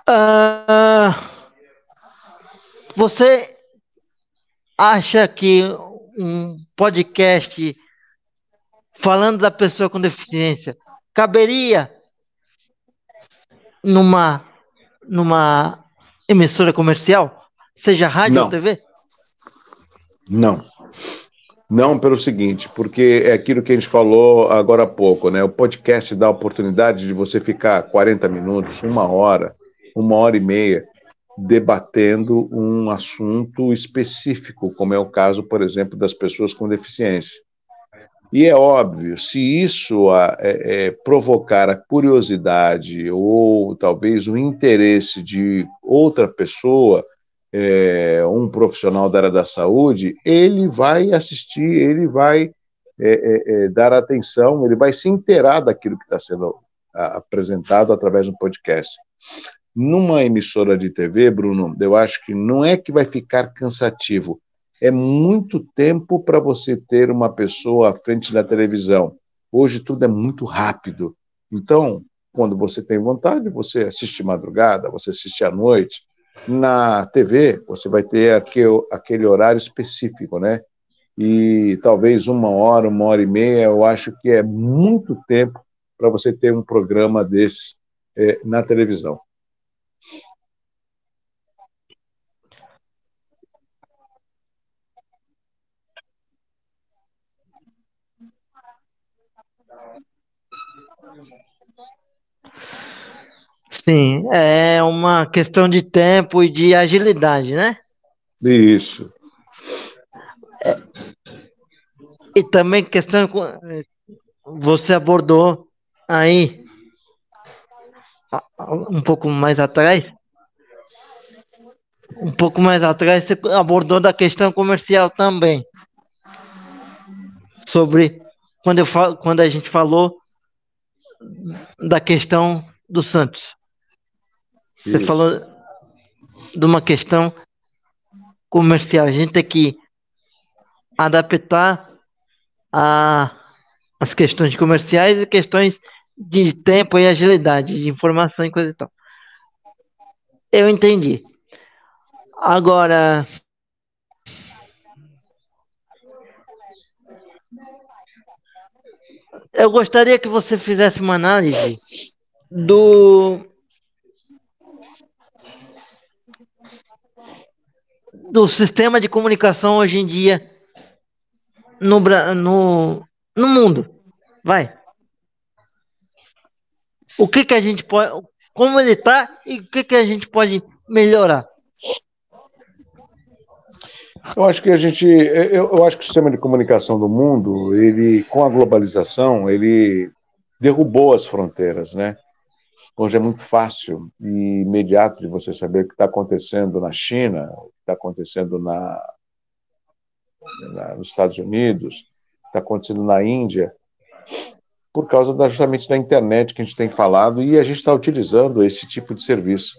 Uh, 0.09 1.16
você 2.95 3.57
acha 4.78 5.26
que 5.28 5.64
um 6.18 6.57
podcast 6.76 7.76
falando 8.95 9.39
da 9.39 9.49
pessoa 9.49 9.89
com 9.89 10.01
deficiência 10.01 10.78
caberia 11.14 11.89
numa 13.84 14.45
numa 15.07 15.84
emissora 16.27 16.71
comercial, 16.71 17.47
seja 17.75 18.07
rádio 18.07 18.36
Não. 18.36 18.43
ou 18.45 18.49
TV? 18.49 18.79
Não. 20.29 20.63
Não, 21.69 21.97
pelo 21.97 22.15
seguinte, 22.15 22.69
porque 22.69 23.23
é 23.25 23.34
aquilo 23.34 23.63
que 23.63 23.71
a 23.71 23.75
gente 23.75 23.88
falou 23.88 24.49
agora 24.51 24.84
há 24.84 24.88
pouco, 24.88 25.29
né? 25.29 25.43
O 25.43 25.49
podcast 25.49 26.15
dá 26.15 26.27
a 26.27 26.29
oportunidade 26.29 27.07
de 27.07 27.13
você 27.13 27.41
ficar 27.41 27.81
40 27.84 28.29
minutos, 28.29 28.84
uma 28.84 29.11
hora, 29.11 29.53
uma 29.95 30.15
hora 30.15 30.38
e 30.38 30.39
meia 30.39 30.86
debatendo 31.36 32.47
um 32.51 32.89
assunto 32.91 33.73
específico, 33.73 34.73
como 34.75 34.93
é 34.93 34.99
o 34.99 35.09
caso, 35.09 35.41
por 35.43 35.61
exemplo, 35.63 35.97
das 35.97 36.13
pessoas 36.13 36.53
com 36.53 36.69
deficiência. 36.69 37.41
E 38.34 38.47
é 38.47 38.55
óbvio, 38.55 39.15
se 39.15 39.61
isso 39.61 40.11
é, 40.11 40.38
é, 40.39 40.91
provocar 40.91 41.69
a 41.69 41.75
curiosidade 41.75 43.11
ou 43.11 43.75
talvez 43.75 44.27
o 44.27 44.36
interesse 44.36 45.21
de 45.21 45.67
outra 45.84 46.27
pessoa, 46.27 47.05
é, 47.53 48.25
um 48.25 48.49
profissional 48.49 49.07
da 49.07 49.19
área 49.19 49.29
da 49.29 49.45
saúde, 49.45 50.15
ele 50.25 50.67
vai 50.67 51.11
assistir, 51.11 51.61
ele 51.61 52.07
vai 52.07 52.49
é, 52.99 53.65
é 53.65 53.69
dar 53.69 53.93
atenção, 53.93 54.65
ele 54.65 54.75
vai 54.75 54.91
se 54.91 55.07
inteirar 55.07 55.59
daquilo 55.59 55.99
que 55.99 56.05
está 56.05 56.17
sendo 56.17 56.55
apresentado 56.91 57.93
através 57.93 58.25
do 58.25 58.36
podcast. 58.36 58.97
Numa 59.75 60.23
emissora 60.23 60.75
de 60.75 60.91
TV, 60.91 61.29
Bruno, 61.29 61.75
eu 61.79 61.95
acho 61.95 62.25
que 62.25 62.34
não 62.34 62.65
é 62.65 62.77
que 62.77 62.91
vai 62.91 63.05
ficar 63.05 63.53
cansativo, 63.53 64.41
é 64.84 64.91
muito 64.91 65.65
tempo 65.73 66.19
para 66.19 66.41
você 66.41 66.75
ter 66.75 67.09
uma 67.09 67.34
pessoa 67.34 67.91
à 67.91 67.95
frente 67.95 68.34
da 68.34 68.43
televisão. 68.43 69.15
Hoje 69.49 69.79
tudo 69.79 70.03
é 70.03 70.09
muito 70.09 70.43
rápido. 70.43 71.15
Então, 71.49 72.03
quando 72.34 72.57
você 72.57 72.84
tem 72.84 72.99
vontade, 72.99 73.47
você 73.49 73.84
assiste 73.84 74.21
madrugada, 74.21 74.91
você 74.91 75.11
assiste 75.11 75.41
à 75.45 75.49
noite. 75.49 76.01
Na 76.45 77.05
TV, 77.05 77.63
você 77.65 77.88
vai 77.88 78.03
ter 78.03 78.34
aquele, 78.34 78.81
aquele 78.91 79.25
horário 79.25 79.57
específico, 79.57 80.38
né? 80.38 80.59
E 81.17 81.79
talvez 81.81 82.27
uma 82.27 82.49
hora, 82.49 82.89
uma 82.89 83.05
hora 83.05 83.21
e 83.21 83.25
meia, 83.25 83.63
eu 83.63 83.86
acho 83.86 84.11
que 84.21 84.31
é 84.31 84.43
muito 84.43 85.15
tempo 85.29 85.61
para 85.97 86.09
você 86.09 86.34
ter 86.34 86.53
um 86.53 86.61
programa 86.61 87.23
desse 87.23 87.75
é, 88.17 88.38
na 88.43 88.61
televisão. 88.61 89.17
Sim, 103.84 104.23
é 104.31 104.81
uma 104.81 105.25
questão 105.25 105.67
de 105.67 105.81
tempo 105.81 106.41
e 106.41 106.49
de 106.49 106.73
agilidade, 106.73 107.53
né? 107.53 107.77
Isso. 108.41 109.11
É, 110.63 110.81
e 112.34 112.41
também 112.49 112.81
questão 112.86 113.29
você 114.45 114.93
abordou 114.93 115.67
aí 116.07 116.63
um 118.89 119.01
pouco 119.01 119.29
mais 119.29 119.59
atrás, 119.59 120.05
um 122.21 122.31
pouco 122.31 122.61
mais 122.61 122.84
atrás 122.84 123.25
você 123.25 123.38
abordou 123.53 123.99
da 123.99 124.13
questão 124.13 124.49
comercial 124.49 125.09
também. 125.09 125.65
Sobre 127.67 128.21
quando, 128.63 128.79
eu 128.79 128.86
falo, 128.86 129.17
quando 129.17 129.41
a 129.41 129.49
gente 129.49 129.69
falou 129.69 130.17
da 131.77 131.99
questão 131.99 132.63
do 132.88 133.03
Santos. 133.03 133.61
Você 134.84 134.97
Isso. 134.97 135.05
falou 135.05 135.41
de 136.55 136.65
uma 136.65 136.81
questão 136.81 137.34
comercial. 138.49 139.07
A 139.07 139.11
gente 139.11 139.31
tem 139.31 139.43
que 139.43 139.77
adaptar 140.97 141.89
a, 142.71 143.31
as 143.99 144.13
questões 144.13 144.55
comerciais 144.55 145.17
e 145.17 145.25
questões 145.25 145.79
de 146.17 146.53
tempo 146.53 146.99
e 146.99 147.07
agilidade, 147.07 147.75
de 147.75 147.89
informação 147.89 148.45
e 148.45 148.51
coisa 148.51 148.69
e 148.69 148.73
tal. 148.73 148.91
Eu 150.51 150.69
entendi. 150.69 151.23
Agora, 152.38 153.27
eu 159.53 159.71
gostaria 159.71 160.19
que 160.19 160.27
você 160.27 160.57
fizesse 160.57 160.99
uma 160.99 161.15
análise 161.15 161.79
do 162.51 163.53
do 168.34 168.47
sistema 168.47 168.99
de 168.99 169.07
comunicação 169.07 169.77
hoje 169.77 169.99
em 169.99 170.07
dia 170.07 170.49
no, 171.79 171.99
no, 171.99 173.07
no 173.38 173.47
mundo. 173.47 173.88
Vai. 174.43 174.73
O 177.15 177.27
que 177.27 177.45
que 177.45 177.53
a 177.53 177.61
gente 177.61 177.84
pode, 177.84 178.11
como 178.51 178.79
ele 178.79 178.93
está 178.93 179.29
e 179.45 179.59
o 179.59 179.69
que 179.69 179.84
que 179.84 179.95
a 179.95 180.03
gente 180.03 180.27
pode 180.27 180.63
melhorar? 180.89 181.47
Eu 184.36 184.45
acho 184.45 184.63
que 184.63 184.71
a 184.71 184.77
gente, 184.77 185.05
eu, 185.05 185.69
eu, 185.71 185.84
acho 185.86 185.95
que 185.95 186.03
o 186.03 186.05
sistema 186.07 186.31
de 186.31 186.38
comunicação 186.39 186.97
do 186.97 187.07
mundo, 187.07 187.75
ele, 187.75 188.23
com 188.23 188.43
a 188.43 188.49
globalização, 188.49 189.47
ele 189.47 190.09
derrubou 190.59 191.13
as 191.13 191.23
fronteiras, 191.23 191.93
né? 191.93 192.17
Hoje 192.96 193.18
é 193.18 193.20
muito 193.20 193.44
fácil 193.44 194.12
e 194.22 194.62
imediato 194.62 195.24
de 195.24 195.28
você 195.28 195.52
saber 195.52 195.84
o 195.84 195.88
que 195.88 195.96
está 195.96 196.06
acontecendo 196.06 196.80
na 196.80 196.91
China, 196.91 197.52
o 197.58 197.70
que 197.70 197.80
está 197.80 197.94
acontecendo 197.94 198.60
na, 198.60 199.02
na, 200.74 200.96
nos 200.96 201.08
Estados 201.08 201.39
Unidos, 201.39 201.96
o 201.96 202.41
que 202.41 202.48
está 202.48 202.60
acontecendo 202.60 203.04
na 203.04 203.24
Índia, 203.24 203.74
por 204.94 205.08
causa 205.08 205.34
da, 205.34 205.50
justamente 205.50 205.89
da 205.89 205.98
internet 205.98 206.54
que 206.54 206.62
a 206.62 206.66
gente 206.66 206.78
tem 206.78 206.88
falado 206.88 207.41
e 207.41 207.58
a 207.58 207.64
gente 207.64 207.78
está 207.78 207.91
utilizando 207.91 208.64
esse 208.64 208.88
tipo 208.88 209.16
de 209.16 209.24
serviço. 209.24 209.74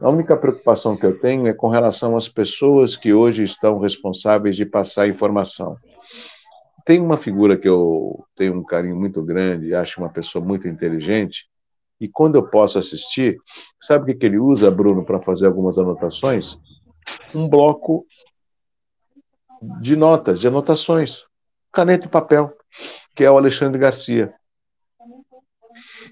A 0.00 0.08
única 0.08 0.34
preocupação 0.34 0.96
que 0.96 1.04
eu 1.04 1.20
tenho 1.20 1.46
é 1.46 1.52
com 1.52 1.68
relação 1.68 2.16
às 2.16 2.26
pessoas 2.26 2.96
que 2.96 3.12
hoje 3.12 3.44
estão 3.44 3.78
responsáveis 3.78 4.56
de 4.56 4.64
passar 4.64 5.06
informação. 5.06 5.76
Tem 6.86 6.98
uma 7.02 7.18
figura 7.18 7.58
que 7.58 7.68
eu 7.68 8.24
tenho 8.34 8.58
um 8.58 8.64
carinho 8.64 8.96
muito 8.96 9.22
grande, 9.22 9.74
acho 9.74 10.00
uma 10.00 10.10
pessoa 10.10 10.42
muito 10.42 10.66
inteligente, 10.66 11.49
e 12.00 12.08
quando 12.08 12.36
eu 12.36 12.48
posso 12.48 12.78
assistir, 12.78 13.36
sabe 13.78 14.04
o 14.04 14.06
que, 14.06 14.14
que 14.14 14.26
ele 14.26 14.38
usa, 14.38 14.70
Bruno, 14.70 15.04
para 15.04 15.20
fazer 15.20 15.46
algumas 15.46 15.78
anotações? 15.78 16.58
Um 17.34 17.48
bloco 17.48 18.06
de 19.80 19.94
notas, 19.94 20.40
de 20.40 20.48
anotações, 20.48 21.24
caneta 21.72 22.06
e 22.06 22.10
papel, 22.10 22.52
que 23.14 23.24
é 23.24 23.30
o 23.30 23.36
Alexandre 23.36 23.78
Garcia. 23.78 24.32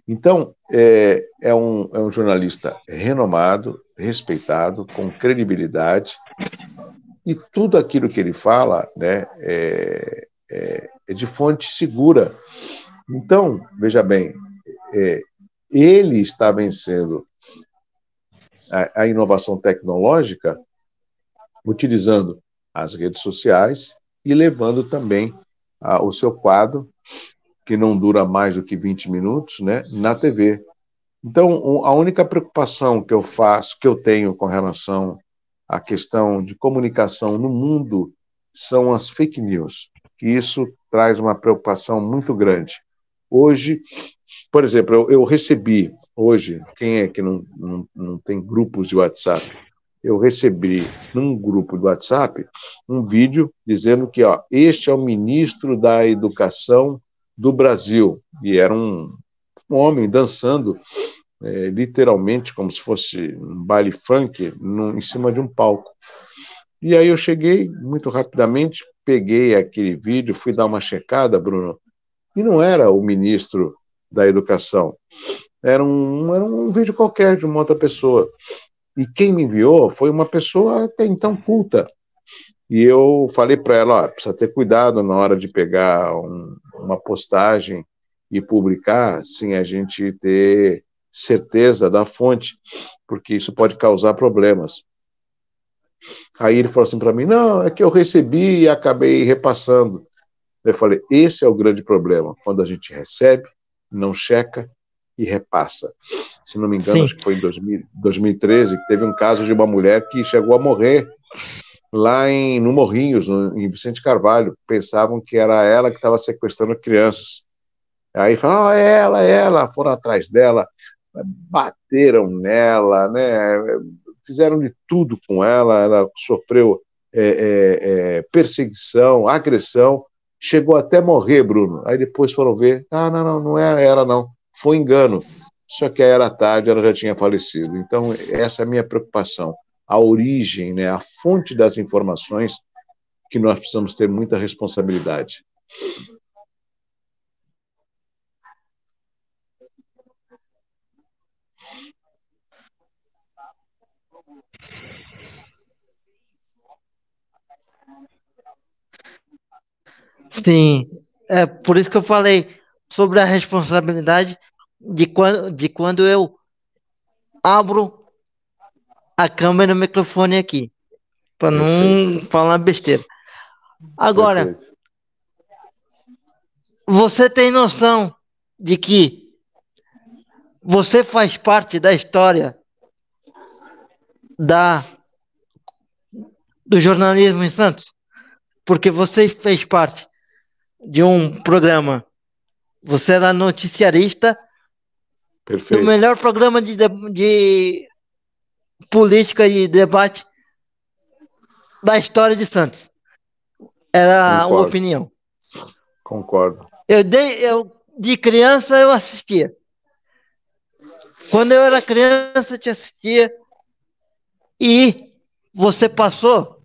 Então, 0.07 0.55
é, 0.71 1.25
é, 1.43 1.55
um, 1.55 1.89
é 1.95 1.99
um 1.99 2.11
jornalista 2.11 2.77
renomado, 2.89 3.81
respeitado, 3.97 4.87
com 4.87 5.11
credibilidade, 5.11 6.17
e 7.25 7.35
tudo 7.53 7.77
aquilo 7.77 8.09
que 8.09 8.21
ele 8.21 8.33
fala 8.33 8.89
né, 8.97 9.27
é, 9.41 10.29
é, 10.51 10.91
é 11.09 11.15
de 11.15 11.27
fonte 11.27 11.71
segura. 11.71 12.35
Então, 13.11 13.67
veja 13.79 14.03
bem, 14.03 14.35
é, 14.95 15.21
ele 15.71 16.21
está 16.21 16.51
vencendo 16.51 17.27
a, 18.71 19.03
a 19.03 19.07
inovação 19.07 19.59
tecnológica 19.59 20.59
utilizando 21.65 22.39
as 22.73 22.95
redes 22.95 23.21
sociais 23.21 23.95
e 24.25 24.35
levando 24.35 24.89
também 24.89 25.33
a, 25.81 26.03
o 26.03 26.13
seu 26.13 26.35
quadro 26.39 26.89
que 27.65 27.77
não 27.77 27.97
dura 27.97 28.25
mais 28.25 28.55
do 28.55 28.63
que 28.63 28.77
20 28.77 29.11
minutos, 29.11 29.61
né, 29.61 29.83
na 29.91 30.15
TV. 30.15 30.65
Então, 31.23 31.85
a 31.85 31.93
única 31.93 32.25
preocupação 32.25 33.03
que 33.03 33.13
eu 33.13 33.23
faço, 33.23 33.77
que 33.79 33.87
eu 33.87 34.01
tenho 34.01 34.35
com 34.35 34.47
relação 34.47 35.19
à 35.69 35.79
questão 35.79 36.43
de 36.43 36.55
comunicação 36.55 37.37
no 37.37 37.49
mundo 37.49 38.13
são 38.55 38.93
as 38.93 39.09
fake 39.09 39.41
news, 39.41 39.91
que 40.17 40.27
isso 40.27 40.67
traz 40.91 41.19
uma 41.19 41.35
preocupação 41.35 42.01
muito 42.01 42.35
grande. 42.35 42.81
Hoje, 43.31 43.81
por 44.51 44.65
exemplo, 44.65 44.95
eu, 44.95 45.11
eu 45.11 45.25
recebi 45.25 45.93
hoje, 46.17 46.61
quem 46.77 46.99
é 46.99 47.09
que 47.09 47.21
não, 47.21 47.45
não, 47.57 47.89
não 47.95 48.19
tem 48.19 48.41
grupos 48.41 48.89
de 48.89 48.97
WhatsApp? 48.97 49.51
Eu 50.03 50.19
recebi 50.19 50.87
num 51.13 51.37
grupo 51.37 51.77
do 51.77 51.85
WhatsApp 51.85 52.47
um 52.89 53.03
vídeo 53.03 53.53
dizendo 53.67 54.07
que 54.07 54.23
ó, 54.23 54.41
este 54.51 54.91
é 54.91 54.93
o 54.93 55.05
ministro 55.05 55.79
da 55.79 56.07
Educação 56.07 57.01
do 57.37 57.53
Brasil. 57.53 58.19
E 58.43 58.59
era 58.59 58.73
um, 58.73 59.07
um 59.69 59.77
homem 59.77 60.09
dançando, 60.09 60.79
é, 61.43 61.69
literalmente, 61.69 62.55
como 62.55 62.71
se 62.71 62.81
fosse 62.81 63.37
um 63.37 63.63
baile 63.65 63.93
funk, 63.93 64.53
em 64.97 65.01
cima 65.01 65.33
de 65.33 65.41
um 65.41 65.49
palco. 65.49 65.91
E 66.81 66.97
aí 66.97 67.09
eu 67.09 67.17
cheguei 67.17 67.69
muito 67.69 68.09
rapidamente, 68.09 68.85
peguei 69.05 69.55
aquele 69.55 69.97
vídeo, 69.97 70.35
fui 70.35 70.53
dar 70.53 70.67
uma 70.67 70.81
checada, 70.81 71.39
Bruno, 71.41 71.79
e 72.39 72.43
não 72.43 72.63
era 72.63 72.91
o 72.91 73.03
ministro 73.03 73.75
da 74.11 74.27
Educação. 74.27 74.97
Era 75.63 75.83
um, 75.83 76.35
era 76.35 76.45
um 76.45 76.71
vídeo 76.71 76.95
qualquer 76.95 77.37
de 77.37 77.45
uma 77.45 77.59
outra 77.59 77.75
pessoa. 77.75 78.31
E 78.97 79.07
quem 79.07 79.33
me 79.33 79.43
enviou 79.43 79.91
foi 79.91 80.11
uma 80.11 80.27
pessoa 80.27 80.85
até 80.85 81.05
então 81.05 81.37
culta, 81.37 81.89
e 82.71 82.83
eu 82.83 83.27
falei 83.35 83.57
para 83.57 83.77
ela, 83.77 84.05
ó, 84.05 84.09
precisa 84.09 84.35
ter 84.35 84.53
cuidado 84.53 85.03
na 85.03 85.17
hora 85.17 85.37
de 85.37 85.49
pegar 85.49 86.15
um, 86.15 86.57
uma 86.75 87.01
postagem 87.01 87.85
e 88.31 88.43
publicar 88.43 89.25
sem 89.25 89.57
a 89.57 89.65
gente 89.65 90.13
ter 90.13 90.85
certeza 91.11 91.91
da 91.91 92.05
fonte, 92.05 92.59
porque 93.07 93.35
isso 93.35 93.55
pode 93.55 93.77
causar 93.77 94.13
problemas. 94.15 94.83
Aí 96.39 96.59
ele 96.59 96.69
falou 96.69 96.87
assim 96.87 96.99
para 96.99 97.13
mim: 97.13 97.25
não, 97.25 97.63
é 97.63 97.71
que 97.71 97.83
eu 97.83 97.89
recebi 97.89 98.61
e 98.61 98.69
acabei 98.69 99.25
repassando. 99.25 100.07
Eu 100.65 100.75
falei: 100.75 101.01
esse 101.11 101.45
é 101.45 101.49
o 101.49 101.55
grande 101.55 101.83
problema, 101.83 102.35
quando 102.45 102.63
a 102.63 102.67
gente 102.67 102.93
recebe, 102.93 103.45
não 103.91 104.13
checa 104.15 104.71
e 105.17 105.25
repassa. 105.25 105.93
Se 106.45 106.59
não 106.59 106.69
me 106.69 106.77
engano, 106.77 106.99
Sim. 106.99 107.05
acho 107.05 107.17
que 107.17 107.25
foi 107.25 107.35
em 107.35 107.41
2000, 107.41 107.83
2013 107.95 108.77
que 108.77 108.87
teve 108.87 109.05
um 109.05 109.15
caso 109.15 109.45
de 109.45 109.53
uma 109.53 109.67
mulher 109.67 110.07
que 110.09 110.23
chegou 110.25 110.55
a 110.55 110.59
morrer 110.59 111.09
lá 111.93 112.31
em, 112.31 112.61
no 112.61 112.73
Morrinhos, 112.73 113.29
no, 113.29 113.59
em 113.59 113.69
Vicente 113.69 114.03
Carvalho. 114.03 114.57
Pensavam 114.67 115.21
que 115.21 115.37
era 115.37 115.65
ela 115.65 115.91
que 115.91 115.97
estava 115.97 116.19
sequestrando 116.19 116.79
crianças. 116.79 117.43
Aí 118.15 118.37
falaram, 118.37 118.67
oh, 118.67 118.71
é 118.71 118.99
ela, 118.99 119.23
é 119.23 119.31
ela, 119.31 119.69
foram 119.69 119.91
atrás 119.91 120.29
dela, 120.29 120.67
bateram 121.25 122.29
nela, 122.29 123.09
né, 123.09 123.59
fizeram 124.25 124.59
de 124.59 124.75
tudo 124.87 125.19
com 125.27 125.43
ela, 125.43 125.83
ela 125.83 126.11
sofreu 126.17 126.81
é, 127.13 127.23
é, 127.23 128.17
é, 128.19 128.23
perseguição, 128.33 129.27
agressão, 129.27 130.05
chegou 130.41 130.77
até 130.77 131.01
morrer, 131.01 131.43
Bruno. 131.43 131.83
Aí 131.87 131.99
depois 131.99 132.33
foram 132.33 132.57
ver, 132.57 132.87
ah, 132.91 133.11
não, 133.11 133.25
não, 133.25 133.41
não 133.41 133.59
é 133.59 133.85
ela 133.85 134.05
não, 134.05 134.29
foi 134.57 134.77
engano. 134.77 135.23
Só 135.67 135.89
que 135.89 136.03
aí 136.03 136.11
era 136.11 136.31
tarde, 136.31 136.71
ela 136.71 136.83
já 136.83 136.93
tinha 136.93 137.15
falecido. 137.15 137.77
Então, 137.77 138.15
essa 138.31 138.63
é 138.63 138.65
a 138.65 138.69
minha 138.69 138.83
preocupação 138.83 139.55
a 139.89 139.99
origem, 139.99 140.75
né, 140.75 140.91
a 140.91 141.01
fonte 141.01 141.57
das 141.57 141.79
informações, 141.79 142.53
que 143.31 143.39
nós 143.39 143.59
precisamos 143.59 143.95
ter 143.95 144.07
muita 144.07 144.37
responsabilidade. 144.37 145.43
Sim, 160.31 160.89
é 161.29 161.47
por 161.47 161.77
isso 161.77 161.91
que 161.91 161.97
eu 161.97 162.03
falei 162.03 162.59
sobre 162.91 163.21
a 163.21 163.25
responsabilidade 163.25 164.39
de 164.81 165.07
quando, 165.07 165.51
de 165.51 165.69
quando 165.69 166.07
eu 166.07 166.39
abro 167.43 168.07
a 169.17 169.29
câmera 169.29 169.73
e 169.73 169.75
o 169.75 169.79
microfone 169.79 170.39
aqui. 170.39 170.73
Para 171.39 171.51
não 171.53 172.21
falar 172.27 172.59
besteira. 172.59 173.05
Agora, 173.97 174.47
Perfeito. 174.47 174.77
você 176.85 177.31
tem 177.31 177.51
noção 177.51 178.15
de 178.59 178.77
que 178.77 179.29
você 180.61 181.05
faz 181.05 181.37
parte 181.37 181.79
da 181.79 181.93
história 181.93 182.59
da 184.37 184.85
do 186.67 186.81
jornalismo 186.81 187.45
em 187.45 187.51
Santos? 187.51 187.85
Porque 188.65 188.91
você 188.91 189.29
fez 189.29 189.65
parte 189.65 190.08
de 190.81 191.03
um 191.03 191.43
programa. 191.43 192.05
Você 192.83 193.13
era 193.13 193.33
noticiarista 193.33 194.39
Perfeito. 195.45 195.81
do 195.81 195.87
melhor 195.87 196.17
programa 196.17 196.63
de, 196.63 196.77
de 197.13 197.89
política 198.91 199.47
e 199.47 199.67
debate 199.67 200.25
da 201.83 201.99
história 201.99 202.37
de 202.37 202.47
Santos. 202.47 202.89
Era 203.93 204.43
Concordo. 204.43 204.65
a 204.65 204.69
opinião. 204.69 205.13
Concordo. 206.03 206.67
Eu, 206.87 207.03
dei, 207.03 207.35
eu 207.39 207.71
de 207.99 208.17
criança 208.17 208.79
eu 208.79 208.91
assistia. 208.91 209.55
Quando 211.31 211.53
eu 211.53 211.63
era 211.63 211.83
criança 211.83 212.55
eu 212.55 212.59
te 212.59 212.71
assistia 212.71 213.35
e 214.61 215.13
você 215.53 215.89
passou. 215.89 216.63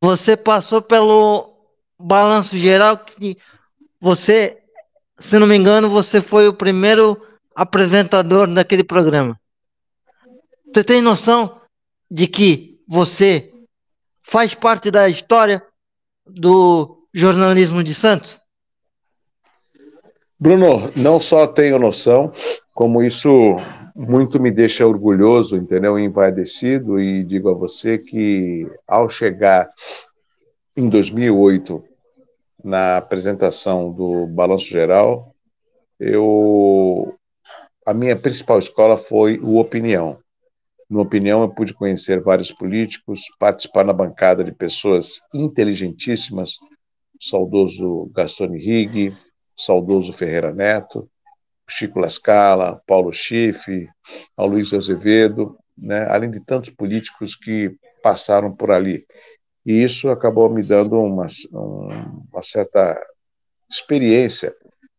Você 0.00 0.36
passou 0.36 0.80
pelo 0.80 1.54
balanço 1.98 2.56
geral 2.56 2.98
que 2.98 3.36
você, 4.00 4.58
se 5.18 5.38
não 5.38 5.46
me 5.46 5.56
engano, 5.56 5.90
você 5.90 6.22
foi 6.22 6.48
o 6.48 6.54
primeiro 6.54 7.20
apresentador 7.54 8.52
daquele 8.52 8.82
programa. 8.82 9.38
Você 10.72 10.84
tem 10.84 11.02
noção 11.02 11.60
de 12.10 12.26
que 12.26 12.80
você 12.88 13.52
faz 14.22 14.54
parte 14.54 14.90
da 14.90 15.08
história 15.08 15.62
do 16.26 17.06
jornalismo 17.12 17.84
de 17.84 17.94
Santos? 17.94 18.38
Bruno, 20.38 20.90
não 20.96 21.20
só 21.20 21.46
tenho 21.46 21.78
noção, 21.78 22.32
como 22.72 23.02
isso 23.02 23.56
muito 23.94 24.40
me 24.40 24.50
deixa 24.50 24.86
orgulhoso, 24.86 25.56
entendeu? 25.56 25.98
Envaidecido 25.98 27.00
e 27.00 27.22
digo 27.24 27.48
a 27.50 27.54
você 27.54 27.98
que 27.98 28.66
ao 28.86 29.08
chegar 29.08 29.70
em 30.76 30.88
2008 30.88 31.82
na 32.62 32.98
apresentação 32.98 33.92
do 33.92 34.26
Balanço 34.26 34.66
Geral, 34.66 35.34
eu 35.98 37.14
a 37.86 37.94
minha 37.94 38.14
principal 38.16 38.58
escola 38.58 38.96
foi 38.96 39.38
o 39.38 39.56
Opinião. 39.56 40.18
No 40.88 41.00
Opinião, 41.00 41.42
eu 41.42 41.48
pude 41.48 41.72
conhecer 41.72 42.20
vários 42.20 42.52
políticos, 42.52 43.22
participar 43.38 43.84
na 43.84 43.92
bancada 43.92 44.44
de 44.44 44.52
pessoas 44.52 45.20
inteligentíssimas, 45.34 46.58
saudoso 47.20 48.10
Gastone 48.14 48.58
Rigg, 48.58 49.16
saudoso 49.56 50.12
Ferreira 50.12 50.52
Neto, 50.52 51.08
Chico 51.70 51.98
Lascala, 51.98 52.80
Paulo 52.86 53.12
Schiff, 53.12 53.88
ao 54.36 54.46
Luiz 54.46 54.72
Azevedo, 54.72 55.56
né, 55.76 56.06
além 56.08 56.30
de 56.30 56.44
tantos 56.44 56.70
políticos 56.70 57.34
que 57.34 57.74
passaram 58.02 58.54
por 58.54 58.70
ali. 58.70 59.04
E 59.64 59.82
isso 59.82 60.08
acabou 60.08 60.48
me 60.50 60.62
dando 60.62 60.98
uma, 61.00 61.26
uma 61.52 62.42
certa 62.42 62.98
experiência 63.70 64.54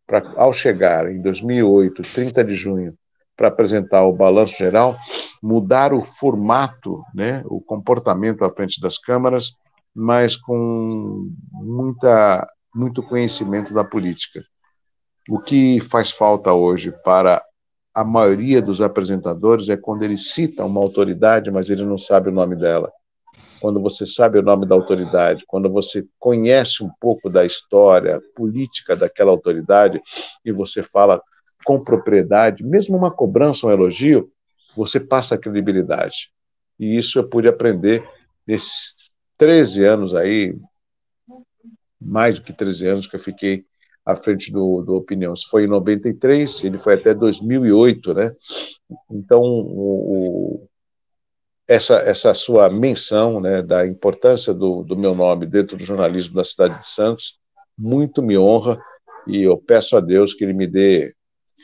para, 0.08 0.34
ao 0.36 0.54
chegar 0.54 1.12
em 1.12 1.22
2008, 1.22 2.02
30 2.14 2.44
de 2.44 2.56
junho, 2.56 2.96
para 3.36 3.48
apresentar 3.48 4.04
o 4.04 4.14
balanço 4.14 4.58
geral, 4.58 4.96
mudar 5.42 5.94
o 5.94 6.06
formato, 6.06 7.04
né, 7.14 7.42
o 7.46 7.60
comportamento 7.60 8.44
à 8.44 8.54
frente 8.54 8.80
das 8.80 8.98
câmaras, 8.98 9.56
mas 9.96 10.36
com 10.36 11.30
muita, 11.52 12.46
muito 12.74 13.04
conhecimento 13.04 13.74
da 13.74 13.84
política. 13.84 14.44
O 15.30 15.40
que 15.40 15.80
faz 15.80 16.12
falta 16.12 16.54
hoje 16.54 16.92
para 17.04 17.44
a 17.94 18.04
maioria 18.04 18.62
dos 18.62 18.82
apresentadores 18.82 19.70
é 19.70 19.78
quando 19.78 20.04
ele 20.04 20.18
cita 20.18 20.66
uma 20.66 20.82
autoridade, 20.82 21.52
mas 21.52 21.70
ele 21.70 21.84
não 21.84 21.98
sabe 21.98 22.30
o 22.30 22.34
nome 22.34 22.56
dela. 22.56 22.92
Quando 23.60 23.80
você 23.80 24.06
sabe 24.06 24.40
o 24.40 24.42
nome 24.42 24.66
da 24.66 24.74
autoridade, 24.74 25.46
quando 25.46 25.70
você 25.70 26.04
conhece 26.18 26.84
um 26.84 26.90
pouco 27.00 27.30
da 27.30 27.46
história 27.46 28.20
política 28.36 28.96
daquela 28.96 29.30
autoridade 29.30 30.02
e 30.44 30.52
você 30.52 30.82
fala 30.82 31.22
com 31.64 31.84
propriedade, 31.84 32.64
mesmo 32.64 32.98
uma 32.98 33.12
cobrança, 33.12 33.68
um 33.68 33.72
elogio, 33.72 34.32
você 34.76 35.00
passa 35.00 35.36
a 35.36 35.38
credibilidade. 35.38 36.32
E 36.80 36.98
isso 36.98 37.20
eu 37.20 37.30
pude 37.30 37.48
aprender 37.48 38.04
nesses 38.48 38.96
13 39.38 39.84
anos 39.84 40.16
aí, 40.16 40.58
mais 42.00 42.40
do 42.40 42.46
que 42.46 42.54
13 42.54 42.88
anos 42.88 43.08
que 43.08 43.16
eu 43.16 43.20
fiquei 43.20 43.66
à 44.06 44.16
frente 44.16 44.52
do, 44.52 44.82
do 44.82 44.96
Opinião. 44.96 45.34
Isso 45.34 45.50
foi 45.50 45.66
em 45.66 45.68
93, 45.68 46.64
ele 46.64 46.78
foi 46.78 46.96
até 46.96 47.14
2008, 47.14 48.14
né? 48.14 48.32
Então, 49.10 49.42
o, 49.42 50.64
o, 50.64 50.70
essa, 51.68 51.96
essa 51.98 52.34
sua 52.34 52.70
menção 52.70 53.40
né, 53.40 53.62
da 53.62 53.86
importância 53.86 54.54
do, 54.54 54.84
do 54.84 54.98
meu 54.98 55.16
nome 55.16 55.46
dentro 55.46 55.78
do 55.78 55.84
jornalismo 55.84 56.36
da 56.36 56.44
cidade 56.44 56.80
de 56.80 56.88
Santos, 56.88 57.40
muito 57.78 58.22
me 58.22 58.38
honra 58.38 58.80
e 59.28 59.44
eu 59.44 59.58
peço 59.58 59.96
a 59.96 60.02
Deus 60.02 60.34
que 60.34 60.44
ele 60.44 60.54
me 60.54 60.68
dê 60.68 61.14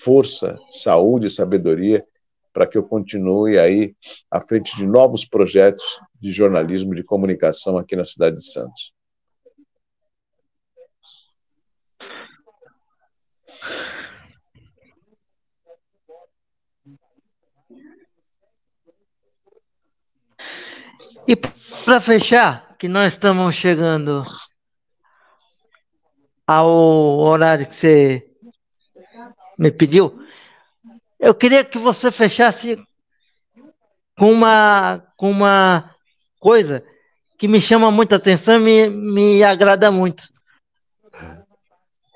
força, 0.03 0.55
saúde 0.69 1.27
e 1.27 1.31
sabedoria 1.31 2.05
para 2.53 2.65
que 2.65 2.77
eu 2.77 2.83
continue 2.83 3.59
aí 3.59 3.95
à 4.31 4.41
frente 4.41 4.75
de 4.75 4.88
novos 4.88 5.25
projetos 5.25 5.99
de 6.19 6.31
jornalismo, 6.31 6.95
de 6.95 7.03
comunicação 7.03 7.77
aqui 7.77 7.95
na 7.95 8.03
cidade 8.03 8.38
de 8.38 8.51
Santos. 8.51 8.93
E 21.28 21.36
para 21.36 21.99
fechar, 21.99 22.63
que 22.80 22.88
nós 22.88 23.11
estamos 23.11 23.53
chegando 23.53 24.23
ao 26.47 26.71
horário 27.19 27.67
que 27.67 27.75
você 27.75 28.32
me 29.59 29.69
pediu, 29.69 30.25
eu 31.19 31.36
queria 31.36 31.65
que 31.65 31.78
você 31.78 32.11
fechasse 32.11 32.82
com 34.17 34.32
uma, 34.32 34.99
com 35.17 35.30
uma 35.30 35.93
coisa 36.39 36.82
que 37.38 37.45
me 37.45 37.59
chama 37.59 37.91
muita 37.91 38.15
atenção 38.15 38.55
e 38.55 38.59
me, 38.59 38.89
me 38.89 39.43
agrada 39.43 39.91
muito. 39.91 40.23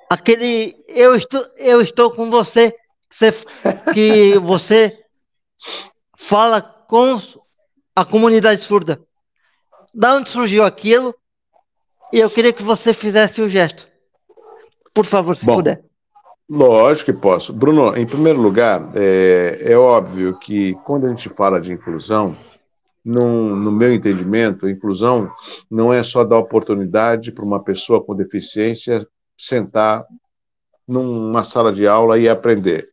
Aquele 0.10 0.82
eu 0.88 1.16
estou, 1.16 1.46
eu 1.58 1.82
estou 1.82 2.12
com 2.12 2.30
você, 2.30 2.74
você 3.10 3.34
que 3.94 4.40
você 4.40 4.98
fala 6.16 6.62
com 6.62 7.20
a 7.96 8.06
comunidade 8.06 8.64
surda. 8.64 9.02
Da 9.94 10.16
onde 10.16 10.30
surgiu 10.30 10.64
aquilo? 10.64 11.14
E 12.14 12.20
eu 12.20 12.30
queria 12.30 12.54
que 12.54 12.64
você 12.64 12.94
fizesse 12.94 13.42
o 13.42 13.50
gesto. 13.50 13.88
Por 14.94 15.06
favor, 15.06 15.38
se 15.38 15.46
Bom, 15.46 15.56
puder. 15.56 15.84
Lógico 16.50 17.14
que 17.14 17.22
posso. 17.22 17.54
Bruno, 17.54 17.96
em 17.96 18.06
primeiro 18.06 18.42
lugar, 18.42 18.92
é, 18.94 19.72
é 19.72 19.78
óbvio 19.78 20.38
que 20.38 20.74
quando 20.84 21.06
a 21.06 21.10
gente 21.10 21.30
fala 21.30 21.62
de 21.62 21.72
inclusão, 21.72 22.36
no, 23.04 23.56
no 23.56 23.72
meu 23.72 23.94
entendimento, 23.94 24.70
inclusão 24.70 25.30
não 25.70 25.92
é 25.92 26.04
só 26.04 26.24
dar 26.24 26.38
oportunidade 26.38 27.32
para 27.32 27.44
uma 27.44 27.64
pessoa 27.64 28.04
com 28.04 28.16
deficiência 28.16 29.08
sentar 29.38 30.06
numa 30.88 31.44
sala 31.44 31.74
de 31.74 31.88
aula 31.88 32.20
e 32.20 32.30
aprender. 32.30 32.86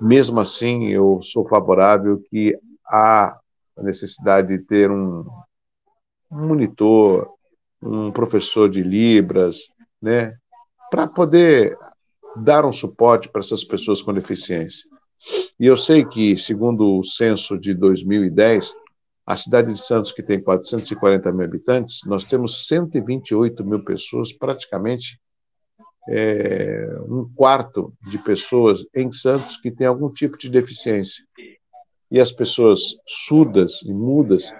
Mesmo 0.00 0.40
assim, 0.40 0.88
eu 0.88 1.20
sou 1.22 1.46
favorável 1.46 2.20
que 2.30 2.58
há 2.86 3.38
a 3.78 3.82
necessidade 3.82 4.48
de 4.48 4.58
ter 4.58 4.90
um, 4.90 5.24
monitor, 6.30 7.28
um 7.80 8.10
professor 8.10 8.68
de 8.68 8.82
Libras, 8.82 9.72
né, 10.00 10.34
para 10.90 11.06
poder 11.06 11.76
dar 12.36 12.64
um 12.64 12.72
suporte 12.72 13.28
para 13.28 13.40
essas 13.40 13.64
pessoas 13.64 14.02
com 14.02 14.12
deficiência. 14.12 14.88
E 15.58 15.66
eu 15.66 15.76
sei 15.76 16.04
que, 16.04 16.36
segundo 16.36 16.98
o 16.98 17.04
censo 17.04 17.58
de 17.58 17.74
2010, 17.74 18.74
a 19.26 19.36
cidade 19.36 19.72
de 19.72 19.78
Santos, 19.78 20.12
que 20.12 20.22
tem 20.22 20.40
440 20.40 21.32
mil 21.32 21.44
habitantes, 21.44 22.00
nós 22.06 22.24
temos 22.24 22.66
128 22.66 23.64
mil 23.64 23.84
pessoas, 23.84 24.32
praticamente 24.32 25.20
é, 26.08 26.88
um 27.06 27.28
quarto 27.34 27.92
de 28.00 28.16
pessoas 28.18 28.86
em 28.94 29.12
Santos 29.12 29.58
que 29.58 29.70
tem 29.70 29.86
algum 29.86 30.08
tipo 30.08 30.38
de 30.38 30.48
deficiência. 30.48 31.24
E 32.10 32.20
as 32.20 32.32
pessoas 32.32 32.80
surdas 33.06 33.82
e 33.82 33.92
mudas, 33.92 34.52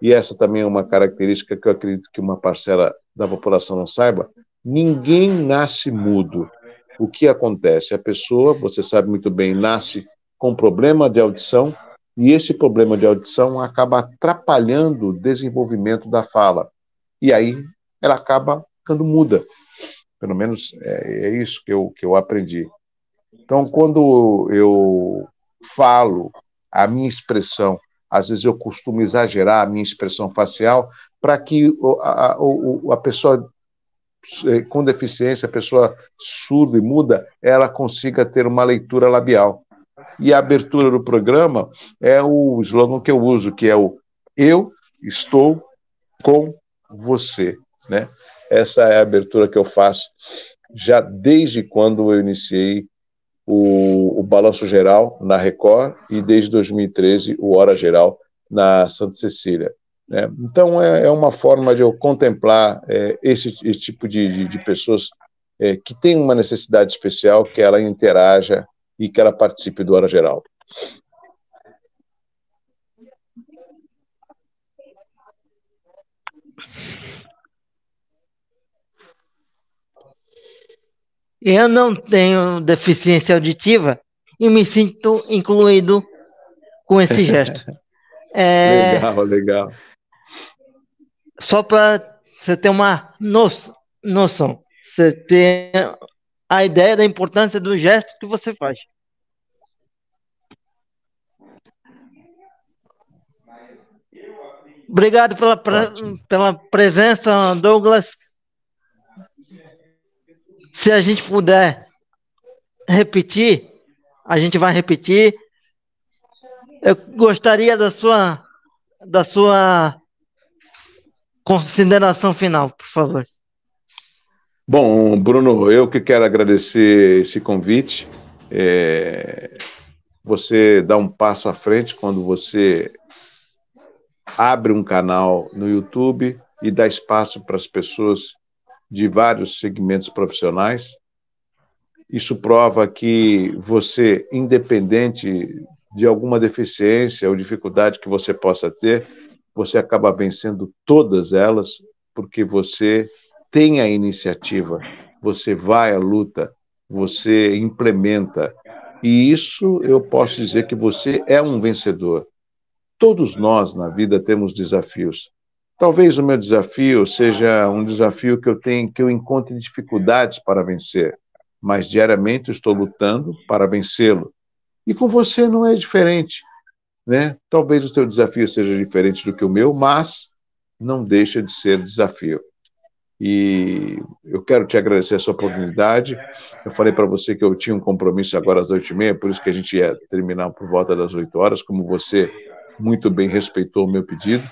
e 0.00 0.12
essa 0.12 0.36
também 0.36 0.62
é 0.62 0.66
uma 0.66 0.84
característica 0.84 1.56
que 1.56 1.68
eu 1.68 1.72
acredito 1.72 2.10
que 2.12 2.20
uma 2.20 2.38
parcela 2.38 2.94
da 3.14 3.28
população 3.28 3.76
não 3.76 3.86
saiba, 3.86 4.30
ninguém 4.64 5.30
nasce 5.30 5.90
mudo. 5.90 6.50
O 6.98 7.06
que 7.08 7.28
acontece? 7.28 7.94
A 7.94 7.98
pessoa, 7.98 8.54
você 8.54 8.82
sabe 8.82 9.08
muito 9.08 9.30
bem, 9.30 9.54
nasce 9.54 10.04
com 10.38 10.54
problema 10.54 11.10
de 11.10 11.20
audição 11.20 11.74
e 12.16 12.32
esse 12.32 12.54
problema 12.54 12.96
de 12.96 13.06
audição 13.06 13.60
acaba 13.60 13.98
atrapalhando 13.98 15.08
o 15.08 15.18
desenvolvimento 15.18 16.08
da 16.08 16.22
fala. 16.22 16.70
E 17.20 17.32
aí 17.32 17.62
ela 18.00 18.14
acaba 18.14 18.64
ficando 18.78 19.04
muda. 19.04 19.42
Pelo 20.20 20.34
menos 20.34 20.72
é, 20.82 21.28
é 21.28 21.42
isso 21.42 21.62
que 21.64 21.72
eu, 21.72 21.92
que 21.96 22.06
eu 22.06 22.14
aprendi. 22.14 22.68
Então, 23.32 23.68
quando 23.68 24.48
eu 24.50 25.26
falo 25.74 26.30
a 26.74 26.88
minha 26.88 27.08
expressão, 27.08 27.78
às 28.10 28.28
vezes 28.28 28.44
eu 28.44 28.58
costumo 28.58 29.00
exagerar 29.00 29.64
a 29.64 29.70
minha 29.70 29.82
expressão 29.82 30.30
facial 30.30 30.88
para 31.20 31.38
que 31.38 31.72
a, 32.02 32.32
a, 32.32 32.36
a 32.92 32.96
pessoa 32.96 33.48
é, 34.46 34.62
com 34.62 34.82
deficiência, 34.82 35.46
a 35.46 35.52
pessoa 35.52 35.94
surda 36.18 36.78
e 36.78 36.80
muda, 36.80 37.26
ela 37.42 37.68
consiga 37.68 38.24
ter 38.24 38.46
uma 38.46 38.64
leitura 38.64 39.08
labial. 39.08 39.62
E 40.18 40.34
a 40.34 40.38
abertura 40.38 40.90
do 40.90 41.04
programa 41.04 41.70
é 42.00 42.20
o 42.22 42.60
slogan 42.62 43.00
que 43.00 43.10
eu 43.10 43.20
uso, 43.20 43.54
que 43.54 43.68
é 43.68 43.76
o 43.76 43.98
Eu 44.36 44.66
estou 45.02 45.62
com 46.22 46.54
você, 46.90 47.56
né? 47.88 48.08
Essa 48.50 48.82
é 48.84 48.98
a 48.98 49.02
abertura 49.02 49.48
que 49.48 49.56
eu 49.56 49.64
faço 49.64 50.04
já 50.74 51.00
desde 51.00 51.62
quando 51.62 52.12
eu 52.12 52.20
iniciei 52.20 52.86
o, 53.46 54.20
o 54.20 54.22
Balanço 54.22 54.66
Geral 54.66 55.18
na 55.20 55.36
Record 55.36 55.94
e 56.10 56.22
desde 56.22 56.50
2013 56.50 57.36
o 57.38 57.56
Hora 57.56 57.76
Geral 57.76 58.18
na 58.50 58.88
Santa 58.88 59.12
Cecília. 59.12 59.72
Né? 60.08 60.30
Então 60.38 60.82
é, 60.82 61.06
é, 61.06 61.10
uma 61.10 61.30
forma 61.30 61.74
de 61.74 61.82
eu 61.82 61.92
contemplar 61.92 62.82
é, 62.88 63.18
esse, 63.22 63.56
esse, 63.62 63.80
tipo 63.80 64.08
de, 64.08 64.32
de, 64.32 64.48
de 64.48 64.64
pessoas 64.64 65.08
é, 65.58 65.76
que 65.76 65.98
têm 65.98 66.16
uma 66.16 66.34
necessidade 66.34 66.92
especial, 66.92 67.44
que 67.44 67.60
ela 67.60 67.80
interaja 67.80 68.66
e 68.98 69.08
que 69.08 69.20
ela 69.20 69.32
participe 69.32 69.84
do 69.84 69.94
Hora 69.94 70.08
Geral. 70.08 70.42
Eu 81.44 81.68
não 81.68 81.94
tenho 81.94 82.58
deficiência 82.58 83.34
auditiva 83.34 84.00
e 84.40 84.48
me 84.48 84.64
sinto 84.64 85.22
incluído 85.28 86.02
com 86.86 86.98
esse 86.98 87.22
gesto. 87.22 87.62
É... 88.34 88.94
Legal, 88.94 89.22
legal. 89.24 89.72
Só 91.42 91.62
para 91.62 92.18
você 92.38 92.56
ter 92.56 92.70
uma 92.70 93.14
noção, 93.20 94.62
você 94.96 95.12
ter 95.12 95.70
a 96.48 96.64
ideia 96.64 96.96
da 96.96 97.04
importância 97.04 97.60
do 97.60 97.76
gesto 97.76 98.18
que 98.18 98.26
você 98.26 98.54
faz. 98.54 98.78
Obrigado 104.88 105.36
pela, 105.36 105.60
pela 106.28 106.54
presença, 106.70 107.54
Douglas. 107.56 108.06
Se 110.74 110.90
a 110.92 111.00
gente 111.00 111.22
puder 111.22 111.86
repetir, 112.86 113.70
a 114.26 114.36
gente 114.36 114.58
vai 114.58 114.74
repetir. 114.74 115.34
Eu 116.82 116.96
gostaria 117.16 117.76
da 117.76 117.90
sua 117.90 118.44
da 119.06 119.24
sua 119.24 119.96
consideração 121.42 122.34
final, 122.34 122.70
por 122.70 122.86
favor. 122.86 123.26
Bom, 124.66 125.18
Bruno, 125.18 125.70
eu 125.70 125.88
que 125.88 126.00
quero 126.00 126.24
agradecer 126.24 127.20
esse 127.20 127.40
convite. 127.40 128.08
É, 128.50 129.56
você 130.22 130.82
dá 130.82 130.96
um 130.96 131.08
passo 131.08 131.48
à 131.48 131.54
frente 131.54 131.94
quando 131.94 132.24
você 132.24 132.90
abre 134.36 134.72
um 134.72 134.82
canal 134.82 135.48
no 135.52 135.68
YouTube 135.68 136.38
e 136.62 136.70
dá 136.70 136.86
espaço 136.86 137.44
para 137.44 137.56
as 137.56 137.66
pessoas 137.66 138.34
de 138.94 139.08
vários 139.08 139.58
segmentos 139.58 140.08
profissionais. 140.08 140.96
Isso 142.08 142.36
prova 142.36 142.86
que 142.86 143.52
você, 143.58 144.24
independente 144.32 145.48
de 145.96 146.06
alguma 146.06 146.38
deficiência 146.38 147.28
ou 147.28 147.34
dificuldade 147.34 147.98
que 147.98 148.08
você 148.08 148.32
possa 148.32 148.70
ter, 148.70 149.04
você 149.52 149.78
acaba 149.78 150.14
vencendo 150.14 150.72
todas 150.86 151.32
elas 151.32 151.82
porque 152.14 152.44
você 152.44 153.10
tem 153.50 153.80
a 153.80 153.88
iniciativa, 153.88 154.78
você 155.20 155.56
vai 155.56 155.92
à 155.92 155.98
luta, 155.98 156.52
você 156.88 157.56
implementa. 157.56 158.54
E 159.02 159.32
isso 159.32 159.80
eu 159.82 160.00
posso 160.00 160.36
dizer 160.36 160.68
que 160.68 160.76
você 160.76 161.20
é 161.26 161.42
um 161.42 161.60
vencedor. 161.60 162.28
Todos 162.96 163.34
nós 163.34 163.74
na 163.74 163.88
vida 163.88 164.20
temos 164.20 164.54
desafios. 164.54 165.30
Talvez 165.78 166.18
o 166.18 166.22
meu 166.22 166.38
desafio 166.38 167.06
seja 167.06 167.68
um 167.68 167.84
desafio 167.84 168.40
que 168.40 168.48
eu 168.48 168.58
tenho, 168.58 168.92
que 168.92 169.02
eu 169.02 169.10
encontre 169.10 169.58
dificuldades 169.58 170.38
para 170.38 170.62
vencer, 170.62 171.18
mas 171.60 171.88
diariamente 171.88 172.50
estou 172.50 172.72
lutando 172.72 173.32
para 173.48 173.66
vencê-lo. 173.66 174.32
E 174.86 174.94
com 174.94 175.08
você 175.08 175.48
não 175.48 175.66
é 175.66 175.74
diferente, 175.74 176.42
né? 177.06 177.36
Talvez 177.50 177.82
o 177.82 177.88
seu 177.88 178.06
desafio 178.06 178.46
seja 178.46 178.76
diferente 178.76 179.24
do 179.24 179.34
que 179.34 179.44
o 179.44 179.48
meu, 179.48 179.74
mas 179.74 180.30
não 180.78 181.04
deixa 181.04 181.42
de 181.42 181.50
ser 181.50 181.80
desafio. 181.80 182.40
E 183.20 183.98
eu 184.24 184.42
quero 184.42 184.66
te 184.66 184.76
agradecer 184.76 185.14
essa 185.14 185.30
oportunidade. 185.30 186.18
Eu 186.64 186.70
falei 186.70 186.92
para 186.92 187.06
você 187.06 187.34
que 187.34 187.44
eu 187.44 187.54
tinha 187.54 187.74
um 187.74 187.80
compromisso 187.80 188.36
agora 188.36 188.60
às 188.60 188.70
oito 188.70 188.92
e 188.92 188.94
meia, 188.94 189.14
por 189.14 189.30
isso 189.30 189.42
que 189.42 189.50
a 189.50 189.52
gente 189.52 189.76
ia 189.76 189.96
terminar 190.10 190.50
por 190.50 190.68
volta 190.68 190.94
das 190.94 191.14
oito 191.14 191.38
horas, 191.38 191.62
como 191.62 191.86
você 191.86 192.30
muito 192.78 193.10
bem 193.10 193.28
respeitou 193.28 193.86
o 193.86 193.90
meu 193.90 194.04
pedido. 194.04 194.48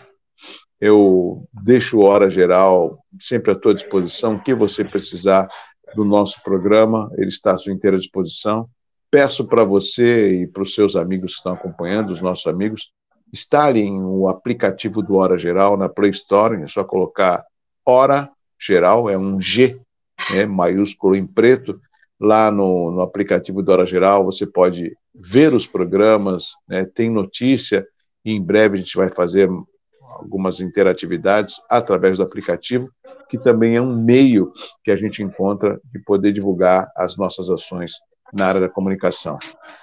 Eu 0.84 1.48
deixo 1.62 2.00
hora 2.00 2.28
geral 2.28 2.98
sempre 3.20 3.52
à 3.52 3.54
tua 3.54 3.72
disposição. 3.72 4.34
O 4.34 4.42
que 4.42 4.52
você 4.52 4.84
precisar 4.84 5.46
do 5.94 6.04
nosso 6.04 6.42
programa, 6.42 7.08
ele 7.16 7.28
está 7.28 7.52
à 7.52 7.58
sua 7.58 7.72
inteira 7.72 7.96
disposição. 7.96 8.68
Peço 9.08 9.46
para 9.46 9.62
você 9.62 10.42
e 10.42 10.46
para 10.48 10.64
os 10.64 10.74
seus 10.74 10.96
amigos 10.96 11.34
que 11.34 11.36
estão 11.36 11.52
acompanhando, 11.52 12.10
os 12.10 12.20
nossos 12.20 12.48
amigos, 12.48 12.90
instalem 13.32 14.02
o 14.02 14.26
aplicativo 14.26 15.04
do 15.04 15.14
Hora 15.14 15.38
Geral 15.38 15.76
na 15.76 15.88
Play 15.88 16.10
Store. 16.10 16.60
É 16.60 16.66
só 16.66 16.82
colocar 16.82 17.44
Hora 17.86 18.28
Geral, 18.60 19.08
é 19.08 19.16
um 19.16 19.40
G 19.40 19.80
né, 20.32 20.46
maiúsculo 20.46 21.14
em 21.14 21.24
preto. 21.24 21.80
Lá 22.18 22.50
no, 22.50 22.90
no 22.90 23.02
aplicativo 23.02 23.62
do 23.62 23.70
Hora 23.70 23.86
Geral 23.86 24.24
você 24.24 24.44
pode 24.44 24.96
ver 25.14 25.54
os 25.54 25.64
programas, 25.64 26.54
né, 26.68 26.84
tem 26.84 27.08
notícia, 27.08 27.86
e 28.24 28.32
em 28.32 28.42
breve 28.42 28.78
a 28.78 28.80
gente 28.80 28.96
vai 28.96 29.12
fazer 29.12 29.48
algumas 30.18 30.60
interatividades 30.60 31.56
através 31.68 32.18
do 32.18 32.24
aplicativo, 32.24 32.90
que 33.28 33.38
também 33.38 33.76
é 33.76 33.80
um 33.80 33.96
meio 33.96 34.52
que 34.84 34.90
a 34.90 34.96
gente 34.96 35.22
encontra 35.22 35.80
de 35.92 35.98
poder 36.00 36.32
divulgar 36.32 36.90
as 36.96 37.16
nossas 37.16 37.48
ações 37.48 37.92
na 38.32 38.46
área 38.46 38.60
da 38.60 38.68
comunicação. 38.68 39.38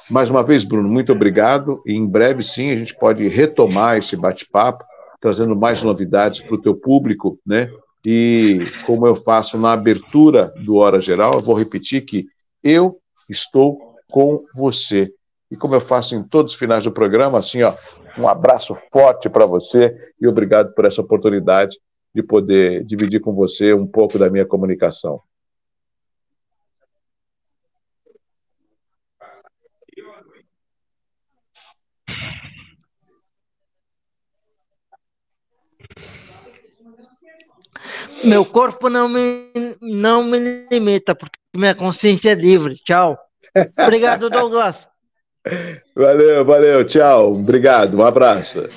Mais 0.10 0.30
uma 0.30 0.44
vez, 0.44 0.64
Bruno, 0.64 0.90
muito 0.90 1.12
obrigado 1.12 1.82
e 1.86 1.94
em 1.94 2.08
breve 2.08 2.44
sim 2.44 2.72
a 2.72 2.76
gente 2.76 2.96
pode 2.96 3.28
retomar 3.28 3.98
esse 3.98 4.16
bate-papo, 4.16 4.84
trazendo 5.20 5.56
mais 5.56 5.84
novidades 5.84 6.40
para 6.40 6.56
o 6.56 6.62
teu 6.62 6.76
público, 6.76 7.40
né? 7.46 7.70
E 8.06 8.66
como 8.86 9.06
eu 9.06 9.16
faço 9.16 9.58
na 9.58 9.74
abertura 9.74 10.54
do 10.66 10.76
Hora 10.76 11.02
Geral, 11.02 11.34
eu 11.34 11.42
vou 11.42 11.56
repetir 11.56 12.06
que 12.06 12.26
eu 12.64 12.98
estou 13.30 13.78
com 14.10 14.44
você. 14.56 15.12
E 15.52 15.56
como 15.56 15.76
eu 15.76 15.82
faço 15.82 16.16
em 16.16 16.24
todos 16.24 16.54
os 16.54 16.60
finais 16.60 16.84
do 16.84 16.92
programa, 16.92 17.38
assim, 17.38 17.62
ó, 17.64 17.74
um 18.20 18.28
abraço 18.28 18.76
forte 18.92 19.30
para 19.30 19.46
você 19.46 19.96
e 20.20 20.28
obrigado 20.28 20.74
por 20.74 20.86
essa 20.86 21.02
oportunidade 21.02 21.78
de 22.14 22.22
poder 22.22 22.84
dividir 22.84 23.22
com 23.22 23.34
você 23.34 23.74
um 23.74 23.88
pouco 23.88 24.20
da 24.20 24.30
minha 24.30 24.46
comunicação. 24.46 25.22
Meu 38.24 38.44
corpo 38.44 38.90
não 38.90 39.08
me, 39.08 39.50
não 39.82 40.24
me 40.24 40.68
limita, 40.70 41.16
porque 41.16 41.40
minha 41.56 41.74
consciência 41.74 42.32
é 42.32 42.36
livre. 42.36 42.76
Tchau. 42.76 43.18
Obrigado, 43.80 44.30
Douglas. 44.30 44.89
Valeu, 45.96 46.46
valeu, 46.46 46.84
tchau. 46.86 47.34
Obrigado, 47.34 47.98
um 47.98 48.06
abraço. 48.06 48.70